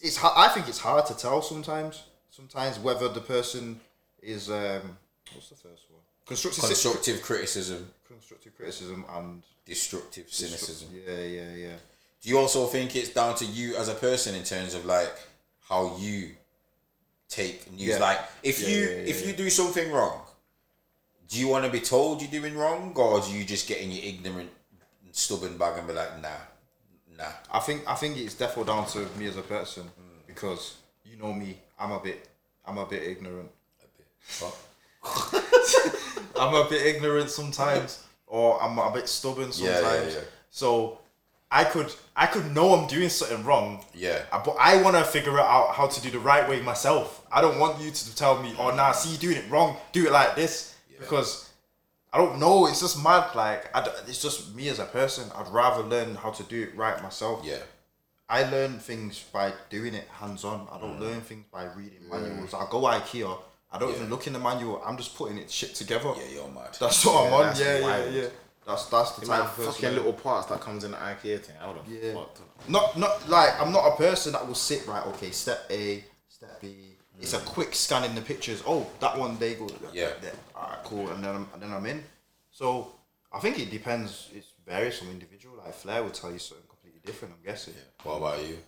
[0.00, 2.02] it's, it's ha- I think it's hard to tell sometimes.
[2.30, 3.80] Sometimes whether the person
[4.22, 4.96] is um
[5.34, 10.88] what's the first one constructive Constructive criticism, constructive criticism and destructive cynicism.
[11.06, 11.76] yeah yeah yeah.
[12.22, 15.14] Do you also think it's down to you as a person in terms of like
[15.68, 16.30] how you
[17.28, 17.88] take news?
[17.88, 17.98] Yeah.
[17.98, 19.26] Like, if Yeah, you yeah, yeah, if yeah.
[19.28, 20.20] you do something wrong,
[21.28, 23.90] do you want to be told you're doing wrong, or do you just get in
[23.90, 24.50] your ignorant,
[25.12, 26.28] stubborn bag and be like, nah,
[27.18, 27.24] nah?
[27.52, 29.84] I think I think it's definitely down to me as a person
[30.26, 31.58] because you know me.
[31.78, 32.28] I'm a bit
[32.66, 33.50] I'm a bit ignorant.
[34.40, 34.56] But,
[36.36, 40.14] I'm a bit ignorant sometimes, or I'm a bit stubborn Yeah, yeah, sometimes.
[40.14, 40.20] yeah.
[40.50, 40.98] So
[41.50, 43.84] I could I could know I'm doing something wrong.
[43.94, 44.22] Yeah.
[44.32, 47.24] uh, But I want to figure out how to do the right way myself.
[47.30, 49.76] I don't want you to tell me, "Oh, nah, see you doing it wrong.
[49.92, 51.45] Do it like this," because
[52.16, 52.66] I don't know.
[52.66, 53.34] It's just mad.
[53.34, 55.30] Like I d it's just me as a person.
[55.36, 57.44] I'd rather learn how to do it right myself.
[57.44, 57.58] yeah,
[58.26, 60.66] I learn things by doing it hands on.
[60.72, 61.00] I don't mm.
[61.00, 62.12] learn things by reading mm.
[62.12, 62.54] manuals.
[62.54, 63.38] I go IKEA.
[63.70, 64.82] I don't even look in the manual.
[64.86, 66.14] I'm just putting it shit together.
[66.16, 66.74] yeah, you're mad.
[66.80, 67.46] That's what I'm on.
[67.48, 68.14] that's Yeah, yeah, wild.
[68.14, 68.28] yeah.
[68.66, 71.56] That's that's the type of fucking little parts that comes in the IKEA thing.
[71.60, 72.14] I would have Yeah.
[72.14, 72.40] fucked.
[72.66, 75.04] Not not like I'm not a person that will sit right.
[75.08, 76.95] Okay, step A, step B.
[77.20, 78.62] It's a quick scan in the pictures.
[78.66, 79.68] Oh, that one they go.
[79.92, 80.10] Yeah.
[80.20, 80.32] There.
[80.54, 81.08] All right, cool.
[81.10, 82.02] And then I'm, and then I'm in.
[82.50, 82.92] So
[83.32, 84.28] I think it depends.
[84.34, 85.56] It varies from individual.
[85.56, 87.34] Like Flair will tell you something completely different.
[87.38, 87.74] I'm guessing.
[88.02, 88.58] What about you?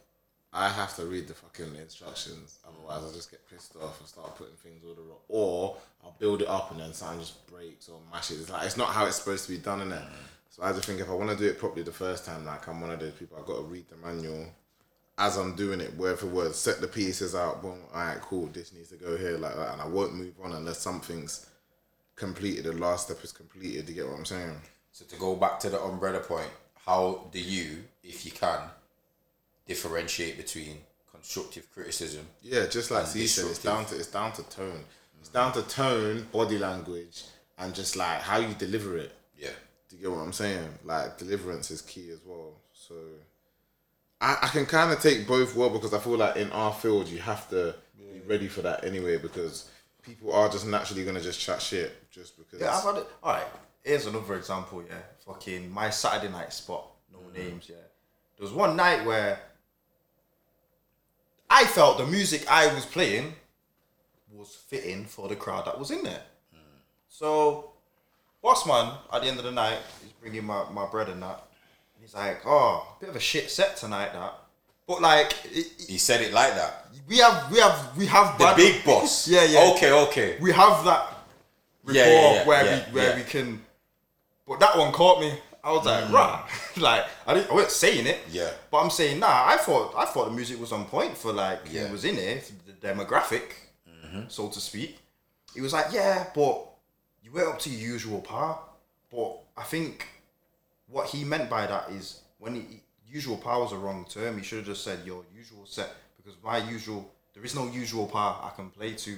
[0.52, 4.34] I have to read the fucking instructions, otherwise I'll just get pissed off and start
[4.36, 5.18] putting things all the wrong.
[5.28, 8.40] Or I'll build it up and then something just breaks or mashes.
[8.40, 10.00] It's like it's not how it's supposed to be done in it.
[10.00, 10.12] Mm.
[10.48, 12.66] So I just think if I want to do it properly the first time, like
[12.66, 14.46] I'm one of those people, I've got to read the manual
[15.18, 17.60] as I'm doing it, word for word, set the pieces out.
[17.60, 18.46] Boom, all right, cool.
[18.46, 21.46] This needs to go here like that, and I won't move on unless something's
[22.14, 22.64] completed.
[22.64, 23.88] The last step is completed.
[23.88, 24.56] You get what I'm saying?
[24.92, 26.50] So to go back to the umbrella point,
[26.86, 28.60] how do you, if you can,
[29.66, 30.78] differentiate between
[31.10, 32.26] constructive criticism?
[32.40, 34.84] Yeah, just like C said, it's down to it's down to tone.
[35.20, 37.24] It's down to tone, body language,
[37.58, 39.12] and just like how you deliver it.
[39.36, 39.50] Yeah.
[39.88, 40.68] Do you get what I'm saying?
[40.84, 42.52] Like deliverance is key as well.
[42.72, 42.94] So
[44.20, 47.08] I, I can kind of take both well because I feel like in our field
[47.08, 49.70] you have to be ready for that anyway because
[50.02, 52.60] people are just naturally gonna just chat shit just because.
[52.60, 53.06] Yeah, I've had it.
[53.22, 53.46] All right,
[53.84, 54.82] here's another example.
[54.86, 56.86] Yeah, fucking my Saturday night spot.
[57.12, 57.38] No mm-hmm.
[57.38, 57.66] names.
[57.68, 57.76] Yeah,
[58.36, 59.40] there was one night where
[61.50, 63.34] I felt the music I was playing
[64.32, 66.22] was fitting for the crowd that was in there.
[66.54, 66.58] Mm.
[67.08, 67.72] So,
[68.42, 71.47] boss man, at the end of the night, he's bringing my, my bread and that.
[71.98, 74.34] And he's like, "Oh, bit of a shit set tonight, that."
[74.86, 76.86] But like, it, it- He said it like that.
[77.08, 79.26] we have we have we have The bad- big boss.
[79.34, 80.36] Yeah, yeah Okay, okay.
[80.40, 81.12] we have that
[81.82, 83.60] rapport Yeah, yeah, yeah, where we where we can.
[84.46, 85.32] But that one caught me.
[85.64, 86.12] I was like, mm.
[86.12, 86.46] rah,
[86.78, 87.50] like I didn't.
[87.50, 88.18] I wasn't saying it.
[88.30, 88.50] Yeah.
[88.70, 89.46] But I'm saying, nah.
[89.48, 91.86] I thought I thought the music was on point for like Yeah.
[91.86, 93.42] who was in it, the demographic,
[93.90, 94.22] mm-hmm.
[94.28, 94.98] so to speak.
[95.54, 96.64] He was like, yeah, but
[97.22, 98.60] you went up to your usual par.
[99.10, 100.06] But I think
[100.90, 102.62] what he meant by that is when he,
[103.06, 104.38] usual power was a wrong term.
[104.38, 108.06] He should have just said your usual set because my usual there is no usual
[108.06, 109.16] power I can play to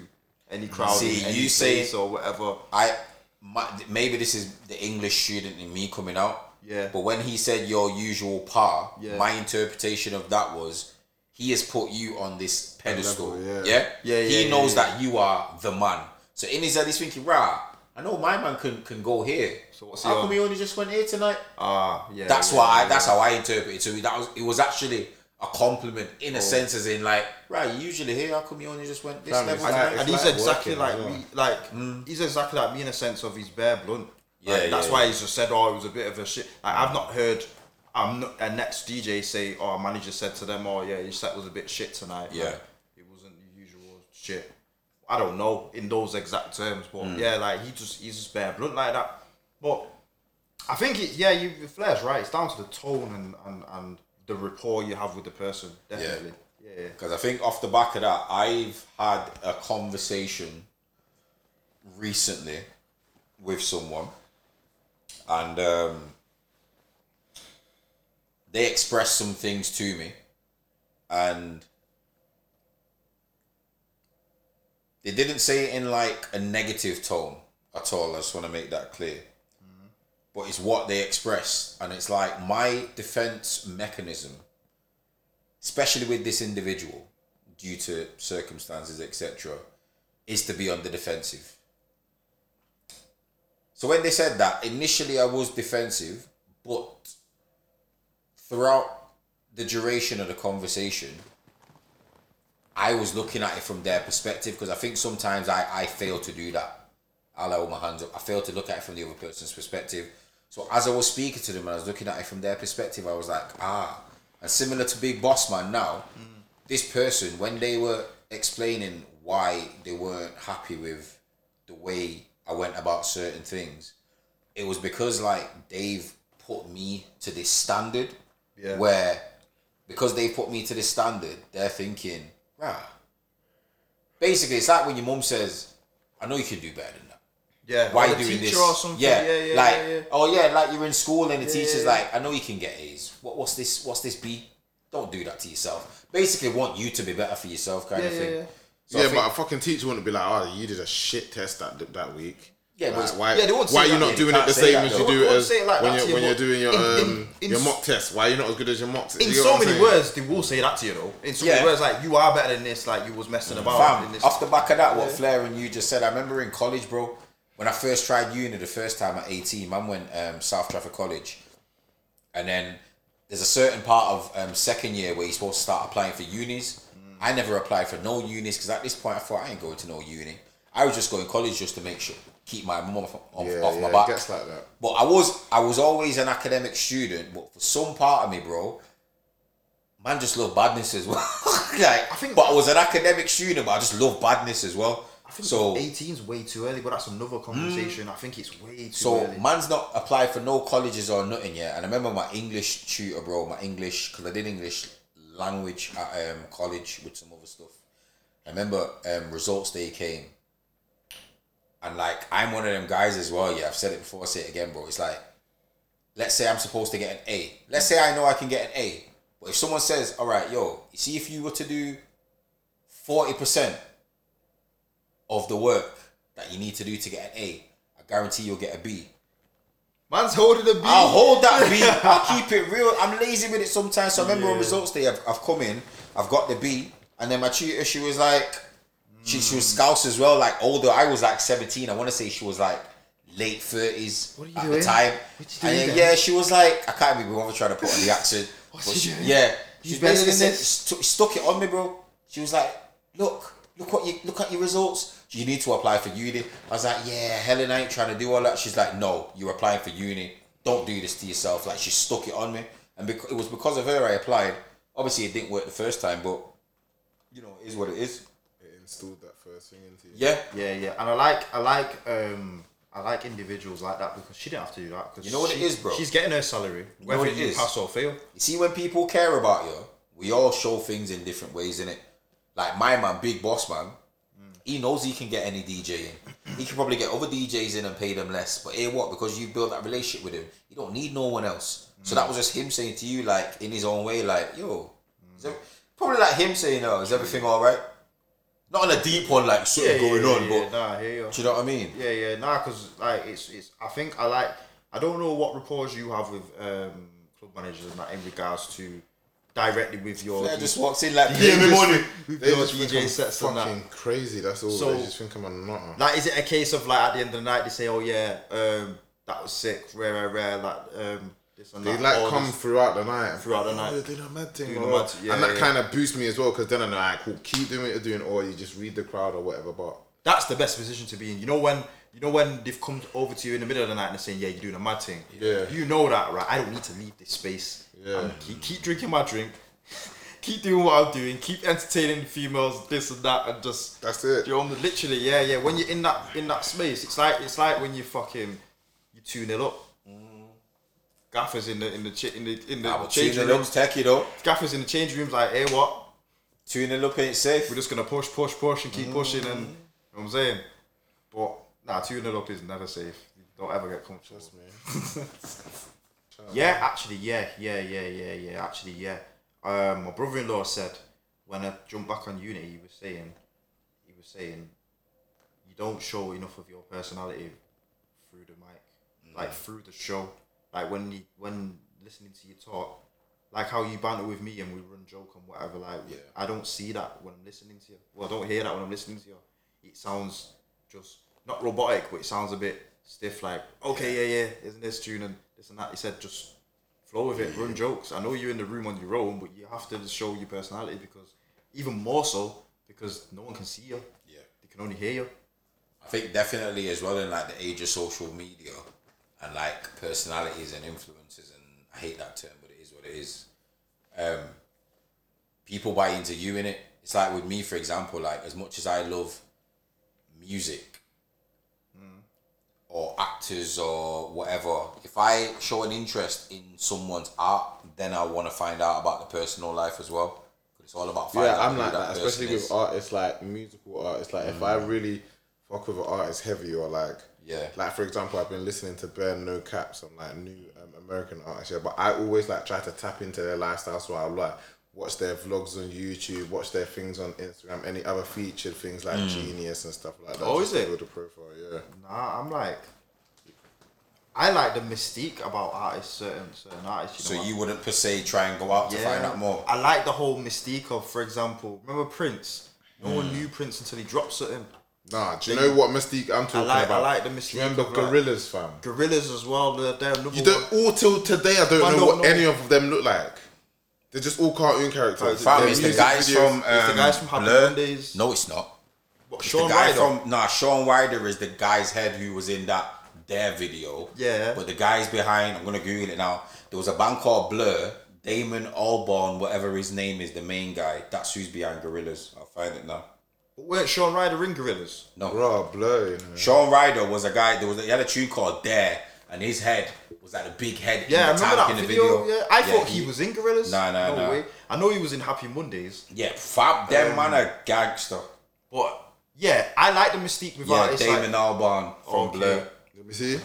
[0.51, 0.91] any crowd.
[0.97, 2.57] See, any you say- or whatever.
[2.73, 2.95] I
[3.43, 6.53] my, maybe this is the English student in me coming out.
[6.63, 6.89] Yeah.
[6.93, 9.17] But when he said your usual par, Yeah.
[9.17, 10.93] my interpretation of that was
[11.33, 13.31] he has put you on this pedestal.
[13.31, 13.65] level, yeah.
[13.65, 13.89] yeah.
[14.03, 16.01] Yeah, He yeah, knows yeah, that you are the man.
[16.35, 17.61] So in his head, he's thinking, "Rah,
[17.97, 19.59] I know my man can can go here.
[19.73, 22.27] So what's how your- come he only just went here tonight?" Ah, yeah.
[22.29, 23.13] That's yeah, why I, yeah, that's yeah.
[23.15, 23.83] how I interpret it.
[23.83, 25.09] So that was it was actually
[25.43, 26.41] a compliment in a Oh.
[26.41, 28.35] sense, as in like, right, you usually here.
[28.35, 29.67] How come you only just went this Fam, level?
[29.67, 31.11] tonight?" like- and it's he's exactly like as well.
[31.11, 31.25] me.
[31.35, 34.09] Like he's exactly like me in a sense of he's bare blunt.
[34.43, 34.93] Yeah, Like, yeah, that's yeah.
[34.93, 37.09] why he's just said, "Oh, it was a bit of a shit." Like, I've not
[37.13, 37.45] heard.
[37.95, 41.37] I'm not a next DJ say, "Oh, manager said to them, oh yeah, your set
[41.37, 42.45] was a bit shit tonight." Yeah.
[42.45, 42.61] Like,
[42.99, 44.51] it wasn't the usual shit.
[45.11, 47.19] I don't know in those exact terms, but Mm.
[47.19, 49.23] yeah, like he just he's just bare blunt like that.
[49.61, 49.85] But
[50.69, 52.21] I think it, yeah, you Flair's right.
[52.21, 55.71] It's down to the tone and and, and the rapport you have with the person.
[55.89, 56.33] Definitely.
[56.63, 56.71] Yeah.
[56.79, 56.89] yeah.
[56.89, 60.65] Because I think off the back of that, I've had a conversation
[61.97, 62.61] recently
[63.41, 64.09] with someone,
[65.29, 66.13] and um,
[68.53, 70.13] they expressed some things to me,
[71.09, 71.65] and
[75.03, 77.37] they didn't say it in like a negative tone
[77.75, 78.15] at all.
[78.15, 79.19] I just want to make that clear.
[80.35, 84.33] But it's what they express, and it's like my defense mechanism
[85.63, 87.07] especially with this individual,
[87.59, 89.53] due to circumstances, etc.,
[90.27, 91.57] is to be on the defensive.
[93.75, 96.27] So when they said that, initially I was defensive,
[96.65, 96.91] but
[98.37, 99.09] throughout
[99.55, 101.11] the duration of the conversation,
[102.81, 106.19] I was looking at it from their perspective because I think sometimes I, I fail
[106.21, 106.89] to do that.
[107.37, 108.11] I'll hold my hands up.
[108.15, 110.09] I fail to look at it from the other person's perspective.
[110.49, 112.57] So as I was speaking to them and I was looking at it from their
[112.57, 114.03] perspective, I was like, ah.
[114.41, 116.05] And similar to Big Boss Man now,
[116.69, 121.19] this person, when they were explaining why they weren't happy with
[121.67, 123.93] the way I went about certain things,
[124.55, 126.11] it was because like they've
[126.47, 128.09] put me to this standard
[128.57, 128.77] Yeah.
[128.79, 129.21] where
[129.87, 132.31] because they put me to this standard, they're thinking,
[132.69, 132.83] right.
[134.21, 135.75] Basically, it's like when your mum says,
[136.21, 137.21] I know you can do better than that.
[137.67, 137.93] Yeah.
[137.93, 138.59] Why are you the doing this?
[138.59, 139.01] or something.
[139.01, 140.01] Yeah, Yeah, yeah, like yeah, yeah.
[140.13, 141.91] oh yeah, like you're in school and the teacher's yeah.
[141.91, 143.17] like, I know you can get A's.
[143.23, 143.85] What what's this?
[143.87, 144.45] What's this B?
[144.91, 146.05] Don't do that to yourself.
[146.13, 148.33] Basically, want you to be better for yourself, kind of thing.
[148.33, 148.45] yeah, yeah.
[148.87, 151.31] So yeah, think- but a fucking teacher wouldn't be like, "Oh, you did a shit
[151.33, 153.35] test that that week." Yeah, Like, why?
[153.37, 155.23] Yeah, they won't why are you not doing it the same that, as you do
[155.25, 157.51] it as like when you're to you, when you're doing your in- in- um in
[157.51, 158.15] your mock test?
[158.15, 159.21] Why are you not as good as your mock test?
[159.21, 161.13] In You so many words, they will say that to you though.
[161.23, 161.57] In so Yeah.
[161.57, 163.77] many words, like you are better than this, like you was messing about.
[163.79, 164.25] Fam, in this.
[164.25, 166.89] off the back of that, what Flair and you just said, I remember in college,
[166.89, 167.19] bro,
[167.57, 170.93] when I first tried uni the first time at 18, man went um, South Trafford
[170.95, 171.37] College.
[172.33, 172.77] And then
[173.29, 176.23] there's a certain part of um, second year where you're supposed to start applying for
[176.23, 176.81] unis.
[177.21, 179.77] I never applied for no unis because at this point I thought I ain't going
[179.77, 180.39] to no uni.
[180.73, 182.15] I was just going college just to make sure,
[182.51, 184.07] keep my mum off, off, Yeah, off yeah, my it back.
[184.09, 184.67] gets like that.
[184.81, 188.41] But I was I was always an academic student, but for some part of me,
[188.41, 188.81] bro,
[190.05, 191.17] man just love badness as well.
[191.73, 194.75] like I think- but I was an academic student, but I just love badness as
[194.77, 195.07] well.
[195.27, 198.09] I think so 18 is way too early, but that's another conversation.
[198.09, 199.39] I think it's way too so early.
[199.39, 201.77] man's not applied for no colleges or nothing yet.
[201.77, 204.89] And I remember my English tutor, bro, my English because I did English
[205.37, 207.69] language at um, college with some other stuff.
[208.45, 210.25] I remember um, results day came,
[211.83, 213.57] and like I'm one of them guys as well.
[213.57, 214.23] Yeah, I've said it before.
[214.23, 214.87] I say it again, bro.
[214.87, 215.19] It's like,
[216.17, 217.53] let's say I'm supposed to get an A.
[217.71, 219.05] Let's say I know I can get an A,
[219.41, 221.97] but if someone says, "All right, yo, see, if you were to do
[222.87, 223.77] forty percent
[225.29, 225.99] of the work
[226.37, 227.65] that you need to do to get an A,
[227.99, 229.07] I guarantee you'll get a B."
[230.11, 230.81] Man's holding a B.
[230.83, 231.81] I'll hold that B.
[232.09, 232.93] I'll keep it real.
[233.01, 234.15] I'm lazy with it sometimes.
[234.15, 235.81] So I remember on results day, I've, I've come in,
[236.17, 236.91] I've got the B,
[237.21, 238.61] and then my tutor, she was like,
[239.25, 240.91] she, she was scouse as well, like older.
[240.91, 241.89] I was like 17.
[241.91, 242.79] I want to say she was like
[243.37, 244.79] late 30s What are you at doing?
[244.79, 245.13] the time.
[245.37, 245.97] What you doing then?
[245.97, 248.53] yeah, she was like, I can't even bother trying to put on the accent.
[248.73, 249.23] What's she doing?
[249.25, 249.55] Yeah.
[249.83, 251.07] You She better basically than said, this?
[251.07, 251.97] stuck it on me, bro.
[252.29, 252.71] She was like,
[253.17, 255.17] look, look what you look at your results.
[255.31, 256.41] You need to apply for uni.
[256.71, 258.59] I was like, yeah, Helen, I ain't trying to do all that.
[258.59, 260.33] She's like, no, you're applying for uni.
[260.65, 261.67] Don't do this to yourself.
[261.67, 262.65] Like she stuck it on me,
[262.99, 264.55] and bec- it was because of her I applied.
[264.95, 266.41] Obviously, it didn't work the first time, but
[267.33, 268.27] you know, it is what it is.
[268.91, 270.15] It installed that first thing into you.
[270.17, 274.37] Yeah, Yeah, yeah, and I like, I like, um, I like individuals like that because
[274.37, 275.15] she didn't have to do that.
[275.15, 275.95] Cause You know what it she- is, bro?
[275.97, 277.57] She's getting her salary, know whether what it you is?
[277.57, 278.11] pass or fail.
[278.35, 279.77] You see, when people care about you,
[280.17, 281.99] we all show things in different ways, innit?
[282.57, 283.87] Like my man, Big Boss Man,
[284.65, 286.55] he knows he can get any DJ in.
[286.59, 288.63] he can probably get other DJs in and pay them less.
[288.65, 289.11] But here, what?
[289.11, 291.87] Because you built that relationship with him, you don't need no one else.
[292.03, 294.91] So that was just him saying to you, like in his own way, like, "Yo,"
[295.37, 295.55] is there-
[295.97, 297.79] probably like him saying, "Oh, is everything all right?"
[298.73, 301.29] Not on a deep one, like something going on, yeah, but nah, I hear you.
[301.33, 301.93] do you know what I mean?
[301.99, 303.71] Yeah, yeah, nah, because like it's it's.
[303.81, 304.51] I think I like.
[304.93, 308.75] I don't know what rapport you have with um, club managers and that in regards
[308.77, 309.03] to
[309.55, 310.45] directly with your.
[310.47, 313.09] Yeah, just walks in like, Yeah, "Pay me just- money." with They your just DJ
[313.09, 313.67] sets and that.
[313.67, 314.41] fucking crazy.
[314.41, 314.71] That's all.
[314.71, 315.95] So- they just think I'm a nutter.
[315.99, 317.89] Like, is it a case of like at the end of the night they say,
[317.89, 321.31] "Oh yeah, um, that was sick, rare, rare, rare," like um,
[321.83, 323.39] They like come this- throughout the night.
[323.39, 323.95] Throughout the night, Oh.
[323.97, 324.75] You're doing a mad thing.
[324.75, 325.61] Doing mad- yeah, and that yeah.
[325.61, 328.01] kind of boosts me as well because then I'm like, cool, keep doing what you're
[328.01, 329.73] doing, or you just read the crowd or whatever.
[329.73, 331.41] But That's the best position to be in.
[331.41, 331.83] You know when
[332.13, 334.15] you know when they've come over to you in the middle of the night and
[334.15, 335.69] they're saying, "Yeah, you're doing a mad thing." Yeah.
[335.71, 336.47] You know that, right?
[336.49, 337.87] I don't need to leave this space.
[338.05, 338.17] Yeah.
[338.17, 339.53] Um, keep keep drinking my drink.
[340.41, 341.39] keep doing what I'm doing.
[341.39, 344.47] Keep entertaining females, this and that, and just That's it.
[344.47, 345.57] You know, literally, yeah, yeah.
[345.59, 348.59] When you're in that in that space, it's like it's like when you fucking
[349.15, 349.87] you two nil up.
[351.33, 353.71] Gaffers in the in the in the in the change tuning rooms.
[353.71, 354.27] techie though.
[354.43, 356.09] Gaffers in the change rooms like, hey, what?
[356.67, 357.69] Tuning up ain't safe.
[357.69, 359.75] We're just gonna push, push, push, and keep pushing, and you know
[360.13, 360.59] what I'm saying.
[361.35, 363.17] But nah, nil up is never safe.
[363.37, 364.41] You don't ever get comfortable.
[366.53, 368.65] Yeah, actually, yeah, yeah, yeah, yeah, yeah.
[368.65, 369.19] Actually, yeah.
[369.63, 370.93] Um, my brother-in-law said
[371.47, 373.33] when I jumped back on Unity, he was saying,
[374.07, 374.69] he was saying,
[375.69, 377.51] you don't show enough of your personality
[378.31, 380.31] through the mic, like through the show,
[380.73, 383.05] like when you when listening to you talk,
[383.53, 385.79] like how you banter with me and we run joke and whatever.
[385.79, 386.17] Like, Yeah.
[386.37, 387.99] I don't see that when I'm listening to you.
[388.15, 389.37] Well, I don't hear that when I'm listening to you.
[389.83, 390.53] It sounds
[390.91, 393.43] just not robotic, but it sounds a bit stiff.
[393.43, 395.91] Like, okay, yeah, yeah, isn't this tune and this and that?
[395.91, 396.55] He said, just
[397.05, 398.13] flow with it, run jokes.
[398.13, 400.47] I know you're in the room on your own, but you have to show your
[400.47, 401.35] personality because
[401.75, 404.03] even more so because no one can see you.
[404.29, 404.41] Yeah.
[404.63, 405.29] They can only hear you.
[406.05, 408.73] I think definitely as well in like the age of social media
[409.43, 411.63] and like personalities and influences and
[411.95, 413.47] I hate that term but it is what it is.
[414.19, 414.41] Um
[415.67, 416.79] people buy into you in it.
[417.03, 419.39] It's like with me for example, like as much as I love
[420.41, 421.01] music
[422.91, 427.65] or actors or whatever, if I show an interest in someone's art,
[427.97, 430.45] then I want to find out about the personal life as well.
[430.83, 432.63] It's all about finding yeah, I'm like that that, especially is.
[432.63, 434.33] with artists like musical artists.
[434.33, 435.23] Like if I really
[435.71, 437.69] fuck with an artist heavy or like Yeah.
[437.77, 441.41] like for example, I've been listening to Burn No Cap, some like new um, American
[441.47, 441.73] artists.
[441.73, 444.55] Yeah, but I always like try to tap into their lifestyle, so I like
[444.93, 449.19] watch their vlogs on YouTube, watch their things on Instagram, any other featured things like
[449.29, 450.45] Genius and stuff like that.
[450.45, 450.89] Oh, just is to it?
[450.89, 451.79] build a profile, yeah.
[452.03, 452.79] Nah, I'm like,
[454.35, 457.25] I like the mystique about artists, certain certain artists.
[457.25, 459.65] So You know, you wouldn't per se try and go out to find out more.
[459.67, 462.69] I like the whole mystique of, for example, remember Prince?
[463.03, 464.65] No one knew Prince until he dropped something.
[465.13, 467.97] Nah, do you know what mystique I'm talking like- I like the mystique remember of,
[467.97, 468.71] like- Gorillaz, fam?
[468.83, 469.73] Gorillaz as well.
[469.73, 470.85] They're, they're You don't one.
[470.85, 471.57] all till today.
[471.59, 472.23] I don't know don't what know.
[472.25, 473.33] any of them look like.
[474.13, 475.43] They're just all cartoon characters.
[475.43, 477.67] Fam, Their it's the guys videos- from um, It's the guys from Happy Blur.
[477.67, 478.17] Mondays.
[478.17, 478.77] No, it's not.
[479.29, 479.99] What, It's Shaun the guy Ryder.
[479.99, 480.47] from nah.
[480.49, 482.93] Shaun Ryder is the guy's head who was in that
[483.29, 484.09] Dare video.
[484.17, 484.55] Yeah.
[484.55, 486.43] But the guys behind, I'm gonna Google it now.
[486.71, 487.93] There was a band called Blur.
[488.23, 491.03] Damon Albarn, whatever his name is, the main guy.
[491.11, 492.37] That's who's behind Gorillaz.
[492.37, 493.05] I'll find it now.
[493.67, 495.05] Weren't Shaun Ryder in Gorillaz?
[495.17, 495.33] No.
[495.33, 496.19] Raw blur.
[496.37, 497.59] Shaun Ryder was a guy.
[497.59, 499.01] There was a, he had a tune called Dare,
[499.31, 499.91] and his head
[500.23, 501.07] was like a big head.
[501.09, 502.23] Yeah, I in the remember that in the video.
[502.23, 502.37] video.
[502.37, 503.71] Yeah, I thought he, was in Gorillaz.
[503.71, 504.31] Nah, nah, no nah.
[504.31, 504.45] way.
[504.69, 506.89] I know he was in Happy Mondays, Yeah, fab.
[506.89, 508.19] Them um, man a gangster.
[508.71, 511.07] but yeah, I like the mystique with Yeah, artists.
[511.07, 512.39] Damon like, Albarn from Okay.
[512.39, 512.69] Blur.
[512.97, 513.41] Let me see.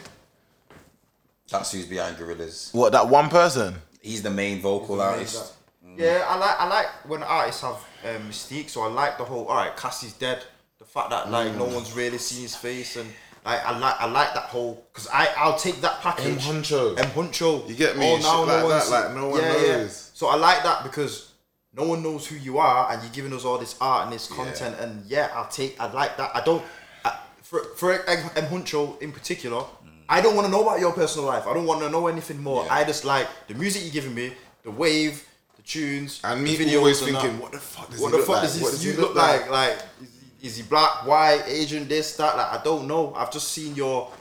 [1.50, 2.74] That's who's behind Gorillaz.
[2.74, 3.76] What that one person?
[4.02, 5.54] He's the main vocal artist.
[5.98, 8.70] Yeah, I like I like when artists have um, mystique.
[8.70, 9.46] So I like the whole.
[9.48, 10.44] All right, Cassie's dead.
[10.80, 11.58] The fact that like Mm.
[11.58, 13.10] no one's really seen his face and.
[13.46, 16.48] Like, I like I like that whole because I I'll take that package.
[16.48, 16.64] M.
[16.64, 16.98] Huncho.
[16.98, 17.70] M Huncho.
[17.70, 18.12] You get me?
[18.12, 19.68] Oh, Shit now like no one's that, like, no one knows.
[19.68, 19.88] Yeah.
[20.16, 21.32] So I like that because
[21.72, 24.26] no one knows who you are, and you're giving us all this art and this
[24.28, 24.78] content.
[24.80, 25.80] And yeah, I'll take.
[25.80, 26.32] I like that.
[26.34, 26.64] I don't.
[27.04, 29.64] I, for for M M Huncho in particular,
[30.10, 31.46] I don't want to know about your personal life.
[31.46, 32.66] I don't want to know anything more.
[32.66, 32.74] Yeah.
[32.74, 34.34] I just like the music you're giving me,
[34.64, 35.35] the wave, the
[35.66, 38.44] tunes, And me always thinking, what the fuck does What he the look fuck like?
[38.44, 39.50] does What this does he look like?
[39.50, 40.10] Like, is
[40.42, 42.38] he, is he black, white, Asian, this, that?
[42.38, 43.14] Like, I don't know.
[43.16, 44.12] I've just seen your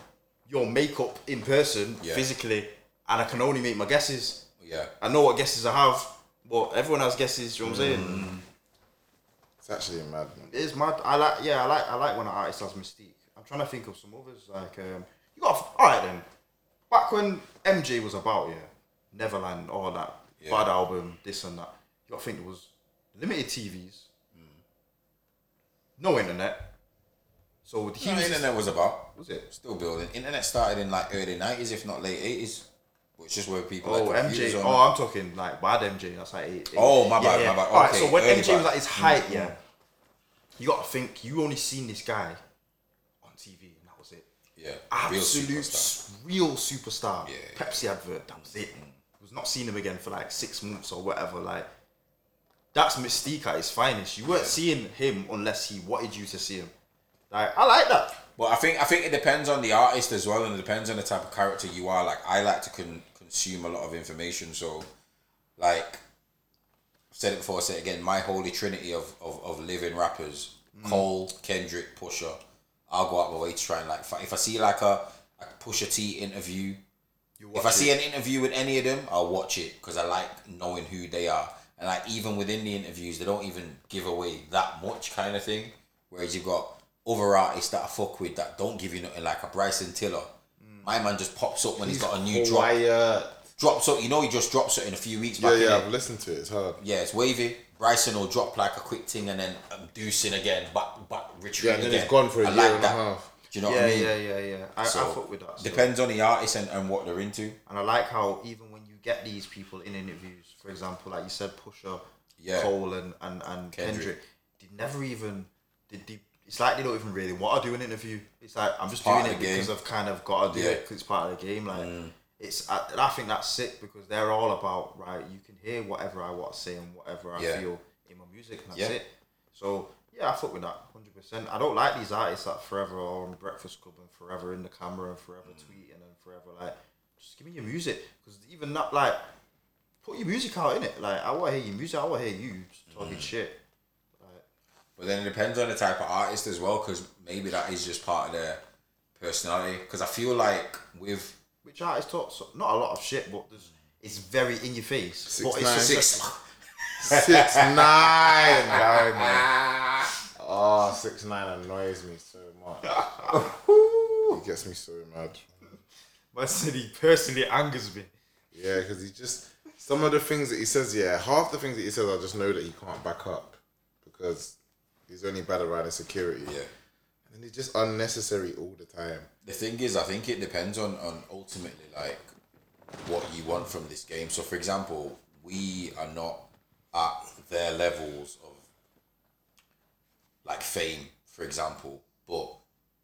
[0.49, 2.15] your makeup in person, Yeah.
[2.15, 2.69] physically,
[3.09, 4.45] and I can only make my guesses.
[4.63, 4.87] Yeah.
[5.03, 6.07] I know what guesses I have,
[6.49, 7.59] but everyone has guesses.
[7.59, 8.41] You know what I'm saying?
[9.59, 10.49] It's actually mad, man.
[10.53, 11.01] It is mad.
[11.05, 13.15] I like, yeah, I like, I like when an artist has mystique.
[13.37, 14.43] I'm trying to think of some others.
[14.53, 15.05] Like, um,
[15.35, 16.23] you got all right then.
[16.91, 18.55] Back when MJ was about, yeah,
[19.19, 20.15] Neverland, all that,
[20.45, 20.51] Yeah.
[20.51, 21.75] bad album, this and that.
[22.07, 22.67] You got to think there was
[23.21, 23.97] limited TVs,
[24.39, 24.43] Mm.
[26.01, 26.71] no internet,
[27.67, 29.17] So he No, was internet was about.
[29.17, 29.53] was it?
[29.55, 30.07] Still building.
[30.13, 32.65] Internet started in like early nineties, if not late eighties.
[33.17, 33.95] Which is where people.
[33.95, 34.55] Oh, like MJ.
[34.59, 34.67] on.
[34.67, 36.15] Oh, I'm talking like bad MJ.
[36.17, 36.69] That's like eight.
[36.73, 36.77] eight.
[36.77, 37.69] Oh, my bad, my bad.
[37.73, 38.57] All right, so when MJ bad.
[38.59, 39.51] was at his height, yeah,
[40.59, 42.37] you got to think you only seen this guy
[43.23, 44.27] on TV, and that was it.
[44.57, 46.11] yeah, real Absolute superstar.
[46.25, 47.29] real superstar.
[47.29, 47.35] Yeah.
[47.57, 48.29] Pepsi advert.
[48.29, 48.69] That was it.
[48.75, 48.89] Was
[49.35, 51.39] not seeing him again for like six months or whatever.
[51.41, 51.67] Like
[52.73, 54.19] that's mystique at his finest.
[54.19, 56.71] You weren't seeing him unless he wanted you to see him.
[57.31, 58.15] Like I like that.
[58.37, 60.91] But I think I think it depends on the artist as well, and it depends
[60.91, 62.05] on the type of character you are.
[62.05, 64.85] Like I like to con- consume a lot of information, so
[65.57, 65.99] like
[67.11, 68.03] I've said it before, I say it again.
[68.03, 70.89] My holy trinity of of, of living rappers: mm.
[70.89, 72.35] Cole, Kendrick, Pusha.
[72.91, 75.01] I'll go out my way to try and like if I see like a,
[75.41, 76.75] a Pusha T interview.
[77.55, 80.29] If I see an interview with any of them, I'll watch it because I like
[80.49, 81.49] knowing who they are.
[81.79, 85.43] And like even within the interviews, they don't even give away that much kind of
[85.43, 85.73] thing.
[86.11, 89.43] Whereas you've got other artists that I fuck with that don't give you nothing, like
[89.43, 90.23] a Bryson Tiller.
[90.87, 92.61] My man just pops up when he's got a new drop.
[92.61, 93.25] Quiet.
[93.59, 95.61] Drops up, you know, he just drops it in a few weeks Yeah, back.
[95.61, 95.77] yeah.
[95.77, 96.39] I've listened to it.
[96.39, 96.75] It's hard.
[96.83, 97.57] yeah, it's wavy.
[97.79, 101.31] Bryson will drop like a quick thing and then um, deucing again, but but
[101.63, 102.01] Yeah, and then again.
[102.03, 103.31] it's gone for a I year like and a half.
[103.55, 104.03] Do you know yeah, what I mean?
[104.03, 104.65] yeah, yeah, yeah.
[104.77, 105.59] I, So, I fuck with that.
[105.61, 105.65] so.
[105.71, 107.53] Depends on the artist and, and what they're into.
[107.71, 111.23] And I like how even when you get these people in interviews, for example, like
[111.23, 112.01] you said, Pusha,
[112.39, 112.63] Yeah.
[112.63, 113.95] Cole, and and, and Kendrick.
[113.97, 114.23] Kendrick,
[114.61, 115.47] they never even
[115.89, 116.05] did.
[116.07, 118.19] They, it's like they don't even really want to do an interview.
[118.43, 119.71] It's like I'm just Part doing it because.
[119.71, 120.73] I've kind of got to do Yeah.
[120.73, 120.77] Mm.
[120.77, 121.65] it because it's part of the game.
[121.67, 121.89] Like
[122.41, 125.25] it's, I, I think that's sick because they're all about right.
[125.33, 127.61] You can hear whatever I want to say and whatever I Yeah.
[127.61, 128.97] feel in my music, and that's Yeah.
[128.97, 129.07] it.
[129.53, 131.47] So yeah, I fuck with that hundred percent.
[131.51, 134.69] I don't like these artists that forever are on Breakfast Club and forever in the
[134.69, 135.55] camera and forever Mm.
[135.65, 136.77] tweeting and forever like
[137.19, 139.15] just give me your music because even not like
[140.05, 141.01] put your music out in it.
[141.01, 141.99] Like I want to hear your music.
[142.01, 142.95] I want to hear you just Mm.
[142.99, 143.61] talking shit.
[144.97, 147.85] But then it depends on the type of artist as well, because maybe that is
[147.85, 148.59] just part of their
[149.21, 149.79] personality.
[149.79, 153.71] Because I feel like with Which artist talks not a lot of shit, but there's,
[154.01, 155.19] it's very in your face.
[155.19, 155.75] Six but it's nine.
[155.79, 156.33] just six,
[157.05, 158.65] Six nine.
[158.65, 160.07] Darren, man.
[160.41, 162.83] Oh, six nine annoys me so much.
[164.41, 165.31] he gets me so mad.
[166.37, 168.03] Man said he personally angers me.
[168.53, 170.95] Yeah, because he just some of the things that he says.
[170.97, 173.57] Yeah, half the things that he says, I just know that he can't back up
[174.05, 174.57] because
[175.09, 176.45] he's only bad around insecurity.
[176.51, 176.63] yeah.
[177.35, 179.21] and it's just unnecessary all the time.
[179.45, 182.19] The thing is, I think it depends on on ultimately like
[183.09, 184.31] what you want from this game.
[184.31, 186.41] So, for example, we are not
[186.95, 188.53] at their levels of
[190.45, 192.49] like fame, for example, but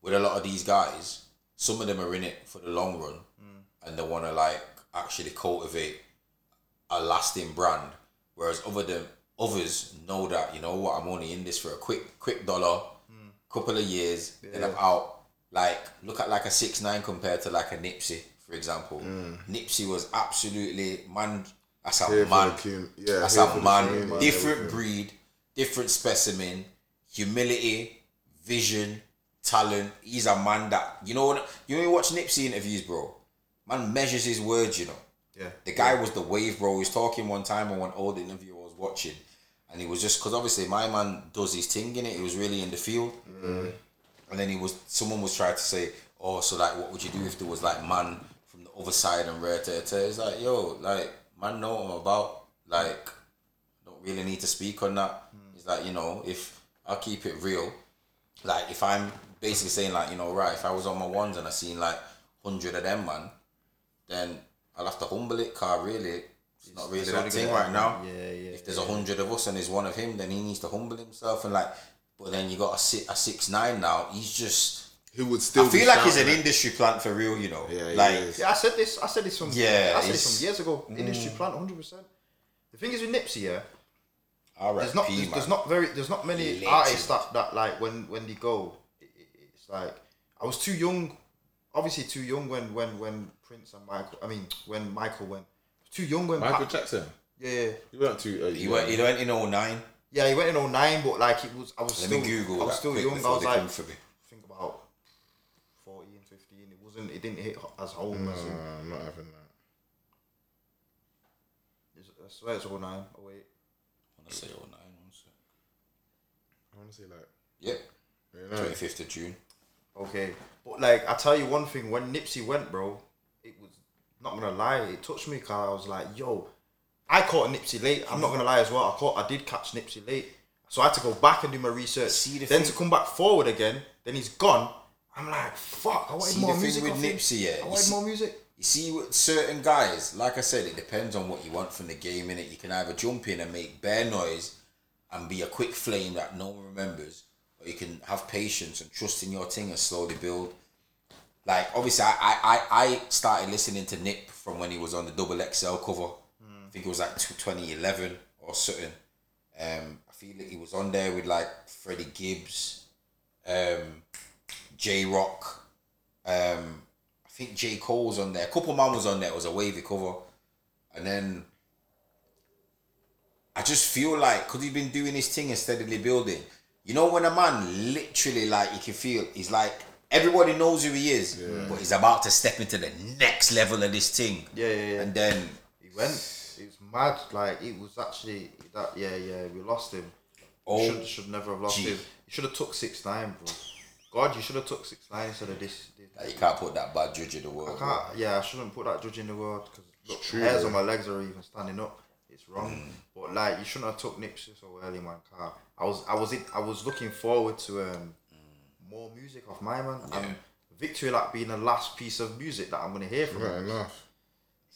[0.03, 1.25] with a lot of these guys,
[1.57, 3.87] some of them are in it for the long run, mm.
[3.87, 4.63] and they want to like
[4.95, 6.01] actually cultivate
[6.91, 7.91] a lasting brand.
[8.35, 9.03] Whereas other than
[9.39, 12.83] others know that you know what I'm only in this for a quick quick dollar,
[13.11, 13.31] mm.
[13.51, 15.17] couple of years, then I'm out.
[15.53, 19.01] Like look at like a six nine compared to like a Nipsey, for example.
[19.05, 19.39] Mm.
[19.51, 21.45] Nipsey was absolutely man.
[21.85, 22.53] That's a Here man.
[22.97, 23.89] yeah, That's a man.
[23.89, 25.13] community, different breed,
[25.55, 26.65] different specimen,
[27.11, 28.03] humility,
[28.45, 29.01] vision,
[29.43, 29.91] talent.
[30.03, 31.27] He's a man that you know.
[31.27, 33.15] what You know, you watch Nipsey interviews, bro.
[33.67, 34.79] Man measures his words.
[34.79, 34.99] You know.
[35.39, 35.49] Yeah.
[35.65, 36.73] The guy was the wave, bro.
[36.75, 39.15] He was talking one time on one old interview I was watching,
[39.73, 42.17] and he was just because obviously my man does his thing in it.
[42.17, 43.13] He was really in the field,
[44.31, 45.91] and then he was someone was trying to say,
[46.21, 48.93] oh, so like, what would you do if there was like man from the other
[48.93, 49.61] side and rare?
[49.67, 51.11] It's like, yo, like
[51.41, 52.45] man, know what I'm about.
[52.69, 53.11] Like,
[53.85, 55.25] don't really need to speak on that.
[55.55, 57.73] It's like you know, if I keep it real,
[58.45, 61.37] like if I'm basically saying like you know, right, if I was on my ones
[61.37, 61.99] and I seen like
[62.45, 63.31] hundred of them, man,
[64.09, 64.39] then
[64.77, 66.23] I'll have to humble it, car really.
[66.59, 68.03] It's not really it's that thing right now.
[68.05, 70.43] Yeah, yeah, If there's a hundred of us and there's one of him, then he
[70.43, 71.69] needs to humble himself and like.
[72.19, 74.09] But then you got a six, a six nine now.
[74.13, 74.80] He's just.
[75.13, 75.67] He would still.
[75.67, 77.67] I feel be like he's an shouting at- industry plant for real, you know.
[77.71, 78.39] Yeah, like.
[78.39, 78.99] Yeah, I said this.
[79.03, 80.87] I said this from Yeah, I said this it's- some years ago.
[80.89, 82.03] Industry plant, hundred percent.
[82.73, 83.61] The thing is with Nipsey, yeah,
[84.57, 84.79] R.I.P.
[84.79, 86.67] there's not there's, there's not very there's not many Legend.
[86.69, 89.93] artists that, that like when when they go it, it- it's like
[90.41, 91.17] I was too young
[91.75, 95.45] obviously too young when when when Prince and Michael I mean when Michael went
[95.91, 97.05] too young when Michael Pa- Jackson.
[97.41, 98.41] yeah yeah He went too.
[98.47, 98.89] Uh, He went.
[98.89, 99.83] He went in 09.
[100.13, 102.63] yeah he went in 09 but like it was I was Let still me Google
[102.63, 103.95] I was still quick young I before was they like come for me.
[103.95, 104.81] I think about
[105.85, 106.07] 14
[107.09, 109.41] 15 it wasn't it didn't hit as home No, as it, I'm not having that.
[112.25, 113.45] I swear it's all 09 oh wait
[114.19, 114.79] I want to say all 09.
[114.81, 115.33] One sec.
[116.73, 117.29] I want to say like.
[117.61, 117.81] Yep.
[118.35, 119.37] 25th of June.
[119.97, 120.31] Okay,
[120.65, 123.01] but like I tell you one thing, when Nipsey went, bro,
[123.43, 123.71] it was
[124.23, 126.47] not gonna lie, it touched me because I was like, yo,
[127.09, 128.05] I caught Nipsey late.
[128.11, 128.85] I'm not gonna lie as well.
[128.85, 130.29] I caught, I did catch Nipsey late.
[130.69, 132.11] So I had to go back and do my research.
[132.13, 134.73] See the then thing- to come back forward again, then he's gone.
[135.21, 136.83] I'm like, fuck, I wanted See, more the thing music.
[136.85, 137.03] with.
[137.03, 138.35] Nipsey, yeah, I wanted see- more music.
[138.57, 141.87] You see, with certain guys, like I said, it depends on what you want from
[141.87, 142.29] the game.
[142.31, 144.57] In it, you can either jump in and make bare noise
[145.13, 147.23] and be a quick flame that no one remembers,
[147.59, 150.53] or you can have patience and trust in your thing and slowly build.
[151.47, 152.37] Like obviously, I I,
[152.71, 156.09] I I started listening to Nip from when he was on the Double XL cover.
[156.43, 158.93] I think it was like 2011 or something.
[159.59, 162.85] Um, I feel like he was on there with like Freddie Gibbs,
[163.47, 164.03] um,
[164.81, 165.67] Jay Rock.
[166.25, 166.83] Um,
[167.27, 168.47] I think J Cole's on there.
[168.47, 169.29] A couple man was on there.
[169.31, 170.15] It was a wavy cover,
[170.95, 171.45] and then
[173.55, 176.43] I just feel like because he's been doing his thing and steadily building.
[176.85, 179.75] You know when a man literally like you can feel he's like
[180.11, 183.93] everybody knows who he is, but he's about to step into the next level of
[183.93, 184.45] this thing.
[184.55, 185.01] Yeah, yeah, yeah.
[185.03, 185.49] And then
[185.81, 186.57] He went.
[186.59, 187.19] It was mad.
[187.33, 188.97] Like it was actually that.
[188.97, 189.47] Yeah, yeah.
[189.55, 190.11] We lost him.
[190.67, 191.91] Oh, should should never have lost gee.
[191.91, 191.99] him.
[192.25, 193.53] He should have took six nine, bro.
[194.11, 195.91] God, you should have took six nine instead of this.
[195.97, 196.09] this.
[196.17, 197.77] like, you can't put that bad judge in the world.
[197.77, 198.19] I can't.
[198.19, 200.69] Yeah, I shouldn't put that judge in the world because look, true, hairs though.
[200.69, 202.03] on my legs are even standing up.
[202.29, 202.71] It's wrong.
[202.71, 202.91] Mm.
[203.15, 205.17] But like, you shouldn't have took Nipsey so early, man.
[205.37, 205.53] Car.
[205.79, 208.15] I was, I was, in, I was looking forward to um,
[208.89, 210.01] more music off my man.
[210.11, 210.19] Yeah.
[210.19, 210.35] And
[210.79, 213.69] Victory Lap being the last piece of music that I'm gonna hear from Fair him.
[213.69, 214.07] enough.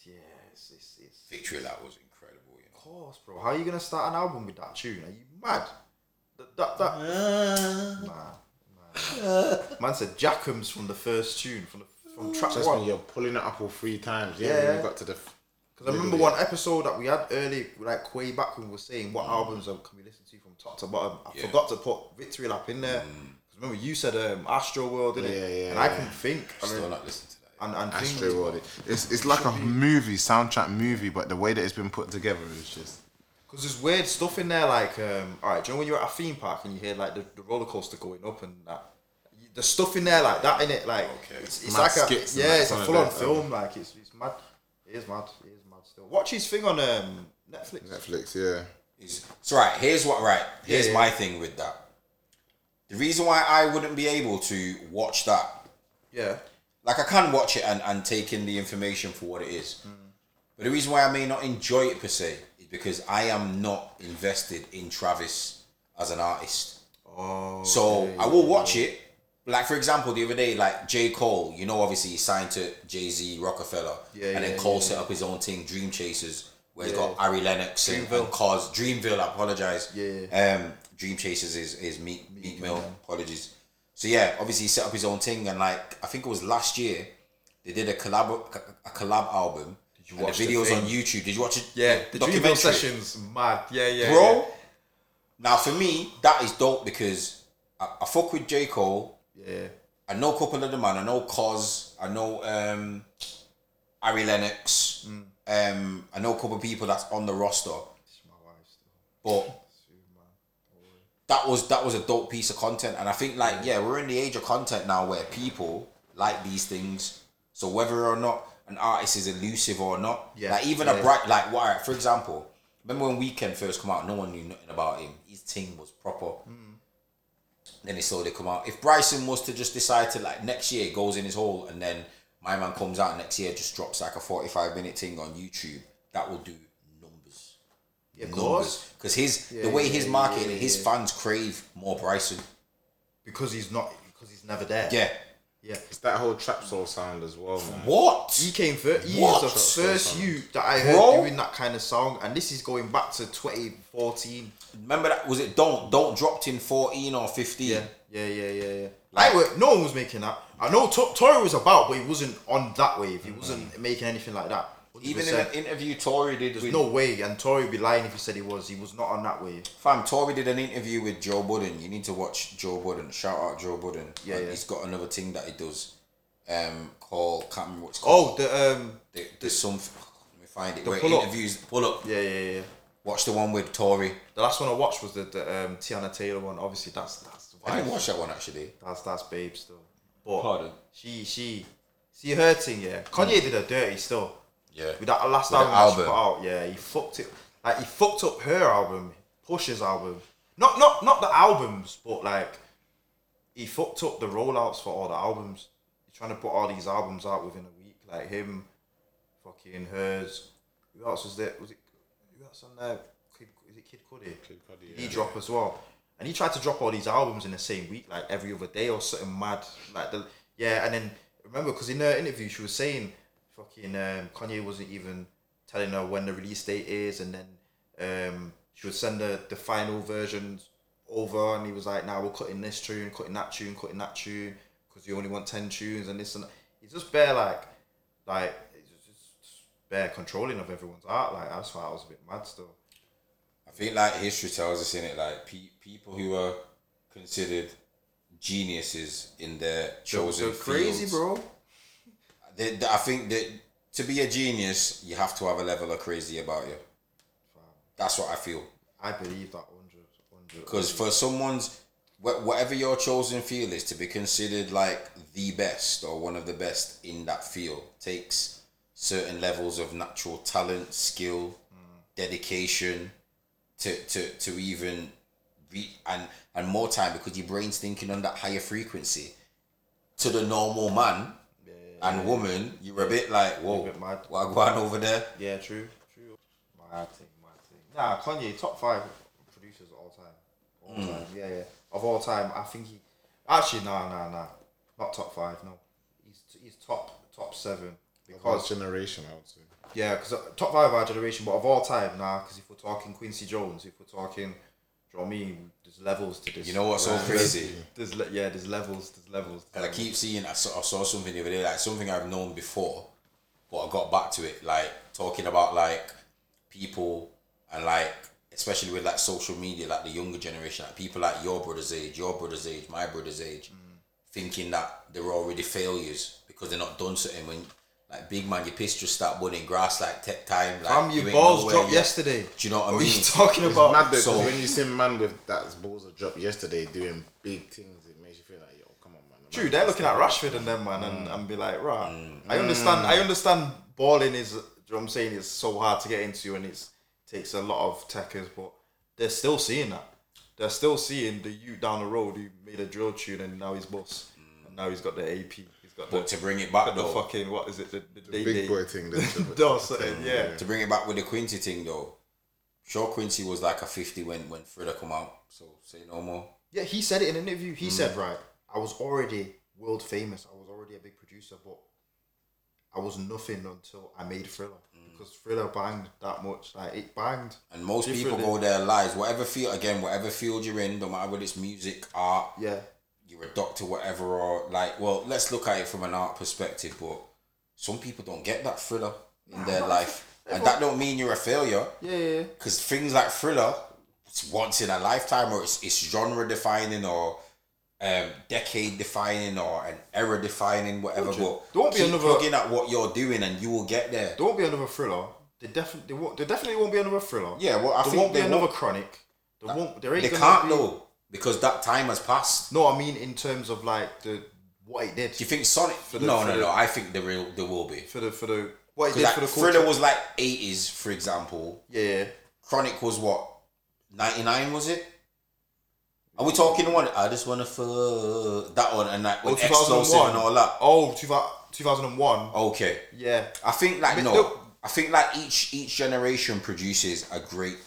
[0.05, 0.13] Yeah,
[0.53, 2.53] it's, it's, it's Victory lap was incredible.
[2.59, 3.41] You of course, bro.
[3.41, 5.03] How are you gonna start an album with that tune?
[5.05, 5.67] Are you mad?
[6.37, 7.97] That, that, that know.
[8.03, 8.31] nah, nah.
[9.81, 12.79] Man said Jackham's from the first tune, from the from track Just one.
[12.81, 14.39] when you're pulling it up all three times.
[14.39, 14.73] Yeah, Yeah.
[14.75, 15.17] when got to the.
[15.77, 18.79] Because I remember one episode that we had early, like way back when we were
[18.79, 21.19] saying what albums can we listen to from top to bottom.
[21.27, 21.35] I Mm.
[21.35, 21.43] Yeah.
[21.43, 21.47] Mm.
[21.47, 23.01] forgot to put Victory Lap in there.
[23.01, 25.39] 'Cause remember you said um, Astro World, didn't it?
[25.41, 25.95] Yeah, yeah, And I yeah.
[25.97, 26.45] couldn't think.
[26.63, 27.67] I Still not listening to that.
[27.67, 28.61] and and Astro World.
[28.87, 32.39] It's it's like a movie soundtrack movie, but the way that it's been put together
[32.57, 33.01] is just.
[33.55, 35.97] Because there's weird stuff in there, like, um, all right, do you know when you're
[36.03, 38.55] at a theme park and you hear like the, the roller coaster going up and
[38.67, 38.83] that?
[39.55, 41.37] The stuff in there like that in it, like Okay.
[41.41, 43.51] it's, it's like a yeah, it's a full on film.
[43.51, 44.33] Like it's it's mad.
[44.85, 45.29] It is mad.
[45.45, 46.09] It is mad still.
[46.09, 47.89] Watch his thing on um, Netflix.
[47.89, 48.65] Netflix, yeah.
[48.99, 49.77] It's, it's right.
[49.79, 50.21] Here's what.
[50.21, 50.43] Right.
[50.67, 50.99] Here's Yeah, yeah.
[50.99, 51.77] my thing with that.
[52.89, 55.47] The reason why I wouldn't be able to watch that,
[56.13, 56.37] Yeah,
[56.85, 59.85] like I can watch it and, and take in the information for what it is,
[60.57, 62.39] but the reason why I may not enjoy it per se
[62.75, 65.63] because I am not invested in Travis
[65.99, 66.81] as an artist.
[67.07, 69.01] Oh, So okay, I will watch it.
[69.47, 72.73] Like for example, the other day, like J Cole, you know, obviously he signed to
[72.89, 76.51] Jay Z, Rockefeller, Yeah, and then Cole yeah, set up his own thing, Dream Chasers,
[76.75, 77.03] where he's Yeah.
[77.09, 78.21] got Ari Lennox and, Dreamville.
[78.25, 79.21] and Cause Dreamville.
[79.21, 79.91] I apologize.
[79.95, 82.75] Yeah, Um, Dream Chasers is is Meek Meek Mill.
[82.77, 82.85] Mill.
[83.05, 83.51] Apologies.
[83.95, 86.43] So yeah, obviously he set up his own thing, and like I think it was
[86.43, 87.07] last year,
[87.65, 88.29] they did a collab
[88.85, 89.77] a collab album.
[90.07, 90.79] Did you watch the the videos thing?
[90.79, 91.25] on YouTube?
[91.25, 91.71] Did you watch it?
[91.75, 92.57] Yeah, the documentary?
[92.57, 93.65] sessions, mad.
[93.71, 94.33] Yeah, yeah, bro.
[94.33, 94.45] yeah.
[95.39, 97.43] Now for me, that is dope because
[97.81, 99.19] I, I fuck with J Cole.
[99.35, 99.69] Yeah,
[100.09, 100.99] I know a couple of the man.
[100.99, 101.95] I know Cozz.
[102.01, 103.05] I know um,
[104.03, 105.09] Ari Lennox.
[105.09, 105.25] Mm.
[105.47, 107.71] Um, I know a couple of people that's on the roster.
[108.03, 108.57] it's my wife.
[109.23, 109.65] But
[111.29, 113.99] that was that was a dope piece of content, and I think like yeah, we're
[113.99, 117.21] in the age of content now where people like these things.
[117.53, 120.95] So whether or not an artist is elusive or not, Yeah, like even yeah.
[120.95, 122.51] a bright like why for example,
[122.85, 125.11] remember when Weeknd first come out, no one knew nothing about him.
[125.27, 126.27] His team was proper.
[126.49, 126.75] Mm.
[127.83, 128.67] Then it slowly come out.
[128.67, 131.81] If Bryson was to just decide to like next year goes in his hole, and
[131.81, 132.05] then
[132.43, 135.35] my man comes out next year just drops like a forty five minute thing on
[135.35, 135.81] YouTube,
[136.13, 136.55] that will do
[137.03, 137.57] numbers
[138.17, 138.93] Yeah, of course.
[138.97, 142.39] because his Yeah, the way his marketing, his fans crave more Bryson.
[143.25, 143.93] Because he's not.
[144.13, 144.89] Because he's never there.
[144.93, 145.11] Yeah.
[145.65, 145.77] Yeah.
[145.89, 147.81] It's that whole trap soul sound as well, man.
[147.87, 148.39] What?
[148.39, 149.09] He came first.
[149.09, 149.43] He What?
[149.43, 151.23] was the first youth that I heard Bro?
[151.23, 154.53] doing that kind of song, and this is going back to 2014.
[154.83, 155.27] Remember that?
[155.27, 157.71] Was it don't don't dropped in fourteen or fifteen?
[157.71, 158.89] Yeah, yeah, yeah, yeah, yeah.
[159.13, 160.39] Like- I were, no one was making that.
[160.61, 163.25] I know T- Tory was about, but he wasn't on that wave.
[163.25, 163.79] He wasn't mm.
[163.79, 164.69] making anything like that.
[165.03, 165.49] Even in 100%.
[165.49, 168.19] an interview Tory did There's with no way, and Tory would be lying if he
[168.19, 168.69] said he was.
[168.69, 169.67] He was not on that wave.
[169.67, 170.05] fam.
[170.05, 171.81] Tory did an interview with Joe Budden.
[171.81, 173.11] You need to watch Joe Budden.
[173.11, 174.07] Shout out Joe Budden.
[174.25, 174.51] Yeah, yeah.
[174.51, 175.95] He's got another thing that he does.
[176.49, 178.39] Um, called can't remember what it's called.
[178.39, 179.73] Oh, the um, There- there's some.
[179.73, 180.85] Let me find it.
[180.85, 181.33] The pull up.
[181.69, 182.05] pull up.
[182.07, 182.61] yeah, yeah, yeah.
[183.03, 184.13] Watch the one with Tory.
[184.35, 186.59] The last one I watched was the, the um, Teyana Taylor one.
[186.59, 188.73] Obviously, that's that's the I didn't watch that one actually.
[188.85, 189.83] That's that's babe still.
[190.25, 190.71] But Pardon?
[190.93, 191.67] she she
[192.13, 192.81] see her thing.
[192.83, 194.37] Yeah, Kanye did her dirty still.
[194.75, 194.93] Yeah.
[194.99, 196.05] With that last With album, album.
[196.05, 197.33] put out, yeah, he fucked it.
[197.65, 199.13] Like he fucked up her album,
[199.47, 200.21] Push's album.
[200.57, 202.59] Not not not the albums, but like
[203.55, 205.69] he fucked up the rollouts for all the albums.
[206.07, 208.65] He's trying to put all these albums out within a week, like him,
[209.43, 210.51] fucking hers.
[210.99, 211.55] Who else was there?
[211.61, 211.79] Was it
[212.39, 212.99] who else on there?
[213.39, 214.97] Kid, is it Kid Cudi.
[214.97, 215.81] he dropped as well,
[216.19, 218.67] and he tried to drop all these albums in the same week, like every other
[218.67, 219.65] day or something mad.
[219.95, 220.25] Like the
[220.57, 221.11] yeah, and then
[221.45, 223.13] remember because in her interview she was saying
[223.57, 225.27] fucking um, Kanye wasn't even
[225.67, 227.47] telling her when the release date is, and then
[228.31, 230.69] um, she would send her the final versions
[231.09, 233.99] over, and he was like, "Now nah, we're cutting this tune, cutting that tune, cutting
[233.99, 234.57] that tune,
[234.89, 236.51] because you only want ten tunes and this and." That.
[236.81, 237.63] He's just bare like,
[238.27, 238.55] like
[239.07, 241.35] just bare controlling of everyone's art.
[241.35, 242.75] Like that's why I was a bit mad still.
[243.67, 246.55] I think like history tells us in it like pe- people who are
[247.13, 247.71] considered
[248.39, 251.41] geniuses in their chosen so, so crazy, bro.
[252.57, 253.51] They, they, I think that
[253.95, 256.75] to be a genius, you have to have a level of crazy about you.
[257.97, 258.63] That's what I feel.
[259.03, 259.65] I believe that
[260.49, 261.81] Because for someone's
[262.21, 266.55] whatever your chosen field is to be considered like the best or one of the
[266.55, 268.63] best in that field takes
[268.95, 272.01] certain levels of natural talent, skill, mm.
[272.17, 273.11] dedication
[273.79, 275.13] to, to, to even
[275.71, 276.23] be and
[276.55, 279.33] and more time because your brain's thinking on that higher frequency.
[280.19, 281.33] To the normal man
[282.05, 282.25] and yeah.
[282.25, 284.19] woman, you were a bit like, whoa, bit mad.
[284.29, 285.25] what going over there?
[285.39, 286.37] Yeah, true, true.
[286.79, 287.79] My thing, my thing.
[287.97, 289.03] Nah, Kanye, top five
[289.53, 290.35] producers of all time.
[290.87, 291.11] All mm.
[291.11, 291.63] time, yeah, yeah.
[291.91, 293.01] Of all time, I think he.
[293.49, 294.47] Actually, nah, nah, nah.
[294.99, 295.73] Not top five, no.
[296.27, 299.61] He's he's top top seven because generation, I would say.
[299.95, 302.41] Yeah, because uh, top five of our generation, but of all time, nah.
[302.41, 304.55] Because if we're talking Quincy Jones, if we're talking,
[305.15, 305.71] do you I mean?
[305.85, 306.67] There's levels to this.
[306.67, 307.71] You know what's so crazy?
[307.95, 309.67] There's le- yeah, there's levels, there's levels.
[309.75, 312.29] And I keep seeing, I saw, I saw something the other day, like something I've
[312.29, 313.07] known before,
[313.71, 316.13] but I got back to it, like talking about like
[316.71, 317.31] people
[317.73, 318.13] and like
[318.53, 322.19] especially with like social media, like the younger generation, like people like your brother's age,
[322.19, 323.97] your brother's age, my brother's age, mm.
[324.31, 327.59] thinking that they're already failures because they're not done something when
[328.15, 330.83] like big man, your piss just start burning grass like tech time.
[330.83, 331.97] Like Fam, your balls dropped yet.
[331.97, 332.43] yesterday.
[332.57, 333.09] Do you know what, what I mean?
[333.09, 333.93] What are you talking about?
[333.93, 337.25] Mad though, so when you see a man with that balls that dropped yesterday doing
[337.43, 339.51] big things, it makes you feel like yo, come on, man.
[339.51, 341.09] True, they're looking at Rashford and them man, mm.
[341.09, 342.11] and, and be like, right.
[342.13, 342.41] Mm.
[342.49, 343.07] I understand.
[343.07, 343.73] I understand.
[343.97, 344.65] Balling is, you know
[344.97, 346.89] what I'm saying, is so hard to get into, and it
[347.29, 348.73] takes a lot of techers, but
[349.17, 350.05] they're still seeing that.
[350.57, 353.75] They're still seeing the you down the road who made a drill tune and now
[353.75, 354.67] he's boss, mm.
[354.69, 355.67] and now he's got the AP
[355.97, 357.91] got but the, to bring it back though, the fucking what is it?
[357.91, 359.11] The, the, the big boy thing.
[359.11, 359.19] The,
[360.25, 360.51] yeah.
[360.51, 360.57] yeah.
[360.57, 362.17] To bring it back with the Quincy thing though,
[362.85, 365.33] sure Quincy was like a fifty when when Thriller come out.
[365.49, 366.49] So say no more.
[366.73, 367.75] Yeah, he said it in an interview.
[367.75, 367.93] He mm.
[367.93, 368.39] said right,
[368.75, 370.47] I was already world famous.
[370.53, 371.79] I was already a big producer, but
[372.95, 375.13] I was nothing until I made Thriller mm.
[375.13, 376.75] because Thriller banged that much.
[376.75, 377.57] Like it banged.
[377.73, 381.31] And most people go their lives, whatever field again, whatever field you're in, no matter
[381.31, 382.81] whether it's music, art, yeah,
[383.35, 386.97] you're a doctor, whatever, or like, well, let's look at it from an art perspective.
[387.01, 387.19] But
[387.75, 389.13] some people don't get that thriller
[389.51, 391.87] in nah, their life, and that don't mean you're a failure.
[392.01, 393.75] Yeah, Because things like thriller,
[394.27, 397.39] it's once in a lifetime, or it's, it's genre defining, or
[398.01, 401.33] um, decade defining, or an era defining, whatever.
[401.33, 404.35] But don't be keep another looking at what you're doing, and you will get there.
[404.37, 405.27] Don't be another thriller.
[405.61, 407.57] There definitely, there definitely won't be another thriller.
[407.59, 409.21] Yeah, well, I there think won't be another chronic.
[409.61, 410.03] There won't.
[410.03, 410.23] There ain't.
[410.23, 410.69] They can't be...
[410.71, 411.04] though
[411.35, 412.73] because that time has passed.
[412.73, 414.41] No, I mean in terms of like the
[414.87, 415.33] what it did.
[415.33, 415.97] Do you think Sonic?
[415.97, 416.71] For the, no, no, the, no.
[416.71, 419.35] I think there will there will be for the for the what it did like,
[419.35, 421.85] for the Thriller was like eighties, for example.
[421.91, 422.27] Yeah.
[422.63, 423.51] Chronic was what
[424.13, 425.05] ninety nine was it?
[426.39, 427.09] Are we talking one?
[427.17, 430.77] I just wanna fuck that one and that oh, 2001 and all that.
[430.81, 432.51] Oh, 2001.
[432.55, 433.01] Okay.
[433.17, 433.47] Yeah.
[433.65, 437.79] I think like no, I think like each each generation produces a great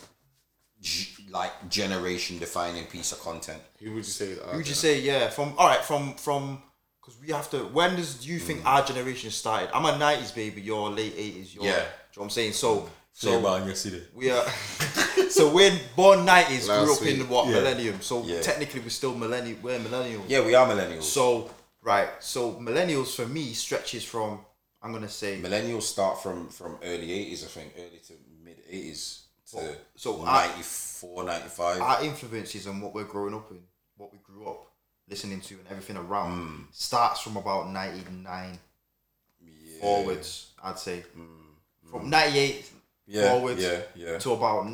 [1.30, 3.62] like generation defining piece of content.
[3.80, 4.36] Who would you say?
[4.36, 5.00] Who would you say?
[5.02, 6.62] Yeah, from all right, from from
[7.02, 7.60] because we have to.
[7.60, 8.66] When does you think mm.
[8.66, 9.70] our generation started?
[9.76, 10.62] I'm a '90s baby.
[10.62, 11.56] You're late '80s.
[11.56, 11.72] You're, yeah.
[11.72, 11.86] You know
[12.16, 12.54] what I'm saying?
[12.54, 12.90] So.
[13.14, 13.40] So
[14.14, 14.46] we are,
[15.32, 17.18] so we're born nineties, grew up week.
[17.18, 17.54] in what yeah.
[17.56, 18.00] millennium.
[18.00, 18.42] So yeah.
[18.42, 19.58] technically, we're still millennial.
[19.60, 20.26] We're millennials.
[20.28, 21.02] Yeah, we are millennials.
[21.02, 21.50] So
[21.82, 24.42] right, so millennials for me stretches from
[24.84, 28.14] I'm gonna say millennials start from from early eighties, I think, early to
[28.44, 31.82] mid eighties to so 94, 95.
[31.82, 33.60] Our influences and what we're growing up in,
[33.98, 34.68] what we grew up
[35.10, 36.64] listening to and everything around mm.
[36.72, 38.60] starts from about 99
[39.40, 39.82] yeah.
[39.82, 41.04] forwards, I'd say.
[41.18, 41.90] Mm.
[41.90, 42.70] From 98
[43.08, 44.18] yeah, forwards yeah, yeah.
[44.18, 44.68] to about,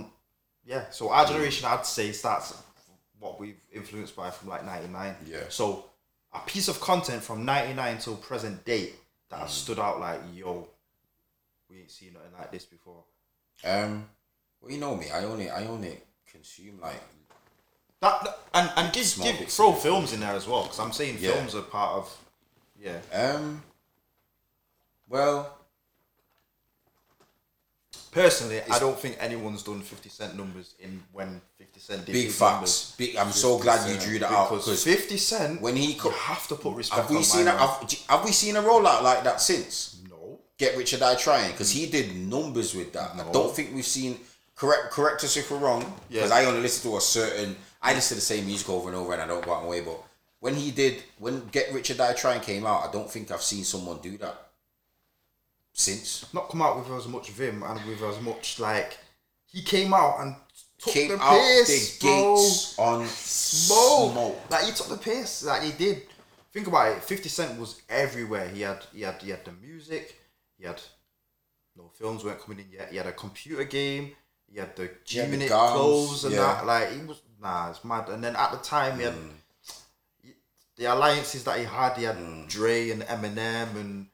[0.66, 0.90] yeah.
[0.90, 2.56] So our generation, I'd say, starts
[3.20, 5.16] what we've influenced by from like 99.
[5.28, 5.38] Yeah.
[5.50, 5.86] So
[6.34, 8.95] a piece of content from 99 till present date
[9.30, 9.50] that mm.
[9.50, 10.68] stood out like, yo,
[11.70, 13.04] we ain't seen nothing like this before.
[13.64, 14.10] Um,
[14.64, 15.10] well, you know me.
[15.11, 17.02] I only I only consume like
[17.99, 21.18] that, that and and give give throw films in there as well because I'm saying
[21.19, 21.31] yeah.
[21.31, 22.18] films are part of
[22.80, 22.99] yeah.
[23.14, 23.64] Um.
[25.07, 25.57] Well,
[28.11, 32.26] personally, I don't think anyone's done 50 Cent numbers in when 50 Cent did Big
[32.26, 32.95] his facts.
[32.98, 33.15] Big.
[33.15, 36.48] I'm so glad you drew that out Because because 50 Cent, when he you have
[36.48, 39.03] to put respect have we on seen my a, have, have we seen a rollout
[39.03, 40.02] like that since?
[40.10, 40.40] No.
[40.57, 43.11] Get Rich or Die Trying because he did numbers with that.
[43.15, 44.18] I don't think we've seen.
[44.56, 45.82] Correct, correct us if we're wrong.
[46.10, 46.36] Because Yeah.
[46.36, 47.56] I only listen to a certain.
[47.82, 49.70] I listen to the same music over and over, and I don't go out my
[49.70, 49.82] way.
[49.82, 50.02] But
[50.40, 53.42] when he did, when Get Rich or Die Trying came out, I don't think I've
[53.42, 54.52] seen someone do that
[55.74, 56.26] since.
[56.34, 58.98] Not come out with as much vim and with as much like
[59.46, 60.36] he came out and
[60.78, 62.36] took Came the out piss, the bro.
[62.36, 64.12] gates on Smoke.
[64.14, 64.40] smoke.
[64.52, 65.44] Like he took the piss.
[65.44, 66.04] Like he did.
[66.52, 67.04] Think about it.
[67.04, 68.48] Fifty Cent was everywhere.
[68.50, 70.20] He had he had he had the music.
[70.58, 70.80] He had
[71.76, 72.92] no films weren't coming in yet.
[72.92, 74.12] He had a computer game.
[74.54, 76.42] He had the G had the minute clothes and yeah.
[76.42, 76.66] that.
[76.66, 78.10] Like he was nah, it's mad.
[78.10, 80.34] And then at the time he had mm.
[80.78, 81.98] the alliances that he had.
[81.98, 82.48] He had mm.
[82.48, 84.08] Dre and Eminem and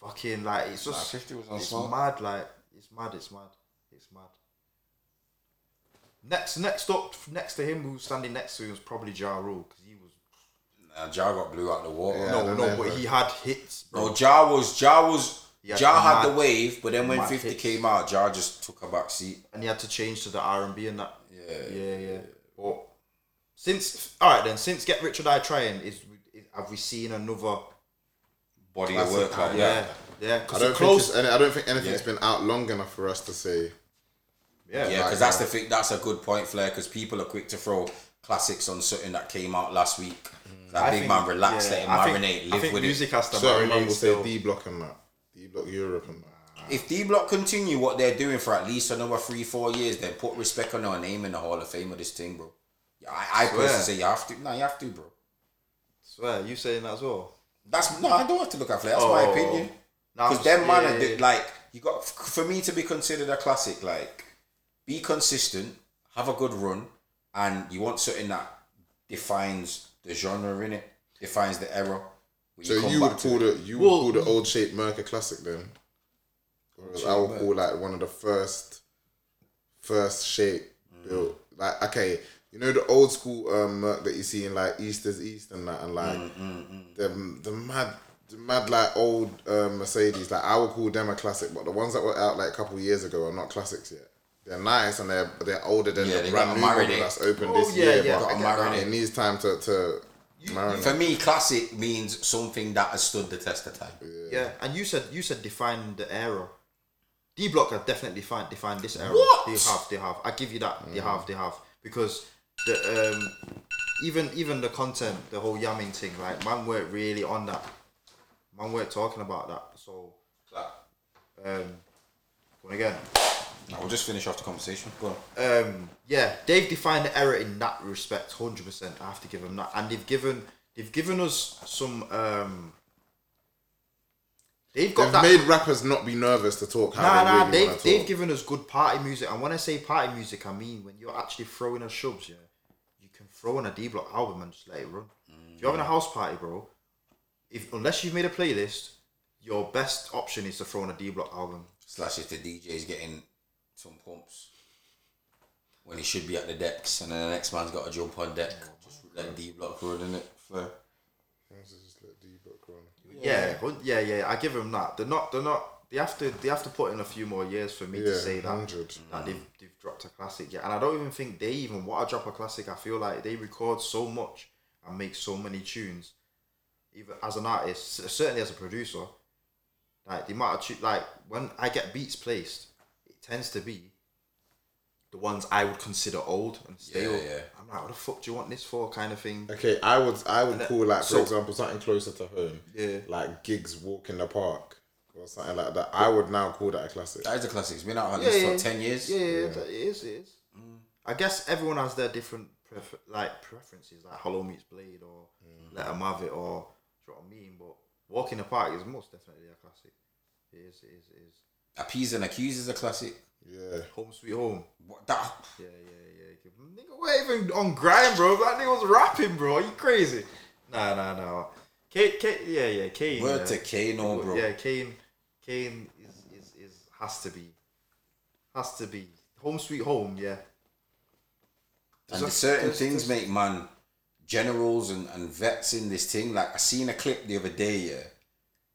[0.00, 1.90] fucking like it's just 50 was on it's smoke.
[1.90, 2.20] mad.
[2.20, 3.14] Like it's mad.
[3.14, 3.50] It's mad.
[3.94, 4.22] It's mad.
[6.26, 9.66] Next, next up, next to him, who's standing next to him was probably Ja Rule
[9.68, 10.10] because he was
[10.96, 12.18] Nah, Ja got blew out the water.
[12.18, 12.30] Yeah.
[12.30, 12.96] No, no, know, but bro.
[12.96, 14.08] he had hits, bro.
[14.08, 17.62] No, Ja was Ja was Ja had mad- the wave, but then when Fifty hits.
[17.62, 19.38] came out, Ja just took a back seat.
[19.52, 21.14] and he had to change to the R and B and that.
[21.32, 21.56] Yeah.
[21.72, 22.18] yeah, yeah.
[22.56, 22.86] But
[23.54, 25.94] since all right, then since Get Rich or Die Trying is,
[26.32, 27.56] is have we seen another?
[28.74, 29.56] Body of work like.
[29.56, 29.88] Yeah, that.
[30.20, 30.34] yeah.
[30.34, 31.08] I Because don't close.
[31.10, 32.06] it's, and I don't think anything's Yeah.
[32.06, 33.70] been out long enough for us to say.
[34.68, 35.68] Yeah, Yeah, like, because that's the thing.
[35.68, 36.70] That's a good point, Flair.
[36.70, 37.88] Because people are quick to throw
[38.22, 40.24] classics on something that came out last week.
[40.48, 40.72] Mm.
[40.72, 42.74] That I big think- man, relax, yeah, let him I think- marinate, I live think
[42.74, 43.14] with music it.
[43.14, 44.22] has to Certain man marinate will say still.
[44.24, 44.96] D Block and that.
[45.54, 46.22] D Block Europe and.
[46.24, 49.98] Uh, if D Block continue what they're doing for at least another three, four years,
[49.98, 52.50] then put respect on our name in the Hall of Fame of this thing, bro.
[53.00, 53.60] Yeah, I, I Swear.
[53.60, 54.40] personally say you have to.
[54.40, 55.04] No, you have to, bro.
[56.02, 57.34] Swear, you saying that as well?
[57.68, 58.94] That's no, I don't have to look at Flair.
[58.94, 59.32] That's my Oh.
[59.32, 59.70] opinion.
[60.16, 61.16] Nah, Because them man, yeah, are yeah.
[61.20, 63.82] like you got for me to be considered a classic.
[63.82, 64.24] Like,
[64.86, 65.76] be consistent,
[66.14, 66.86] have a good run,
[67.34, 68.46] and you want something that
[69.08, 70.88] defines the genre in it,
[71.20, 72.00] defines the era.
[72.56, 73.56] When So come you would call it.
[73.56, 75.70] the you Well- would call the old shape Merc a classic then?
[76.76, 78.80] Whereas I would call like one of the first
[79.80, 81.08] first shape Mm.
[81.08, 82.20] built like okay,
[82.50, 85.66] you know the old school um Merc that you see in like Easter's East and
[85.68, 87.08] that and like Mm, the
[87.42, 87.94] the mad
[88.28, 91.70] the mad like old um, Mercedes like I would call them a classic, but the
[91.70, 94.08] ones that were out like a couple years ago are not classics yet.
[94.46, 96.98] They're nice and they're they're older than Yeah, the brand new model marinate.
[97.00, 98.04] that's open Oh, this yeah, year.
[98.04, 98.78] yeah, but I get that.
[98.78, 100.00] it needs time to to
[100.46, 100.82] marinate.
[100.82, 103.92] For me, classic means something that has stood the test of time.
[104.30, 106.48] Yeah, and you said you said define the era.
[107.36, 109.12] D Block have definitely defined defined this era.
[109.12, 109.46] What?
[109.46, 110.16] They have, they have.
[110.24, 110.78] I give you that.
[110.92, 111.54] They have, they have.
[111.82, 112.26] Because
[112.66, 112.74] the
[113.12, 113.52] um
[114.04, 117.64] even even the content, the whole yamming thing, like man weren't really on that.
[118.58, 119.62] Man weren't talking about that.
[119.76, 120.14] So
[121.44, 121.64] um
[122.62, 122.96] going again.
[123.72, 124.92] I'll just finish off the conversation.
[125.00, 125.64] Go on.
[125.64, 128.94] um, yeah, they've defined the error in that respect, hundred percent.
[129.00, 130.42] I have to give them that, and they've given
[130.76, 132.04] they've given us some.
[132.10, 132.72] Um,
[134.74, 135.22] they've got They've that.
[135.22, 138.06] made rappers not be nervous to talk how nah, they nah, really they've want they've
[138.06, 141.16] given us good party music, and when I say party music, I mean when you're
[141.16, 142.36] actually throwing a shubs, yeah,
[143.00, 145.04] you can throw in a D Block album and just let it run.
[145.54, 146.68] If you're having a house party, bro,
[147.50, 148.90] if unless you've made a playlist,
[149.40, 151.64] your best option is to throw in a D Block album.
[151.86, 153.22] Slash if the DJ's getting
[153.74, 154.48] some pumps
[155.84, 158.18] when he should be at the decks, and then the next man's got to jump
[158.18, 158.52] on deck.
[158.84, 160.26] Just let D block run in it.
[160.48, 160.68] Flair.
[161.62, 162.78] Just let D-Block run.
[163.22, 164.24] Yeah, hun- yeah, yeah.
[164.28, 164.96] I give him that.
[164.96, 165.30] They're not.
[165.30, 165.88] They're not.
[165.90, 166.30] They have to.
[166.30, 168.96] They have to put in a few more years for me to say that 100.
[169.12, 170.52] that they've they've dropped a classic.
[170.52, 172.68] Yeah, and I don't even think they even want to drop a classic.
[172.68, 174.50] I feel like they record so much
[174.86, 176.12] and make so many tunes.
[176.94, 179.04] Even as an artist, certainly as a producer,
[180.06, 182.73] like the amount of tu- like when I get beats placed, it
[183.26, 183.90] tends to be
[185.12, 187.12] the ones I would consider old and stale.
[187.12, 187.40] Yeah, yeah.
[187.58, 188.90] I'm like, what the fuck do you want this for?
[188.90, 189.48] Kind of thing.
[189.50, 192.60] Okay, I would I would And, uh, call like for example something closer to home.
[192.74, 192.98] Yeah.
[193.08, 194.76] Like Giggs walk in the park
[195.14, 195.90] or something like that.
[195.92, 197.22] I would now call that a classic.
[197.24, 197.76] That is a classic.
[197.76, 198.52] It's been out at Yeah, least yeah.
[198.52, 199.10] for ten years.
[199.10, 200.04] Yeah, yeah, that- it is.
[200.04, 200.30] It is.
[201.06, 205.28] I guess everyone has their different prefer- like preferences, like Hollow meets Blade or
[205.72, 206.66] Let 'Em Have It, or
[207.06, 207.56] do you know what I mean?
[207.58, 207.74] But
[208.08, 209.92] Walk in the Park is most definitely a classic.
[210.52, 210.82] It is.
[210.82, 211.06] It is.
[211.10, 211.34] It is.
[211.76, 213.14] Appease and Accuse is a classic.
[213.50, 213.78] Yeah.
[213.94, 214.64] Home Sweet Home.
[214.86, 215.32] What that?
[215.58, 216.50] Yeah, yeah, yeah.
[216.82, 218.36] Nigga, we're even on grind, bro.
[218.36, 219.56] That nigga was rapping, bro.
[219.56, 220.24] Are you crazy?
[220.72, 221.44] Nah, nah, nah.
[221.90, 223.22] Kane, Kane, yeah, yeah, Kane.
[223.22, 223.56] Word yeah.
[223.56, 223.58] to
[223.96, 224.34] Kano, bro.
[224.34, 224.94] Yeah, Kane,
[225.44, 227.46] Kane is, is, is has to be,
[228.54, 229.06] has to be
[229.40, 230.16] Home Sweet Home.
[230.18, 230.36] Yeah.
[232.12, 233.68] And a- certain there's- things there's- make man
[234.26, 236.34] generals and, and vets in this thing.
[236.34, 238.02] Like I seen a clip the other day, yeah,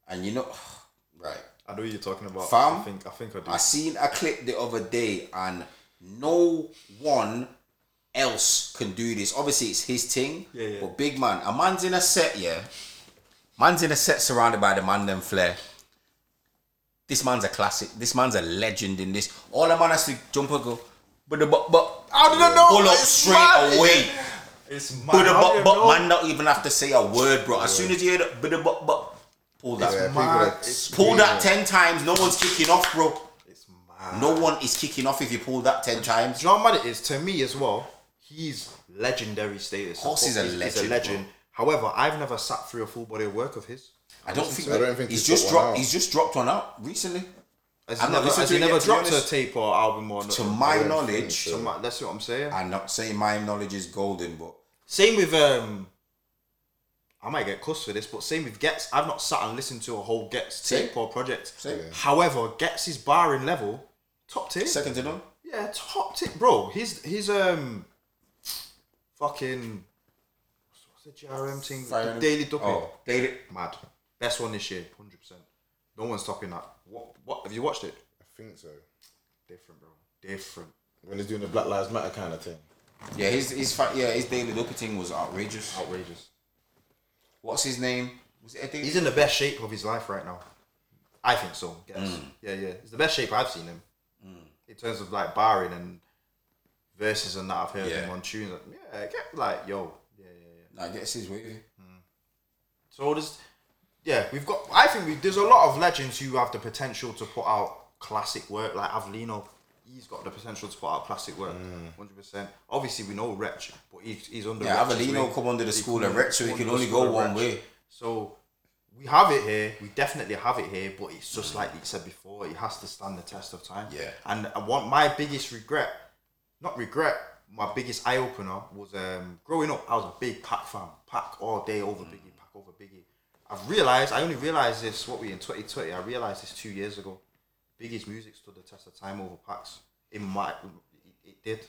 [0.08, 0.46] and you know,
[1.18, 1.42] right.
[1.70, 2.50] I know you're talking about.
[2.50, 3.50] Fam, I think I think I do.
[3.50, 5.64] I seen a clip the other day, and
[6.00, 6.68] no
[7.00, 7.46] one
[8.14, 9.34] else can do this.
[9.36, 10.46] Obviously, it's his thing.
[10.52, 10.78] Yeah, yeah.
[10.80, 12.60] But big man, a man's in a set, yeah.
[13.58, 15.56] Man's in a set surrounded by the man them flair.
[17.06, 17.90] This man's a classic.
[17.98, 19.32] This man's a legend in this.
[19.52, 20.78] All the man has to jump and go,
[21.28, 22.68] but the but but How did I know?
[22.68, 23.78] pull up straight mad.
[23.78, 24.06] away.
[24.70, 25.12] It's mad.
[25.12, 27.60] But the How do but but man not even have to say a word, bro.
[27.62, 29.09] As soon as you hear the but the but but
[29.60, 29.92] pull that.
[29.92, 30.48] Yeah, people mad.
[30.48, 33.20] are It's Pull that ten times, no one's kicking off, bro.
[33.46, 34.20] It's mad.
[34.20, 36.40] No one is kicking off if you pull that ten times.
[36.40, 37.88] Do you know how mad it is to me as well?
[38.20, 39.98] He's legendary status.
[39.98, 41.26] Of course he's a legend, legend.
[41.52, 43.90] However, I've never sat through a full body of work of his.
[44.26, 45.66] I don't think, I don't think he's he's just dropped.
[45.72, 45.76] out.
[45.76, 47.22] He's just dropped one out recently.
[47.88, 49.74] Has I've he not never, listened has to he never yet, to a tape or
[49.74, 51.50] album or To my knowledge, think so.
[51.52, 52.52] So my- that's what I'm saying.
[52.52, 54.54] I'm not saying my knowledge is golden, but
[54.86, 55.88] Same with um.
[57.22, 58.88] I might get cussed for this, but same with Ghetts.
[58.92, 60.88] I've not sat and listened to a whole Ghetts Same.
[60.88, 61.52] tape or project.
[61.60, 61.80] Same.
[61.92, 63.84] However, Ghetts' barring level
[64.26, 64.66] top tier.
[64.66, 65.20] second to none.
[65.44, 66.70] Yeah, top tip, bro.
[66.70, 67.84] His his um,
[69.18, 69.84] fucking
[71.04, 71.86] what's the GRM thing?
[71.88, 72.64] The Daily Duppy.
[72.64, 73.34] Oh, daily.
[73.52, 73.76] Mad.
[74.18, 75.40] Best one this year, hundred percent.
[75.98, 76.64] No one's topping that.
[76.84, 77.16] What?
[77.24, 77.40] What?
[77.44, 77.94] Have you watched it?
[78.20, 78.68] I think so.
[79.48, 79.90] Different, bro.
[80.22, 80.70] Different.
[81.02, 82.56] When he's doing the Black Lives Matter kind of thing.
[83.16, 85.78] Yeah, his his fi- yeah his daily duppy thing was outrageous.
[85.78, 86.28] Outrageous.
[87.42, 88.10] What's his name?
[88.42, 88.84] Was it a daily?
[88.84, 90.40] He's in the best shape of his life right now.
[91.22, 91.76] I think so.
[91.88, 91.98] Yes.
[91.98, 92.20] Mm.
[92.42, 92.68] Yeah, yeah.
[92.68, 93.82] It's the best shape I've seen him
[94.68, 96.00] in terms of like barring and
[96.98, 98.02] verses and that I've heard Yeah.
[98.02, 98.50] him on tunes.
[98.52, 98.62] Like,
[98.94, 99.92] yeah, get like yo.
[100.18, 100.46] Yeah, yeah,
[100.78, 100.86] yeah.
[100.86, 101.56] Nah, I guess he's wavy.
[102.88, 103.38] So there's,
[104.04, 104.60] yeah, we've got.
[104.72, 107.98] I think we, there's a lot of legends who have the potential to put out
[107.98, 108.74] classic work.
[108.74, 109.46] Like Avelino,
[109.94, 111.96] he's got the potential to put out classic work, mm.
[111.96, 112.48] hundred percent.
[112.68, 114.64] Obviously, we know Wretch, but he's, he's under.
[114.64, 117.34] Yeah, Avelino come under the He school of Wretch, so he can only go one
[117.34, 117.60] way.
[117.88, 118.36] So
[118.98, 119.72] we have it here.
[119.80, 121.56] We definitely have it here, but it's just mm.
[121.56, 122.46] like you said before.
[122.46, 123.88] It has to stand the test of time.
[123.92, 124.10] Yeah.
[124.26, 125.90] And uh, I want my biggest regret,
[126.60, 127.16] not regret,
[127.52, 129.84] my biggest eye opener was um, growing up.
[129.88, 132.10] I was a big Pac fan, Pac all day over mm.
[132.10, 133.04] Biggie, Pac over Biggie.
[133.50, 134.12] I've realized.
[134.12, 135.08] I only realized this.
[135.08, 135.92] What we in twenty twenty.
[135.92, 137.18] I realized this two years ago.
[137.80, 139.80] Biggie's music stood the test of time over Pac's.
[140.12, 140.52] In my,
[141.24, 141.60] it, did.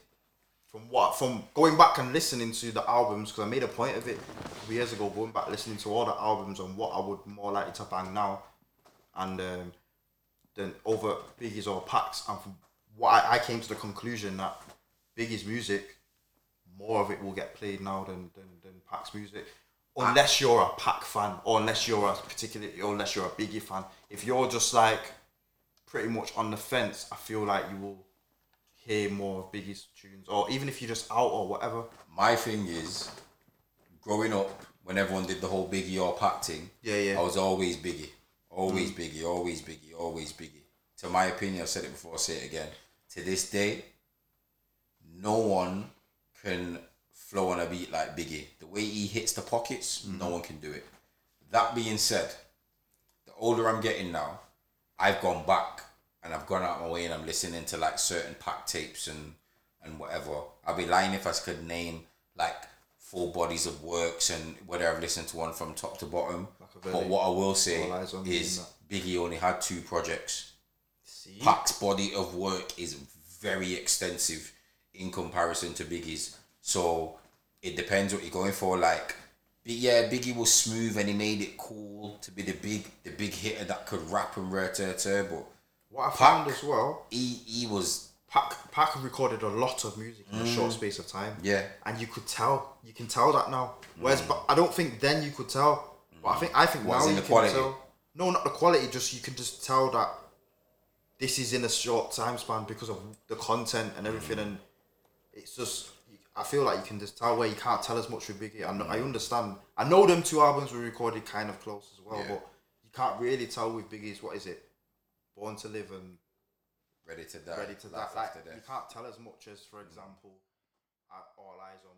[0.67, 1.17] From what?
[1.17, 4.19] From going back and listening to the albums because I made a point of it
[4.69, 5.09] years ago.
[5.09, 8.13] Going back listening to all the albums and what I would more likely to bang
[8.13, 8.41] now,
[9.15, 9.71] and um,
[10.55, 12.23] then over Biggie's or Pac's.
[12.27, 12.57] And from
[12.97, 14.61] what I, I came to the conclusion that
[15.17, 15.97] Biggie's music,
[16.77, 19.45] more of it will get played now than than, than Pac's music.
[19.97, 23.61] Unless you're a Pac fan, or unless you're a particularly, or unless you're a Biggie
[23.61, 23.83] fan.
[24.09, 25.01] If you're just like
[25.91, 28.05] pretty much on the fence, I feel like you will
[28.73, 31.83] hear more of Biggie's tunes, or even if you're just out or whatever.
[32.17, 33.11] My thing is,
[33.99, 34.49] growing up,
[34.85, 37.19] when everyone did the whole Biggie or Pac thing, Yeah, yeah.
[37.19, 38.09] I was always Biggie,
[38.49, 38.99] always mm.
[38.99, 40.63] Biggie, always Biggie, always Biggie.
[40.99, 42.69] To my opinion, I've said it before, I'll say it again.
[43.15, 43.83] To this day,
[45.21, 45.89] no one
[46.41, 46.79] can
[47.11, 48.45] flow on a beat like Biggie.
[48.59, 50.31] The way he hits the pockets, no mm.
[50.31, 50.85] one can do it.
[51.51, 52.33] That being said,
[53.25, 54.39] the older I'm getting now,
[55.01, 55.81] I've gone back
[56.23, 59.33] and I've gone out my way and I'm listening to like certain Pac tapes and
[59.83, 60.33] and whatever.
[60.65, 62.01] I'd be lying if I could name
[62.37, 62.55] like
[62.97, 66.47] full bodies of works and whether I've listened to one from top to bottom.
[66.59, 69.81] Machiavelli, But what I will say All Eyez on Me is Biggie only had two
[69.81, 70.53] projects.
[71.03, 72.93] See, Pac's body of work is
[73.41, 74.53] very extensive
[74.93, 76.37] in comparison to Biggie's.
[76.61, 77.17] So
[77.61, 78.77] it depends what you're going for.
[78.77, 79.15] Like,
[79.63, 83.11] but yeah, Biggie was smooth and he made it cool to be the big, the
[83.11, 85.45] big hitter that could rap and rare but
[85.89, 89.97] what I Pac- found as well, he he was Pac Pac recorded a lot of
[89.97, 90.75] music in a short mm.
[90.75, 91.35] space of time.
[91.43, 91.63] yeah.
[91.85, 92.77] and you could tell.
[92.83, 93.75] You can tell that now.
[93.99, 94.29] Whereas, mm.
[94.29, 95.97] but I don't think then you could tell.
[96.23, 96.39] But I mm.
[96.39, 97.53] think I think What, now in you the can quality?
[97.53, 97.77] tell.
[98.15, 98.87] No, not the quality.
[98.87, 100.09] Just you can just tell that
[101.19, 104.57] this is in a short time span because of the content and everything, and
[105.33, 105.90] it's just.
[106.41, 108.67] I feel like you can just tell where you can't tell as much with Biggie.
[108.67, 109.55] I, know, I understand.
[109.77, 112.27] I know them two albums were recorded kind of close as well, Yeah.
[112.29, 112.47] but
[112.83, 114.21] you can't really tell with Biggie's.
[114.23, 114.63] What is it?
[115.35, 116.17] Born to Live and
[117.07, 117.57] Ready to die.
[117.57, 118.07] ready to die.
[118.15, 120.37] Like you can't tell as much as, for example,
[121.11, 121.90] uh, All Eyes on